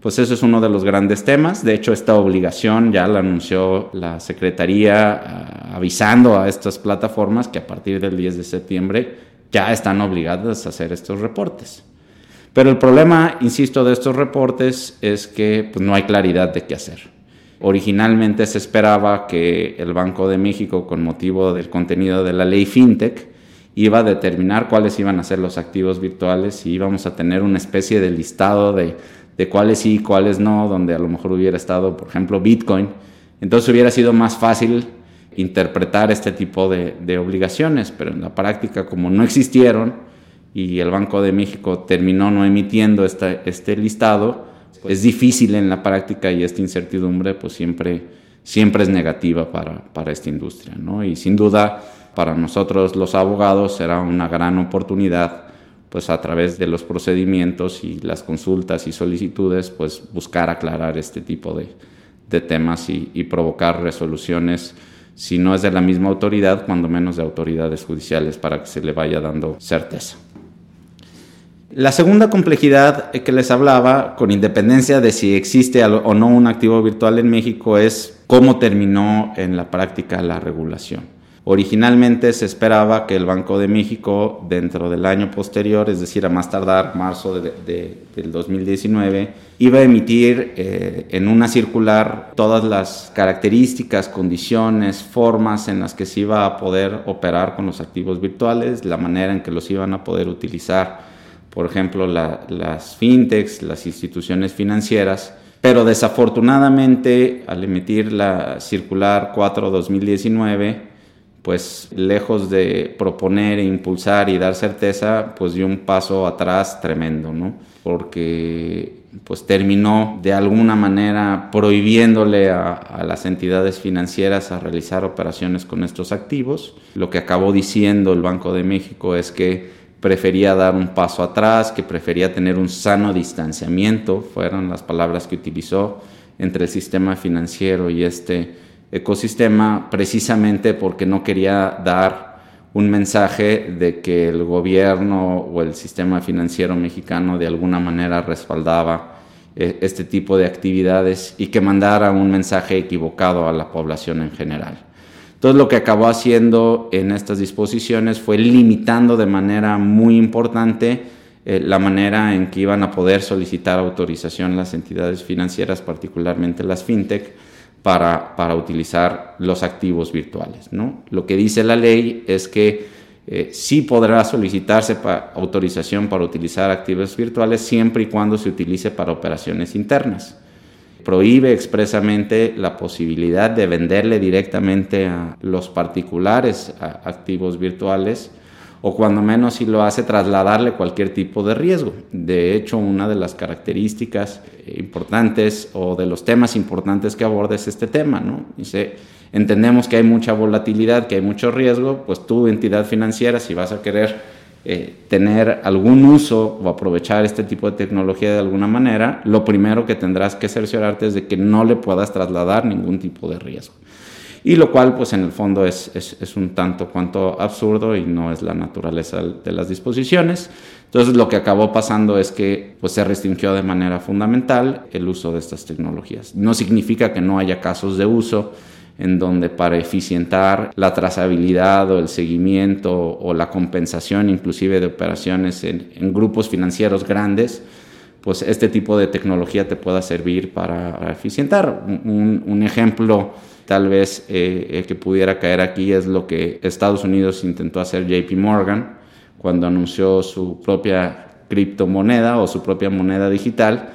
pues 0.08 0.20
eso 0.20 0.36
es 0.36 0.42
uno 0.42 0.62
de 0.62 0.70
los 0.70 0.86
grandes 0.86 1.26
temas. 1.26 1.66
De 1.66 1.74
hecho, 1.74 1.92
esta 1.92 2.16
obligación 2.16 2.94
ya 2.94 3.06
la 3.10 3.20
anunció 3.20 3.90
la 3.92 4.22
Secretaría 4.22 5.12
ah, 5.12 5.76
avisando 5.76 6.40
a 6.40 6.48
estas 6.48 6.80
plataformas 6.80 7.50
que 7.50 7.60
a 7.60 7.68
partir 7.68 8.00
del 8.00 8.16
10 8.16 8.38
de 8.38 8.44
septiembre 8.46 9.16
ya 9.52 9.74
están 9.74 10.00
obligadas 10.00 10.66
a 10.66 10.70
hacer 10.70 10.94
estos 10.94 11.20
reportes. 11.20 11.84
Pero 12.54 12.70
el 12.70 12.78
problema, 12.78 13.36
insisto, 13.42 13.84
de 13.84 13.92
estos 13.92 14.16
reportes 14.16 14.98
es 15.02 15.28
que 15.28 15.70
pues, 15.74 15.86
no 15.86 15.94
hay 15.94 16.04
claridad 16.04 16.54
de 16.54 16.62
qué 16.62 16.76
hacer. 16.76 17.00
Originalmente 17.60 18.46
se 18.46 18.60
esperaba 18.60 19.28
que 19.28 19.76
el 19.78 19.92
Banco 19.92 20.30
de 20.30 20.38
México, 20.38 20.88
con 20.88 21.04
motivo 21.04 21.52
del 21.52 21.70
contenido 21.70 22.24
de 22.24 22.32
la 22.32 22.46
ley 22.46 22.66
FinTech, 22.66 23.28
iba 23.76 24.00
a 24.00 24.04
determinar 24.04 24.70
cuáles 24.70 24.98
iban 25.00 25.20
a 25.20 25.24
ser 25.24 25.38
los 25.38 25.60
activos 25.60 26.00
virtuales 26.00 26.66
y 26.66 26.72
íbamos 26.72 27.06
a 27.06 27.16
tener 27.16 27.44
una 27.44 27.60
especie 27.60 28.00
de 28.00 28.10
listado 28.10 28.74
de 28.74 28.96
de 29.38 29.50
cuáles 29.50 29.80
sí 29.80 29.96
y 29.96 30.00
cuáles 30.00 30.40
no, 30.40 30.68
donde 30.68 30.96
a 30.96 31.00
lo 31.00 31.08
mejor 31.08 31.32
hubiera 31.32 31.58
estado, 31.58 31.96
por 31.96 32.08
ejemplo, 32.08 32.42
Bitcoin. 32.42 32.90
Entonces 33.40 33.70
hubiera 33.70 33.92
sido 33.92 34.14
más 34.14 34.38
fácil 34.38 34.88
interpretar 35.36 36.12
este 36.12 36.32
tipo 36.32 36.68
de, 36.68 37.18
obligaciones, 37.18 37.92
pero 37.92 38.12
en 38.12 38.22
la 38.22 38.34
práctica, 38.34 38.88
como 38.88 39.10
no 39.10 39.24
existieron 39.24 39.94
y 40.54 40.80
el 40.80 40.90
Banco 40.90 41.22
de 41.22 41.32
México 41.32 41.80
terminó 41.80 42.32
no 42.32 42.44
emitiendo 42.44 43.06
este 43.06 43.78
listado, 43.78 44.48
es 44.88 45.04
difícil 45.04 45.56
en 45.56 45.70
la 45.70 45.84
práctica 45.84 46.32
y 46.32 46.44
esta 46.44 46.62
incertidumbre 46.62 47.34
pues 47.34 47.54
siempre, 47.54 48.04
siempre 48.44 48.84
es 48.84 48.90
negativa 48.90 49.52
para, 49.52 49.84
para 49.94 50.12
esta 50.12 50.30
industria. 50.30 50.76
¿no? 50.78 51.04
Y 51.04 51.16
sin 51.16 51.36
duda, 51.36 51.84
para 52.16 52.36
nosotros 52.36 52.96
los 52.96 53.14
abogados 53.14 53.76
será 53.76 54.00
una 54.02 54.28
gran 54.28 54.58
oportunidad 54.58 55.47
pues 55.98 56.12
a 56.12 56.22
través 56.22 56.60
de 56.60 56.68
los 56.68 56.84
procedimientos 56.84 57.84
y 57.84 58.00
las 58.02 58.22
consultas 58.22 58.86
y 58.86 58.92
solicitudes, 58.92 59.72
pues 59.72 60.04
buscar 60.14 60.48
aclarar 60.48 60.96
este 60.96 61.22
tipo 61.22 61.60
de, 61.60 62.40
temas 62.42 62.88
y, 62.92 63.10
y, 63.16 63.24
provocar 63.24 63.82
resoluciones, 63.82 64.76
si 65.16 65.40
no 65.40 65.56
es 65.56 65.64
de 65.64 65.72
la 65.72 65.82
misma 65.82 66.10
autoridad, 66.10 66.68
cuando 66.68 66.88
menos 66.88 67.16
de 67.16 67.24
autoridades 67.24 67.84
judiciales, 67.84 68.38
para 68.38 68.60
que 68.60 68.68
se 68.68 68.80
le 68.80 68.94
vaya 68.94 69.20
dando 69.20 69.56
certeza. 69.60 70.18
La 71.72 71.92
segunda 71.92 72.30
complejidad 72.30 73.10
que 73.10 73.32
les 73.32 73.50
hablaba, 73.50 74.16
con 74.18 74.30
independencia 74.30 75.02
de 75.02 75.12
si 75.12 75.34
existe 75.34 75.84
o 75.84 76.14
no 76.14 76.28
un 76.28 76.46
activo 76.46 76.84
virtual 76.84 77.18
en 77.18 77.28
México, 77.28 77.80
es 77.80 78.20
cómo 78.28 78.60
terminó 78.60 79.34
en 79.36 79.58
la 79.58 79.72
práctica 79.72 80.22
la 80.22 80.40
regulación. 80.40 81.17
Originalmente 81.50 82.34
se 82.34 82.44
esperaba 82.44 83.08
que 83.08 83.16
el 83.16 83.26
Banco 83.26 83.58
de 83.58 83.70
México 83.70 84.46
dentro 84.50 84.90
del 84.90 85.06
año 85.06 85.32
posterior, 85.32 85.90
es 85.90 86.02
decir, 86.02 86.26
a 86.26 86.30
más 86.30 86.52
tardar 86.52 86.98
marzo 86.98 87.40
de, 87.40 88.04
del 88.14 88.34
2019, 88.34 89.30
iba 89.60 89.80
a 89.80 89.84
emitir 89.84 90.56
eh, 90.58 91.06
en 91.10 91.30
una 91.30 91.48
circular 91.48 92.34
todas 92.36 92.66
las 92.66 93.14
características, 93.16 94.10
condiciones, 94.10 95.02
formas 95.02 95.70
en 95.70 95.80
las 95.80 95.94
que 95.94 96.06
se 96.06 96.20
iba 96.20 96.46
a 96.46 96.58
poder 96.58 97.04
operar 97.06 97.56
con 97.56 97.66
los 97.66 97.80
activos 97.80 98.20
virtuales, 98.20 98.84
la 98.84 98.98
manera 98.98 99.32
en 99.32 99.42
que 99.42 99.52
los 99.52 99.72
iban 99.72 99.94
a 99.94 100.04
poder 100.04 100.28
utilizar, 100.28 101.00
por 101.50 101.66
ejemplo, 101.66 102.08
las 102.08 102.98
fintechs, 102.98 103.62
las 103.62 103.86
instituciones 103.86 104.52
financieras. 104.52 105.34
Pero 105.62 105.86
desafortunadamente, 105.86 107.46
al 107.48 107.64
emitir 107.64 108.12
la 108.12 108.60
circular 108.60 109.32
4-2019, 109.34 110.97
pues 111.48 111.88
lejos 111.96 112.50
de 112.50 112.94
proponer 113.00 113.60
e 113.60 113.64
impulsar 113.64 114.28
y 114.28 114.38
dar 114.38 114.54
certeza, 114.54 115.34
pues 115.34 115.54
dio 115.54 115.66
un 115.66 115.78
paso 115.78 116.28
atrás 116.28 116.82
tremendo, 116.82 117.32
¿no? 117.32 117.54
Porque 117.84 119.04
pues 119.24 119.48
terminó 119.48 120.20
de 120.22 120.34
alguna 120.34 120.76
manera 120.76 121.48
prohibiéndole 121.50 122.50
a, 122.50 122.74
a, 122.74 123.06
las 123.06 123.26
entidades 123.26 123.80
financieras 123.80 124.52
a 124.52 124.60
realizar 124.60 125.06
operaciones 125.06 125.64
con 125.64 125.86
estos 125.86 126.12
activos. 126.12 126.76
Lo 126.96 127.10
que 127.10 127.20
acabó 127.20 127.54
diciendo 127.54 128.12
el 128.12 128.22
Banco 128.22 128.52
de 128.52 128.66
México 128.66 129.16
es 129.16 129.32
que 129.32 129.72
prefería 130.02 130.54
dar 130.54 130.76
un 130.76 130.90
paso 130.90 131.24
atrás, 131.24 131.72
que 131.72 131.82
prefería 131.82 132.34
tener 132.34 132.58
un 132.58 132.68
sano 132.68 133.14
distanciamiento, 133.14 134.20
fueron 134.20 134.68
las 134.68 134.84
palabras 134.84 135.28
que 135.28 135.36
utilizó 135.36 136.02
entre 136.40 136.66
el 136.66 136.70
sistema 136.70 137.16
financiero 137.16 137.90
y 137.90 138.04
este 138.04 138.67
ecosistema 138.92 139.90
precisamente 139.90 140.74
porque 140.74 141.06
no 141.06 141.24
quería 141.24 141.78
dar 141.84 142.38
un 142.74 142.90
mensaje 142.90 143.76
de 143.78 144.02
que 144.02 144.30
el 144.30 144.44
gobierno 144.44 145.38
o 145.38 145.62
el 145.62 145.74
sistema 145.74 146.22
financiero 146.22 146.76
mexicano 146.76 147.38
de 147.38 147.48
alguna 147.48 147.80
manera 147.80 148.22
respaldaba 148.22 149.16
eh, 149.56 149.80
este 149.82 150.04
tipo 150.04 150.38
de 150.38 150.46
actividades 150.46 151.34
y 151.38 151.48
que 151.48 151.62
mandara 151.62 152.12
un 152.12 152.30
mensaje 152.30 152.78
equivocado 152.78 153.48
a 153.48 153.52
la 153.52 153.72
población 153.72 154.22
en 154.22 154.32
general. 154.32 154.78
Entonces 155.34 155.58
lo 155.58 155.68
que 155.68 155.76
acabó 155.76 156.08
haciendo 156.08 156.90
en 156.92 157.12
estas 157.12 157.40
disposiciones 157.40 158.20
fue 158.20 158.38
limitando 158.38 159.18
de 159.18 159.26
manera 159.26 159.78
muy 159.78 160.18
importante 160.18 161.04
eh, 161.46 161.60
la 161.64 161.80
manera 161.80 162.36
en 162.36 162.52
que 162.52 162.60
iban 162.60 162.84
a 162.84 162.92
poder 162.92 163.22
solicitar 163.22 163.80
autorización 163.80 164.56
las 164.58 164.74
entidades 164.74 165.24
financieras, 165.24 165.82
particularmente 165.82 166.64
las 166.64 166.84
fintech, 166.84 167.34
para, 167.88 168.54
utilizar 168.54 169.36
los 169.40 169.64
activos 169.64 170.12
virtuales. 170.12 170.74
¿no? 170.74 171.04
Lo 171.10 171.26
que 171.26 171.38
dice 171.38 171.64
la 171.64 171.78
ley 171.78 172.26
es 172.28 172.50
que 172.50 172.86
eh, 173.26 173.52
sí 173.54 173.82
podrá 173.82 174.26
solicitarse 174.26 174.98
autorización 175.34 176.10
para 176.10 176.26
utilizar 176.26 176.70
activos 176.70 177.16
virtuales 177.16 177.62
siempre 177.62 178.04
y 178.04 178.08
cuando 178.08 178.38
se 178.38 178.50
utilice 178.50 178.92
para 178.92 179.14
operaciones 179.14 179.74
internas. 179.74 180.38
Prohíbe 181.06 181.54
expresamente 181.54 182.54
la 182.58 182.76
posibilidad 182.76 183.50
de 183.50 183.68
venderle 183.68 184.20
directamente 184.20 185.06
a 185.06 185.38
los 185.40 185.70
particulares 185.70 186.74
activos 186.82 187.58
virtuales 187.58 188.32
o 188.82 188.96
cuando 188.96 189.22
menos 189.22 189.56
si 189.56 189.66
lo 189.66 189.84
hace 189.84 190.04
trasladarle 190.04 190.74
cualquier 190.74 191.14
tipo 191.14 191.44
de 191.44 191.56
riesgo. 191.56 191.94
De 192.12 192.56
hecho, 192.56 192.78
una 192.78 193.08
de 193.08 193.16
las 193.16 193.34
características 193.34 194.42
importantes 194.68 195.70
o 195.74 195.96
de 195.96 196.06
los 196.06 196.26
temas 196.26 196.56
importantes 196.56 197.16
que 197.16 197.24
aborda 197.24 197.56
es 197.56 197.68
este 197.68 197.88
tema, 197.88 198.20
¿no? 198.20 198.46
Dice, 198.56 198.96
entendemos 199.32 199.88
que 199.88 199.98
hay 199.98 200.04
mucha 200.04 200.34
volatilidad, 200.34 201.08
que 201.08 201.16
hay 201.16 201.22
mucho 201.22 201.52
riesgo, 201.52 202.04
pues 202.06 202.26
tu 202.26 202.48
entidad 202.48 202.86
financiera, 202.86 203.40
si 203.40 203.54
vas 203.54 203.72
a 203.72 203.82
querer 203.82 204.38
eh, 204.66 204.94
tener 205.08 205.62
algún 205.64 206.04
uso 206.06 206.60
o 206.62 206.70
aprovechar 206.70 207.26
este 207.26 207.44
tipo 207.44 207.72
de 207.72 207.78
tecnología 207.78 208.34
de 208.34 208.40
alguna 208.40 208.68
manera, 208.68 209.22
lo 209.24 209.46
primero 209.46 209.86
que 209.86 209.96
tendrás 209.96 210.36
que 210.36 210.50
cerciorarte 210.50 211.08
es 211.08 211.14
de 211.14 211.26
que 211.26 211.38
no 211.38 211.64
le 211.64 211.78
puedas 211.78 212.12
trasladar 212.12 212.66
ningún 212.66 213.00
tipo 213.00 213.30
de 213.30 213.40
riesgo 213.40 213.74
y 214.48 214.56
lo 214.56 214.72
cual 214.72 214.96
pues 214.96 215.12
en 215.12 215.26
el 215.26 215.34
fondo 215.34 215.66
es, 215.66 215.92
es, 215.94 216.38
un 216.38 216.56
tanto 216.56 216.88
cuanto 216.88 217.36
absurdo 217.38 217.98
y 217.98 218.06
no 218.06 218.32
es 218.32 218.42
la 218.42 218.54
naturaleza 218.54 219.22
de 219.22 219.52
las 219.52 219.68
disposiciones. 219.68 220.50
Entonces 220.86 221.18
lo 221.18 221.28
que 221.28 221.36
acabó 221.36 221.74
pasando 221.74 222.18
es 222.18 222.32
que 222.32 222.78
pues 222.80 222.94
se 222.94 223.04
restringió 223.04 223.54
de 223.54 223.62
manera 223.62 224.00
fundamental 224.00 224.86
el 224.94 225.06
uso 225.10 225.34
de 225.34 225.40
estas 225.40 225.66
tecnologías. 225.66 226.34
No 226.34 226.54
significa 226.54 227.12
que 227.12 227.20
no 227.20 227.40
haya 227.40 227.60
casos 227.60 227.98
de 227.98 228.06
uso 228.06 228.54
en 228.98 229.20
donde 229.20 229.50
para 229.50 229.78
eficientar 229.78 230.72
la 230.78 230.94
trazabilidad 230.94 231.92
o 231.92 232.00
el 232.00 232.08
seguimiento 232.08 233.20
o 233.20 233.34
la 233.34 233.50
compensación 233.50 234.30
inclusive 234.30 234.80
de 234.80 234.86
operaciones 234.86 235.66
en, 235.66 236.14
grupos 236.14 236.48
financieros 236.48 237.06
grandes, 237.06 237.64
pues 238.22 238.44
este 238.44 238.70
tipo 238.70 238.98
de 238.98 239.08
tecnología 239.08 239.68
te 239.68 239.76
pueda 239.76 240.02
servir 240.02 240.54
para, 240.54 241.12
eficientar. 241.12 241.84
Un, 241.86 242.46
un 242.48 242.64
ejemplo 242.64 243.34
tal 243.68 243.90
vez 243.90 244.26
eh, 244.30 244.84
que 244.88 244.96
pudiera 244.96 245.38
caer 245.38 245.62
aquí 245.62 245.92
es 245.92 246.08
lo 246.08 246.26
que 246.26 246.60
Estados 246.64 247.04
Unidos 247.04 247.44
intentó 247.44 247.80
hacer 247.80 248.08
JP 248.08 248.32
Morgan 248.38 248.98
cuando 249.38 249.68
anunció 249.68 250.24
su 250.24 250.60
propia 250.62 251.28
criptomoneda 251.48 252.40
o 252.40 252.48
su 252.48 252.64
propia 252.64 252.90
moneda 252.90 253.30
digital, 253.30 253.90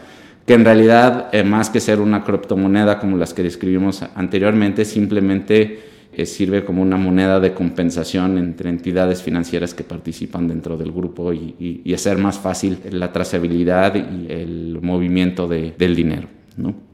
que 0.47 0.55
en 0.55 0.65
realidad, 0.65 1.29
eh, 1.33 1.43
más 1.43 1.71
que 1.71 1.81
ser 1.81 2.01
una 2.01 2.23
criptomoneda 2.23 2.99
como 2.99 3.17
las 3.17 3.35
que 3.35 3.43
describimos 3.43 4.03
anteriormente, 4.15 4.85
simplemente 4.85 5.81
eh, 6.13 6.27
sirve 6.27 6.65
como 6.65 6.83
una 6.83 6.97
moneda 6.97 7.41
de 7.41 7.55
compensación 7.55 8.37
entre 8.39 8.69
entidades 8.69 9.23
financieras 9.23 9.73
que 9.73 9.85
participan 9.85 10.49
dentro 10.49 10.77
del 10.77 10.93
grupo 10.93 11.33
y, 11.33 11.83
hacer 11.95 12.19
más 12.19 12.39
fácil 12.39 12.79
la 12.91 13.13
trazabilidad 13.13 13.95
y 13.95 14.31
el 14.31 14.79
movimiento 14.83 15.49
de, 15.49 15.75
del 15.79 15.95
dinero. 15.95 16.29
¿no? 16.57 16.92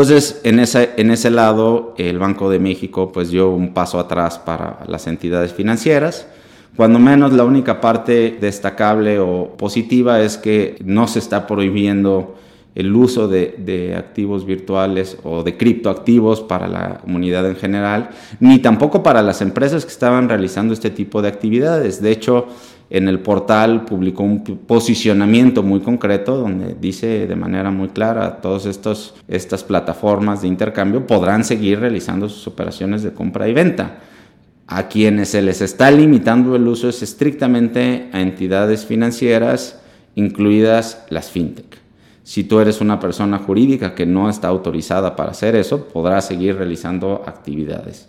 Entonces, 0.00 0.40
en 0.44 0.60
ese, 0.60 0.90
en 0.96 1.10
ese 1.10 1.28
lado, 1.28 1.92
el 1.98 2.20
Banco 2.20 2.48
de 2.48 2.60
México 2.60 3.10
pues 3.10 3.30
dio 3.30 3.50
un 3.50 3.74
paso 3.74 3.98
atrás 3.98 4.38
para 4.38 4.78
las 4.86 5.08
entidades 5.08 5.52
financieras. 5.52 6.28
Cuando 6.76 7.00
menos 7.00 7.32
la 7.32 7.42
única 7.42 7.80
parte 7.80 8.38
destacable 8.40 9.18
o 9.18 9.56
positiva 9.56 10.20
es 10.20 10.36
que 10.36 10.76
no 10.84 11.08
se 11.08 11.18
está 11.18 11.48
prohibiendo 11.48 12.36
el 12.76 12.94
uso 12.94 13.26
de, 13.26 13.56
de, 13.58 13.96
activos 13.96 14.46
virtuales 14.46 15.18
o 15.24 15.42
de 15.42 15.56
criptoactivos 15.56 16.42
para 16.42 16.68
la 16.68 16.98
comunidad 16.98 17.44
en 17.48 17.56
general, 17.56 18.10
ni 18.38 18.60
tampoco 18.60 19.02
para 19.02 19.20
las 19.20 19.42
empresas 19.42 19.84
que 19.84 19.90
estaban 19.90 20.28
realizando 20.28 20.74
este 20.74 20.90
tipo 20.90 21.22
de 21.22 21.26
actividades. 21.26 22.00
De 22.00 22.12
hecho, 22.12 22.46
en 22.90 23.06
el 23.06 23.20
portal 23.20 23.84
publicó 23.84 24.22
un 24.22 24.42
posicionamiento 24.42 25.62
muy 25.62 25.80
concreto 25.80 26.36
donde 26.36 26.74
dice 26.80 27.26
de 27.26 27.36
manera 27.36 27.70
muy 27.70 27.88
clara 27.88 28.40
todas 28.40 28.64
estas 28.66 29.64
plataformas 29.64 30.42
de 30.42 30.48
intercambio 30.48 31.06
podrán 31.06 31.44
seguir 31.44 31.80
realizando 31.80 32.28
sus 32.28 32.46
operaciones 32.46 33.02
de 33.02 33.12
compra 33.12 33.48
y 33.48 33.52
venta. 33.52 33.98
A 34.66 34.88
quienes 34.88 35.30
se 35.30 35.42
les 35.42 35.60
está 35.60 35.90
limitando 35.90 36.56
el 36.56 36.66
uso 36.66 36.88
es 36.88 37.02
estrictamente 37.02 38.08
a 38.12 38.20
entidades 38.20 38.84
financieras, 38.84 39.80
incluidas 40.14 41.04
las 41.08 41.30
fintech. 41.30 41.78
Si 42.22 42.44
tú 42.44 42.60
eres 42.60 42.82
una 42.82 43.00
persona 43.00 43.38
jurídica 43.38 43.94
que 43.94 44.04
no 44.04 44.28
está 44.28 44.48
autorizada 44.48 45.16
para 45.16 45.30
hacer 45.30 45.56
eso, 45.56 45.88
podrás 45.88 46.26
seguir 46.26 46.56
realizando 46.56 47.22
actividades. 47.26 48.08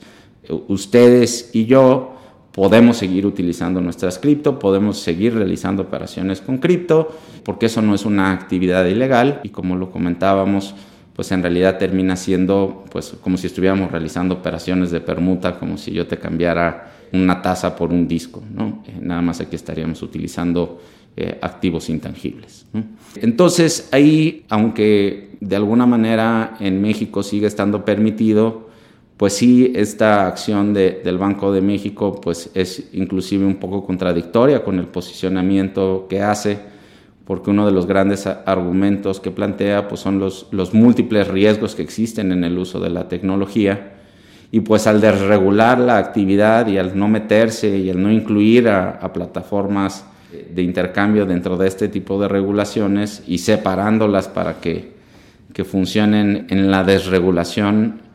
Ustedes 0.68 1.52
y 1.54 1.66
yo 1.66 2.19
podemos 2.52 2.98
seguir 2.98 3.26
utilizando 3.26 3.82
nuestras 3.82 4.18
cripto, 4.18 4.60
podemos 4.60 5.00
seguir 5.00 5.36
realizando 5.36 5.84
operaciones 5.84 6.42
con 6.42 6.58
cripto, 6.58 7.10
porque 7.44 7.68
eso 7.68 7.82
no 7.82 7.96
es 7.96 8.06
una 8.06 8.32
actividad 8.32 8.86
ilegal 8.86 9.42
y 9.44 9.50
como 9.50 9.76
lo 9.76 9.92
comentábamos, 9.92 10.76
pues 11.16 11.32
en 11.32 11.42
realidad 11.42 11.78
termina 11.78 12.16
siendo 12.16 12.86
pues 12.92 13.16
como 13.22 13.38
si 13.38 13.48
estuviéramos 13.48 13.92
realizando 13.92 14.36
operaciones 14.36 14.92
de 14.92 15.02
permuta, 15.02 15.60
como 15.60 15.78
si 15.78 15.92
yo 15.92 16.08
te 16.08 16.18
cambiara 16.18 16.94
una 17.12 17.42
tasa 17.42 17.76
por 17.76 17.92
un 17.92 18.08
disco, 18.08 18.44
¿no? 18.54 18.84
Eh, 18.88 19.00
nada 19.02 19.22
más 19.22 19.42
aquí 19.42 19.56
estaríamos 19.56 20.02
utilizando 20.02 20.80
eh, 21.18 21.38
activos 21.42 21.90
intangibles. 21.90 22.66
Entonces 23.16 23.90
ahí, 23.92 24.46
aunque 24.48 25.36
de 25.42 25.56
alguna 25.56 25.86
manera 25.86 26.56
en 26.60 26.82
México 26.82 27.24
sigue 27.24 27.48
estando 27.48 27.84
permitido, 27.84 28.69
pues 29.20 29.34
sí, 29.34 29.74
esta 29.76 30.28
acción 30.28 30.74
del 30.74 31.18
Banco 31.18 31.52
de 31.52 31.60
México 31.60 32.22
pues 32.22 32.52
es 32.54 32.88
inclusive 32.94 33.46
un 33.46 33.58
poco 33.58 33.86
contradictoria 33.86 34.64
con 34.64 34.80
el 34.80 34.88
posicionamiento 34.88 36.08
que 36.10 36.22
hace, 36.22 36.58
porque 37.26 37.50
uno 37.50 37.66
de 37.66 37.74
los 37.74 37.86
grandes 37.86 38.26
argumentos 38.28 39.20
que 39.20 39.30
plantea 39.30 39.90
pues 39.90 40.00
son 40.00 40.20
los, 40.20 40.48
los 40.52 40.74
múltiples 40.74 41.28
riesgos 41.28 41.76
que 41.76 41.82
existen 41.82 42.32
en 42.32 42.46
el 42.46 42.58
uso 42.58 42.80
de 42.80 42.92
la 42.92 43.10
tecnología. 43.10 43.92
Y 44.54 44.62
pues 44.62 44.88
al 44.88 45.02
desregular 45.02 45.80
la 45.80 45.98
actividad 45.98 46.68
y 46.68 46.78
al 46.78 46.98
no 46.98 47.10
meterse 47.10 47.78
y 47.78 47.90
al 47.90 48.02
no 48.02 48.10
incluir 48.10 48.70
a, 48.70 48.92
a 48.92 49.12
plataformas 49.12 50.06
de 50.32 50.62
intercambio 50.62 51.26
dentro 51.26 51.58
de 51.58 51.68
este 51.68 51.90
tipo 51.90 52.22
de 52.22 52.30
regulaciones 52.30 53.22
y 53.28 53.40
separándolas 53.40 54.30
para 54.30 54.62
que, 54.62 54.94
que 55.54 55.66
funcionen 55.66 56.48
en 56.50 56.72
la 56.72 56.86
desregulación, 56.86 58.08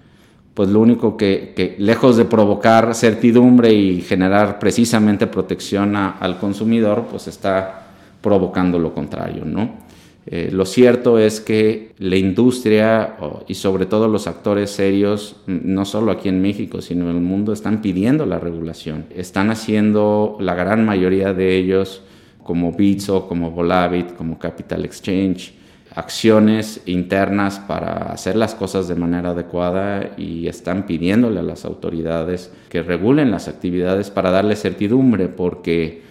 pues 0.54 0.68
lo 0.68 0.80
único 0.80 1.16
que, 1.16 1.74
lejos 1.78 2.16
de 2.16 2.24
provocar 2.24 2.94
certidumbre 2.94 3.72
y 3.72 4.00
generar 4.00 4.60
precisamente 4.60 5.26
protección 5.26 5.96
al 5.96 6.38
consumidor, 6.38 7.06
pues 7.10 7.26
está 7.26 7.88
provocando 8.20 8.78
lo 8.78 8.94
contrario, 8.94 9.44
¿no? 9.44 9.84
Eh, 10.26 10.48
lo 10.50 10.64
cierto 10.64 11.18
es 11.18 11.40
que 11.40 11.92
la 11.98 12.16
industria 12.16 13.16
y 13.46 13.54
sobre 13.54 13.84
todo 13.84 14.08
los 14.08 14.26
actores 14.26 14.70
serios, 14.70 15.36
no 15.46 15.84
solo 15.84 16.12
aquí 16.12 16.30
en 16.30 16.40
México, 16.40 16.80
sino 16.80 17.10
en 17.10 17.16
el 17.16 17.22
mundo, 17.22 17.52
están 17.52 17.82
pidiendo 17.82 18.24
la 18.24 18.38
regulación. 18.38 19.04
Están 19.14 19.50
haciendo 19.50 20.38
la 20.40 20.54
gran 20.54 20.86
mayoría 20.86 21.34
de 21.34 21.56
ellos, 21.56 22.02
como 22.42 22.72
Bitso, 22.72 23.26
como 23.28 23.50
Volavit, 23.50 24.14
como 24.14 24.38
Capital 24.38 24.84
Exchange, 24.84 25.52
acciones 25.94 26.80
internas 26.86 27.60
para 27.60 28.12
hacer 28.12 28.34
las 28.34 28.54
cosas 28.54 28.88
de 28.88 28.96
manera 28.96 29.30
adecuada 29.30 30.10
y 30.16 30.48
están 30.48 30.86
pidiéndole 30.86 31.38
a 31.38 31.44
las 31.44 31.64
autoridades 31.64 32.52
que 32.68 32.82
regulen 32.82 33.30
las 33.30 33.46
actividades 33.46 34.10
para 34.10 34.32
darle 34.32 34.56
certidumbre, 34.56 35.28
porque 35.28 36.02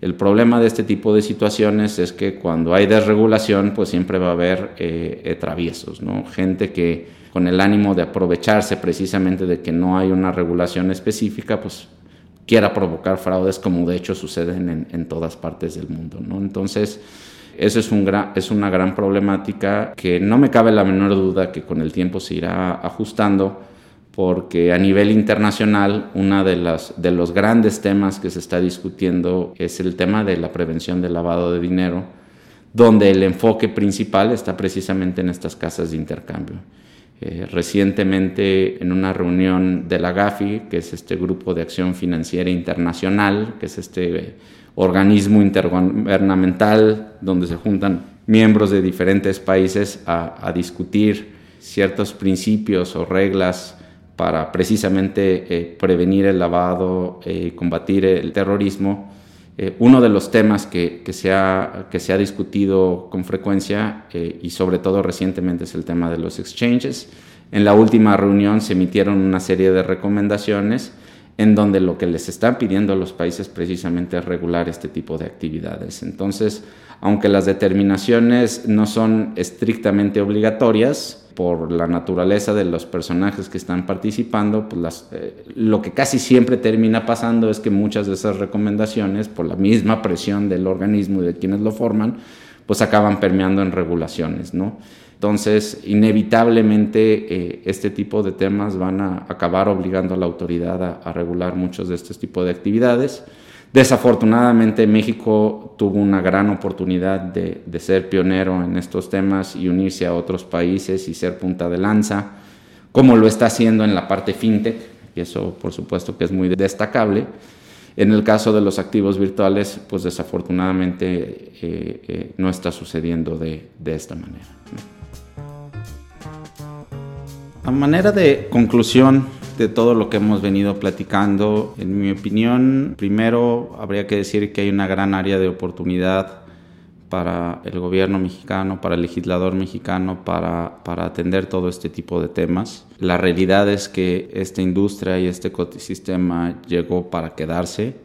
el 0.00 0.14
problema 0.14 0.58
de 0.60 0.66
este 0.66 0.84
tipo 0.84 1.14
de 1.14 1.20
situaciones 1.20 1.98
es 1.98 2.12
que 2.12 2.36
cuando 2.36 2.74
hay 2.74 2.86
desregulación, 2.86 3.72
pues 3.74 3.90
siempre 3.90 4.18
va 4.18 4.28
a 4.28 4.32
haber 4.32 4.70
eh, 4.78 5.20
eh, 5.24 5.34
traviesos, 5.34 6.00
¿no? 6.00 6.24
Gente 6.26 6.72
que 6.72 7.08
con 7.32 7.46
el 7.46 7.60
ánimo 7.60 7.94
de 7.94 8.02
aprovecharse 8.02 8.78
precisamente 8.78 9.44
de 9.44 9.60
que 9.60 9.72
no 9.72 9.98
hay 9.98 10.10
una 10.10 10.32
regulación 10.32 10.90
específica, 10.90 11.60
pues 11.60 11.88
quiera 12.46 12.72
provocar 12.72 13.18
fraudes 13.18 13.58
como 13.58 13.86
de 13.86 13.96
hecho 13.96 14.14
suceden 14.14 14.70
en, 14.70 14.86
en 14.92 15.06
todas 15.06 15.36
partes 15.36 15.74
del 15.74 15.88
mundo, 15.88 16.18
¿no? 16.20 16.38
Entonces, 16.38 17.00
eso 17.58 17.80
es, 17.80 17.92
un 17.92 18.10
es 18.34 18.50
una 18.50 18.70
gran 18.70 18.94
problemática 18.94 19.92
que 19.96 20.20
no 20.20 20.38
me 20.38 20.50
cabe 20.50 20.72
la 20.72 20.84
menor 20.84 21.14
duda 21.14 21.52
que 21.52 21.62
con 21.62 21.80
el 21.80 21.92
tiempo 21.92 22.20
se 22.20 22.34
irá 22.34 22.74
ajustando 22.74 23.62
porque 24.16 24.72
a 24.72 24.78
nivel 24.78 25.10
internacional 25.10 26.10
uno 26.14 26.42
de 26.42 26.56
los 27.10 27.32
grandes 27.32 27.82
temas 27.82 28.18
que 28.18 28.30
se 28.30 28.38
está 28.38 28.60
discutiendo 28.60 29.52
es 29.58 29.78
el 29.78 29.94
tema 29.94 30.24
de 30.24 30.38
la 30.38 30.52
prevención 30.52 31.02
del 31.02 31.12
lavado 31.12 31.52
de 31.52 31.60
dinero, 31.60 32.02
donde 32.72 33.10
el 33.10 33.22
enfoque 33.22 33.68
principal 33.68 34.32
está 34.32 34.56
precisamente 34.56 35.20
en 35.20 35.28
estas 35.28 35.54
casas 35.54 35.90
de 35.90 35.98
intercambio. 35.98 36.56
Eh, 37.20 37.46
recientemente 37.50 38.82
en 38.82 38.92
una 38.92 39.12
reunión 39.12 39.86
de 39.86 39.98
la 39.98 40.12
GAFI, 40.12 40.62
que 40.70 40.78
es 40.78 40.94
este 40.94 41.16
Grupo 41.16 41.52
de 41.52 41.62
Acción 41.62 41.94
Financiera 41.94 42.48
Internacional, 42.48 43.54
que 43.60 43.66
es 43.66 43.76
este 43.76 44.36
organismo 44.76 45.42
intergubernamental 45.42 47.14
donde 47.20 47.46
se 47.46 47.56
juntan 47.56 48.04
miembros 48.26 48.70
de 48.70 48.82
diferentes 48.82 49.40
países 49.40 50.02
a, 50.06 50.52
discutir 50.54 51.34
ciertos 51.58 52.12
principios 52.12 52.94
o 52.94 53.04
reglas 53.04 53.76
para 54.14 54.52
precisamente 54.52 55.46
eh, 55.48 55.76
prevenir 55.78 56.26
el 56.26 56.38
lavado 56.38 57.20
y 57.24 57.30
eh, 57.30 57.52
combatir 57.54 58.04
el 58.04 58.32
terrorismo. 58.32 59.12
Eh, 59.58 59.74
uno 59.78 60.00
de 60.00 60.10
los 60.10 60.30
temas 60.30 60.66
que, 60.66 61.02
que, 61.02 61.12
se 61.12 61.32
ha, 61.32 61.86
que 61.90 61.98
se 61.98 62.12
ha 62.12 62.18
discutido 62.18 63.08
con 63.10 63.24
frecuencia 63.24 64.04
y 64.12 64.50
sobre 64.50 64.78
todo 64.78 65.02
recientemente 65.02 65.64
es 65.64 65.74
el 65.74 65.84
tema 65.84 66.10
de 66.10 66.18
los 66.18 66.38
exchanges. 66.38 67.08
En 67.52 67.64
la 67.64 67.72
última 67.72 68.16
reunión 68.16 68.60
se 68.60 68.74
emitieron 68.74 69.18
una 69.18 69.40
serie 69.40 69.70
de 69.70 69.82
recomendaciones 69.82 70.92
en 71.38 71.54
donde 71.54 71.80
lo 71.80 71.98
que 71.98 72.06
les 72.06 72.28
están 72.28 72.58
pidiendo 72.58 72.92
a 72.92 72.96
los 72.96 73.12
países 73.12 73.48
precisamente 73.48 74.18
es 74.18 74.24
regular 74.24 74.68
este 74.68 74.88
tipo 74.88 75.18
de 75.18 75.26
actividades. 75.26 76.02
Entonces, 76.02 76.64
aunque 77.00 77.28
las 77.28 77.44
determinaciones 77.44 78.66
no 78.66 78.86
son 78.86 79.32
estrictamente 79.36 80.20
obligatorias, 80.20 81.26
por 81.36 81.70
la 81.70 81.86
naturaleza 81.86 82.54
de 82.54 82.64
los 82.64 82.86
personajes 82.86 83.50
que 83.50 83.58
están 83.58 83.84
participando, 83.84 84.70
pues 84.70 85.06
eh, 85.12 85.44
lo 85.54 85.82
que 85.82 85.92
casi 85.92 86.18
siempre 86.18 86.56
termina 86.56 87.04
pasando 87.04 87.50
es 87.50 87.60
que 87.60 87.68
muchas 87.68 88.06
de 88.06 88.14
esas 88.14 88.38
recomendaciones, 88.38 89.28
por 89.28 89.44
la 89.44 89.54
misma 89.54 90.00
presión 90.00 90.48
del 90.48 90.66
organismo 90.66 91.22
y 91.22 91.26
de 91.26 91.34
quienes 91.34 91.60
lo 91.60 91.72
forman, 91.72 92.16
pues 92.64 92.80
acaban 92.80 93.20
permeando 93.20 93.60
en 93.60 93.70
regulaciones, 93.70 94.54
¿no? 94.54 94.78
Entonces, 95.16 95.80
inevitablemente 95.86 97.26
eh, 97.34 97.62
este 97.64 97.88
tipo 97.88 98.22
de 98.22 98.32
temas 98.32 98.76
van 98.76 99.00
a 99.00 99.24
acabar 99.30 99.66
obligando 99.66 100.12
a 100.12 100.16
la 100.18 100.26
autoridad 100.26 101.00
a, 101.02 101.12
regular 101.14 101.56
muchos 101.56 101.88
de 101.88 101.94
estos 101.94 102.18
tipos 102.18 102.44
de 102.44 102.50
actividades. 102.50 103.24
Desafortunadamente 103.72 104.86
México 104.86 105.74
tuvo 105.78 105.98
una 106.00 106.20
gran 106.20 106.50
oportunidad 106.50 107.20
de, 107.20 107.62
ser 107.80 108.10
pionero 108.10 108.62
en 108.62 108.76
estos 108.76 109.08
temas 109.08 109.56
y 109.56 109.70
unirse 109.70 110.04
a 110.04 110.12
otros 110.12 110.44
países 110.44 111.08
y 111.08 111.14
ser 111.14 111.38
punta 111.38 111.70
de 111.70 111.78
lanza, 111.78 112.32
como 112.92 113.16
lo 113.16 113.26
está 113.26 113.46
haciendo 113.46 113.84
en 113.84 113.94
la 113.94 114.06
parte 114.06 114.34
fintech, 114.34 114.76
y 115.14 115.20
eso 115.20 115.56
por 115.60 115.72
supuesto 115.72 116.18
que 116.18 116.24
es 116.24 116.32
muy 116.32 116.50
destacable. 116.50 117.26
En 117.96 118.12
el 118.12 118.22
caso 118.22 118.52
de 118.52 118.60
los 118.60 118.78
activos 118.78 119.18
virtuales, 119.18 119.80
pues 119.88 120.02
desafortunadamente 120.02 121.52
eh, 121.62 122.02
eh, 122.06 122.32
no 122.36 122.50
está 122.50 122.70
sucediendo 122.70 123.38
de, 123.38 123.70
de 123.78 123.94
esta 123.94 124.14
manera. 124.14 124.55
A 127.66 127.72
manera 127.72 128.12
de 128.12 128.46
conclusión 128.48 129.26
de 129.58 129.66
todo 129.66 129.94
lo 129.94 130.08
que 130.08 130.18
hemos 130.18 130.40
venido 130.40 130.78
platicando, 130.78 131.74
en 131.78 132.00
mi 132.00 132.12
opinión, 132.12 132.94
primero 132.96 133.76
habría 133.80 134.06
que 134.06 134.14
decir 134.14 134.52
que 134.52 134.60
hay 134.60 134.68
una 134.68 134.86
gran 134.86 135.14
área 135.14 135.36
de 135.40 135.48
oportunidad 135.48 136.42
para 137.08 137.62
el 137.64 137.80
gobierno 137.80 138.20
mexicano, 138.20 138.80
para 138.80 138.94
el 138.94 139.02
legislador 139.02 139.54
mexicano, 139.56 140.24
para, 140.24 140.84
para, 140.84 141.06
atender 141.06 141.46
todo 141.46 141.68
este 141.68 141.88
tipo 141.88 142.22
de 142.22 142.28
temas. 142.28 142.86
La 143.00 143.16
realidad 143.16 143.68
es 143.68 143.88
que 143.88 144.30
esta 144.32 144.62
industria 144.62 145.18
y 145.18 145.26
este 145.26 145.48
ecosistema 145.48 146.62
llegó 146.68 147.10
para 147.10 147.34
quedarse, 147.34 147.96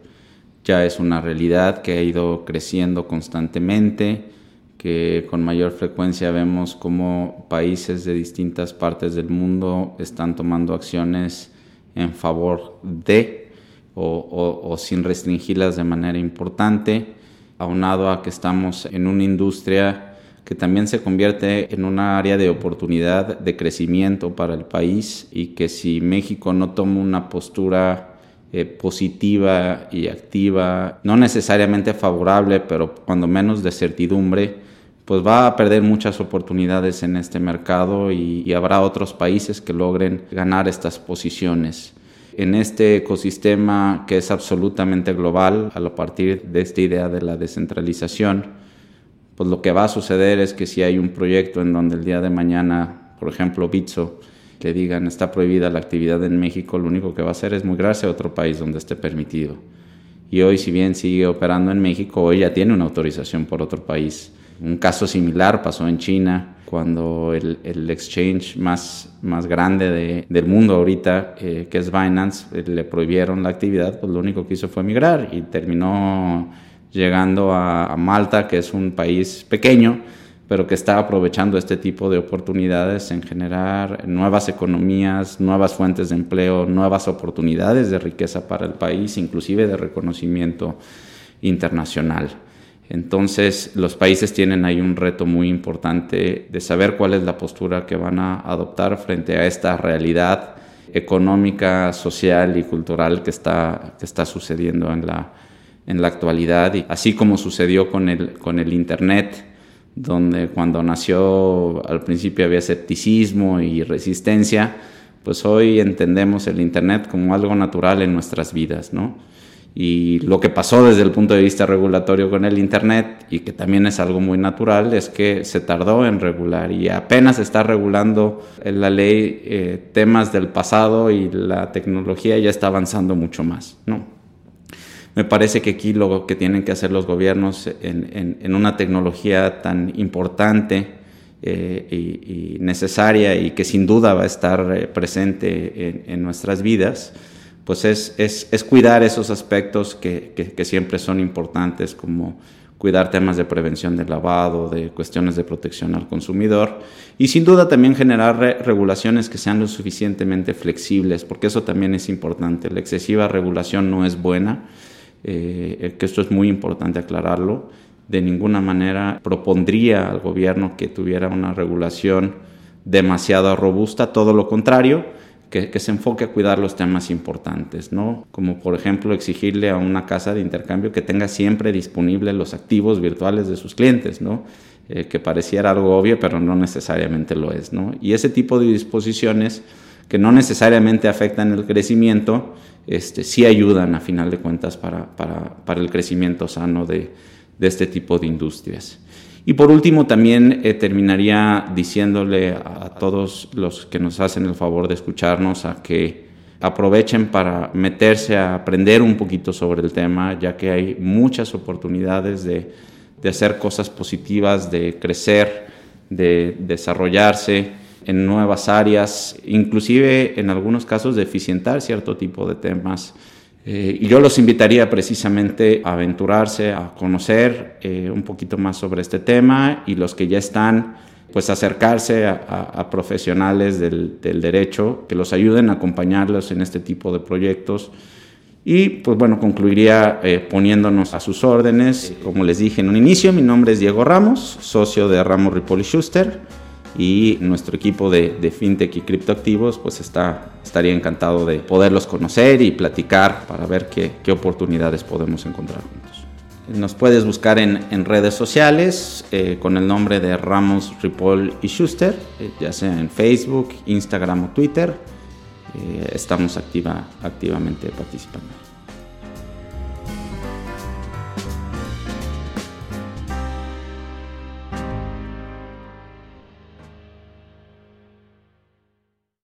ya 0.64 0.84
es 0.84 0.98
una 0.98 1.20
realidad 1.20 1.82
que 1.82 1.98
ha 1.98 2.02
ido 2.02 2.44
creciendo 2.44 3.06
constantemente 3.06 4.31
que 4.82 5.28
con 5.30 5.44
mayor 5.44 5.70
frecuencia 5.70 6.32
vemos 6.32 6.74
cómo 6.74 7.46
países 7.48 8.04
de 8.04 8.14
distintas 8.14 8.74
partes 8.74 9.14
del 9.14 9.28
mundo 9.28 9.94
están 10.00 10.34
tomando 10.34 10.74
acciones 10.74 11.52
en 11.94 12.12
favor 12.12 12.80
de 12.82 13.52
o, 13.94 14.74
sin 14.76 15.04
restringirlas 15.04 15.76
de 15.76 15.84
manera 15.84 16.18
importante, 16.18 17.14
aunado 17.58 18.10
a 18.10 18.22
que 18.22 18.30
estamos 18.30 18.86
en 18.86 19.06
una 19.06 19.22
industria 19.22 20.16
que 20.44 20.56
también 20.56 20.88
se 20.88 21.00
convierte 21.00 21.72
en 21.72 21.84
una 21.84 22.18
área 22.18 22.36
de 22.36 22.50
oportunidad 22.50 23.38
de 23.38 23.56
crecimiento 23.56 24.34
para 24.34 24.54
el 24.54 24.64
país 24.64 25.28
y 25.30 25.48
que 25.48 25.68
si 25.68 26.00
México 26.00 26.52
no 26.52 26.70
toma 26.70 27.00
una 27.00 27.28
postura 27.28 28.18
eh, 28.52 28.64
positiva 28.64 29.86
y 29.92 30.08
activa, 30.08 30.98
no 31.04 31.16
necesariamente 31.16 31.94
favorable, 31.94 32.58
pero 32.58 32.96
cuando 32.96 33.28
menos 33.28 33.62
de 33.62 33.70
certidumbre, 33.70 34.61
pues 35.04 35.26
va 35.26 35.46
a 35.46 35.56
perder 35.56 35.82
muchas 35.82 36.20
oportunidades 36.20 37.02
en 37.02 37.16
este 37.16 37.40
mercado 37.40 38.12
y, 38.12 38.52
habrá 38.52 38.80
otros 38.80 39.12
países 39.12 39.60
que 39.60 39.72
logren 39.72 40.22
ganar 40.30 40.68
estas 40.68 40.98
posiciones. 40.98 41.94
En 42.34 42.54
este 42.54 42.96
ecosistema 42.96 44.04
que 44.06 44.18
es 44.18 44.30
absolutamente 44.30 45.12
global, 45.12 45.72
a 45.74 45.94
partir 45.94 46.42
de 46.44 46.60
esta 46.60 46.80
idea 46.80 47.08
de 47.08 47.20
la 47.20 47.36
descentralización, 47.36 48.46
pues 49.34 49.50
lo 49.50 49.60
que 49.60 49.72
va 49.72 49.84
a 49.84 49.88
suceder 49.88 50.38
es 50.38 50.54
que 50.54 50.66
si 50.66 50.82
hay 50.82 50.98
un 50.98 51.10
proyecto 51.10 51.60
en 51.60 51.72
donde 51.72 51.96
el 51.96 52.04
día 52.04 52.20
de 52.20 52.30
mañana, 52.30 53.14
por 53.18 53.28
ejemplo, 53.28 53.68
Bitso, 53.68 54.20
le 54.60 54.72
digan 54.72 55.06
está 55.08 55.32
prohibida 55.32 55.68
la 55.70 55.80
actividad 55.80 56.22
en 56.22 56.38
México, 56.38 56.78
lo 56.78 56.86
único 56.86 57.14
que 57.14 57.22
va 57.22 57.28
a 57.28 57.32
hacer 57.32 57.52
es 57.52 57.64
migrarse 57.64 58.06
a 58.06 58.10
otro 58.10 58.32
país 58.34 58.60
donde 58.60 58.78
esté 58.78 58.94
permitido. 58.94 59.56
Y 60.30 60.42
hoy, 60.42 60.56
si 60.56 60.70
bien 60.70 60.94
sigue 60.94 61.26
operando 61.26 61.72
en 61.72 61.80
México, 61.80 62.22
hoy 62.22 62.38
ya 62.38 62.54
tiene 62.54 62.72
una 62.72 62.84
autorización 62.84 63.44
por 63.44 63.60
otro 63.60 63.84
país. 63.84 64.32
Un 64.62 64.76
caso 64.76 65.08
similar 65.08 65.60
pasó 65.60 65.88
en 65.88 65.98
China, 65.98 66.54
cuando 66.72 67.34
el, 67.34 67.58
el 67.64 67.90
exchange 67.90 68.56
más, 68.56 69.12
más 69.20 69.46
grande 69.46 70.24
del 70.28 70.46
mundo 70.46 70.76
ahorita, 70.76 71.34
eh, 71.38 71.66
que 71.68 71.78
es 71.78 71.90
Binance, 71.90 72.46
eh, 72.52 72.64
le 72.66 72.84
prohibieron 72.84 73.42
la 73.42 73.48
actividad, 73.48 74.00
pues 74.00 74.10
lo 74.10 74.20
único 74.20 74.46
que 74.46 74.54
hizo 74.54 74.68
fue 74.68 74.82
migrar 74.82 75.28
y 75.32 75.42
terminó 75.42 76.50
llegando 76.92 77.52
a, 77.52 77.94
Malta, 77.98 78.46
que 78.46 78.58
es 78.58 78.72
un 78.72 78.92
país 78.92 79.44
pequeño, 79.48 80.00
pero 80.46 80.66
que 80.66 80.74
está 80.74 80.96
aprovechando 80.96 81.58
este 81.58 81.76
tipo 81.76 82.08
de 82.08 82.18
oportunidades 82.18 83.10
en 83.10 83.20
generar 83.20 84.06
nuevas 84.06 84.48
economías, 84.48 85.40
nuevas 85.40 85.74
fuentes 85.74 86.10
de 86.10 86.14
empleo, 86.14 86.66
nuevas 86.66 87.08
oportunidades 87.08 87.90
de 87.90 87.98
riqueza 87.98 88.46
para 88.46 88.64
el 88.64 88.74
país, 88.74 89.18
inclusive 89.18 89.66
de 89.66 89.76
reconocimiento 89.76 90.78
internacional. 91.40 92.30
Entonces, 92.92 93.72
los 93.74 93.96
países 93.96 94.34
tienen 94.34 94.66
ahí 94.66 94.78
un 94.78 94.96
reto 94.96 95.24
muy 95.24 95.48
importante 95.48 96.46
de 96.50 96.60
saber 96.60 96.98
cuál 96.98 97.14
es 97.14 97.22
la 97.22 97.38
postura 97.38 97.86
que 97.86 97.96
van 97.96 98.18
a 98.18 98.40
adoptar 98.40 98.98
frente 98.98 99.34
a 99.38 99.46
esta 99.46 99.78
realidad 99.78 100.56
económica, 100.92 101.94
social 101.94 102.54
y 102.58 102.64
cultural 102.64 103.22
que 103.22 103.30
está, 103.30 103.96
sucediendo 104.26 104.92
en 104.92 105.06
la, 105.06 105.32
en 105.86 106.02
la 106.02 106.08
actualidad. 106.08 106.74
Y 106.74 106.84
así 106.86 107.14
como 107.14 107.38
sucedió 107.38 107.90
con 107.90 108.10
el, 108.10 108.34
con 108.34 108.58
el 108.58 108.74
Internet, 108.74 109.42
donde 109.94 110.48
cuando 110.48 110.82
nació 110.82 111.82
al 111.88 112.02
principio 112.02 112.44
había 112.44 112.58
escepticismo 112.58 113.58
y 113.58 113.84
resistencia, 113.84 114.76
pues 115.22 115.46
hoy 115.46 115.80
entendemos 115.80 116.46
el 116.46 116.60
Internet 116.60 117.08
como 117.10 117.34
algo 117.34 117.54
natural 117.54 118.02
en 118.02 118.12
nuestras 118.12 118.52
vidas, 118.52 118.92
¿no? 118.92 119.31
Y 119.74 120.18
lo 120.20 120.38
que 120.38 120.50
pasó 120.50 120.84
desde 120.84 121.00
el 121.02 121.12
punto 121.12 121.32
de 121.32 121.40
vista 121.40 121.64
regulatorio 121.64 122.28
con 122.28 122.44
el 122.44 122.58
Internet, 122.58 123.26
y 123.30 123.38
que 123.40 123.52
también 123.52 123.86
es 123.86 124.00
algo 124.00 124.20
muy 124.20 124.36
natural, 124.36 124.92
es 124.92 125.08
que 125.08 125.44
se 125.44 125.60
tardó 125.60 126.04
en 126.04 126.20
regular 126.20 126.70
y 126.70 126.90
apenas 126.90 127.38
está 127.38 127.62
regulando 127.62 128.46
la 128.64 128.90
ley 128.90 129.42
eh, 129.44 129.82
temas 129.92 130.30
del 130.30 130.48
pasado 130.48 131.10
y 131.10 131.30
la 131.30 131.72
tecnología 131.72 132.38
ya 132.38 132.50
está 132.50 132.66
avanzando 132.66 133.16
mucho 133.16 133.44
más. 133.44 133.78
¿no? 133.86 134.04
Me 135.14 135.24
parece 135.24 135.62
que 135.62 135.70
aquí 135.70 135.94
lo 135.94 136.26
que 136.26 136.34
tienen 136.36 136.64
que 136.64 136.72
hacer 136.72 136.92
los 136.92 137.06
gobiernos 137.06 137.70
en, 137.80 138.54
una 138.54 138.76
tecnología 138.76 139.62
tan 139.62 139.90
importante 139.96 141.00
eh, 141.40 141.86
y, 141.90 142.58
necesaria 142.60 143.34
y 143.36 143.52
que 143.52 143.64
sin 143.64 143.86
duda 143.86 144.12
va 144.12 144.24
a 144.24 144.26
estar 144.26 144.76
eh, 144.76 144.86
presente 144.86 146.12
en 146.12 146.22
nuestras 146.22 146.60
vidas, 146.60 147.14
pues 147.64 147.84
es, 147.84 148.14
es, 148.18 148.48
es 148.50 148.64
cuidar 148.64 149.02
esos 149.02 149.30
aspectos 149.30 149.94
que, 149.94 150.32
que, 150.34 150.64
siempre 150.64 150.98
son 150.98 151.20
importantes, 151.20 151.94
como 151.94 152.38
cuidar 152.76 153.12
temas 153.12 153.36
de 153.36 153.44
prevención 153.44 153.96
del 153.96 154.10
lavado, 154.10 154.68
de 154.68 154.88
cuestiones 154.88 155.36
de 155.36 155.44
protección 155.44 155.94
al 155.94 156.08
consumidor 156.08 156.80
y 157.16 157.28
sin 157.28 157.44
duda 157.44 157.68
también 157.68 157.94
generar 157.94 158.38
regulaciones 158.64 159.28
que 159.28 159.38
sean 159.38 159.60
lo 159.60 159.68
suficientemente 159.68 160.54
flexibles, 160.54 161.24
porque 161.24 161.46
eso 161.46 161.62
también 161.62 161.94
es 161.94 162.08
importante. 162.08 162.68
La 162.70 162.80
excesiva 162.80 163.28
regulación 163.28 163.90
no 163.90 164.04
es 164.04 164.20
buena, 164.20 164.64
eh, 165.22 165.94
que 165.96 166.06
esto 166.06 166.22
es 166.22 166.32
muy 166.32 166.48
importante 166.48 166.98
aclararlo. 166.98 167.70
De 168.08 168.20
ninguna 168.20 168.60
manera 168.60 169.20
propondría 169.22 170.10
al 170.10 170.18
gobierno 170.18 170.76
que 170.76 170.88
tuviera 170.88 171.28
una 171.28 171.54
regulación 171.54 172.34
demasiado 172.84 173.54
robusta, 173.54 174.12
todo 174.12 174.32
lo 174.32 174.48
contrario 174.48 175.21
que, 175.52 175.78
se 175.78 175.90
enfoque 175.90 176.24
a 176.24 176.28
cuidar 176.28 176.58
los 176.58 176.76
temas 176.76 177.10
importantes, 177.10 177.92
¿no? 177.92 178.26
Como 178.30 178.58
por 178.58 178.74
ejemplo 178.74 179.12
exigirle 179.12 179.68
a 179.68 179.76
una 179.76 180.06
casa 180.06 180.32
de 180.32 180.40
intercambio 180.40 180.92
que 180.92 181.02
tenga 181.02 181.28
siempre 181.28 181.72
disponibles 181.72 182.34
los 182.34 182.54
activos 182.54 183.02
virtuales 183.02 183.48
de 183.48 183.56
sus 183.56 183.74
clientes, 183.74 184.22
¿no? 184.22 184.44
Eh, 184.88 185.04
que 185.08 185.20
pareciera 185.20 185.70
algo 185.70 185.98
obvio, 185.98 186.18
pero 186.18 186.40
no 186.40 186.56
necesariamente 186.56 187.34
lo 187.34 187.52
es, 187.52 187.70
¿no? 187.70 187.94
Y 188.00 188.14
ese 188.14 188.30
tipo 188.30 188.58
de 188.58 188.66
disposiciones 188.66 189.62
que 190.08 190.16
no 190.16 190.32
necesariamente 190.32 191.06
afectan 191.06 191.52
el 191.52 191.66
crecimiento, 191.66 192.54
este, 192.86 193.22
sí 193.22 193.44
ayudan 193.44 193.94
a 193.94 194.00
final 194.00 194.30
de 194.30 194.38
cuentas 194.38 194.78
para, 194.78 195.14
para, 195.16 195.54
para 195.66 195.82
el 195.82 195.90
crecimiento 195.90 196.48
sano 196.48 196.86
de, 196.86 197.10
de 197.58 197.66
este 197.66 197.86
tipo 197.86 198.18
de 198.18 198.26
industrias. 198.26 198.98
Y 199.44 199.54
por 199.54 199.70
último, 199.70 200.06
también 200.06 200.60
eh, 200.62 200.74
terminaría 200.74 201.66
diciéndole 201.74 202.50
a 202.52 202.90
todos 202.98 203.48
los 203.54 203.86
que 203.86 203.98
nos 203.98 204.20
hacen 204.20 204.46
el 204.46 204.54
favor 204.54 204.86
de 204.86 204.94
escucharnos 204.94 205.64
a 205.64 205.82
que 205.82 206.30
aprovechen 206.60 207.26
para 207.26 207.70
meterse 207.74 208.36
a 208.36 208.54
aprender 208.54 209.02
un 209.02 209.16
poquito 209.16 209.52
sobre 209.52 209.82
el 209.82 209.92
tema, 209.92 210.38
ya 210.38 210.56
que 210.56 210.70
hay 210.70 210.96
muchas 211.00 211.54
oportunidades 211.56 212.44
de, 212.44 212.72
de 213.20 213.28
hacer 213.28 213.58
cosas 213.58 213.90
positivas, 213.90 214.70
de 214.70 214.98
crecer, 215.00 215.66
de 216.08 216.56
desarrollarse 216.60 217.72
en 218.04 218.26
nuevas 218.26 218.68
áreas, 218.68 219.36
inclusive 219.44 220.38
en 220.38 220.50
algunos 220.50 220.86
casos 220.86 221.16
de 221.16 221.22
eficientar 221.22 221.80
cierto 221.80 222.16
tipo 222.16 222.46
de 222.46 222.54
temas 222.54 223.14
eh, 223.64 223.98
yo 224.02 224.18
los 224.18 224.38
invitaría 224.38 224.90
precisamente 224.90 225.82
a 225.84 225.92
aventurarse, 225.92 226.72
a 226.72 226.94
conocer 226.96 227.78
eh, 227.80 228.10
un 228.12 228.22
poquito 228.22 228.58
más 228.58 228.76
sobre 228.76 229.02
este 229.02 229.20
tema 229.20 229.84
y 229.86 229.94
los 229.94 230.16
que 230.16 230.26
ya 230.26 230.38
están, 230.38 230.96
pues 231.32 231.48
acercarse 231.48 232.26
a, 232.26 232.88
profesionales 232.90 233.78
del, 233.78 234.20
derecho 234.20 235.06
que 235.08 235.14
los 235.14 235.32
ayuden 235.32 235.70
a 235.70 235.74
acompañarlos 235.74 236.50
en 236.50 236.60
este 236.60 236.80
tipo 236.80 237.12
de 237.12 237.20
proyectos. 237.20 237.90
Y 238.64 238.88
pues 238.88 239.16
bueno, 239.16 239.40
concluiría 239.40 240.20
eh, 240.22 240.38
poniéndonos 240.38 241.14
a 241.14 241.20
sus 241.20 241.42
órdenes. 241.42 242.14
Como 242.22 242.44
les 242.44 242.58
dije 242.58 242.80
en 242.80 242.90
un 242.90 242.96
inicio, 242.96 243.32
mi 243.32 243.42
nombre 243.42 243.72
es 243.72 243.80
Diego 243.80 244.04
Ramos, 244.04 244.58
socio 244.60 245.08
de 245.08 245.24
Ramos 245.24 245.54
Ripoli 245.54 245.84
Schuster 245.84 246.40
y 246.96 247.38
nuestro 247.40 247.76
equipo 247.76 248.10
de, 248.10 248.54
fintech 248.56 248.94
y 248.96 249.00
criptoactivos 249.00 249.78
pues 249.78 250.00
está, 250.00 250.52
estaría 250.62 250.92
encantado 250.92 251.46
de 251.46 251.58
poderlos 251.60 252.06
conocer 252.06 252.60
y 252.62 252.70
platicar 252.72 253.46
para 253.46 253.66
ver 253.66 253.88
qué, 253.88 254.12
qué 254.22 254.32
oportunidades 254.32 255.04
podemos 255.04 255.46
encontrar 255.46 255.80
juntos. 255.82 256.26
Nos 256.68 256.94
puedes 256.94 257.24
buscar 257.24 257.58
en, 257.58 257.84
en 257.90 258.04
redes 258.04 258.34
sociales 258.34 259.24
eh, 259.32 259.58
con 259.60 259.76
el 259.76 259.86
nombre 259.86 260.20
de 260.20 260.36
Ramos, 260.36 260.92
Ripoll 261.02 261.54
y 261.60 261.66
Schuster, 261.66 262.16
eh, 262.38 262.50
ya 262.60 262.72
sea 262.72 262.98
en 262.98 263.10
Facebook, 263.10 263.70
Instagram 263.86 264.44
o 264.44 264.48
Twitter. 264.50 264.94
Eh, 265.74 266.10
estamos 266.12 266.56
activa, 266.56 267.08
activamente 267.22 267.88
participando. 267.88 268.61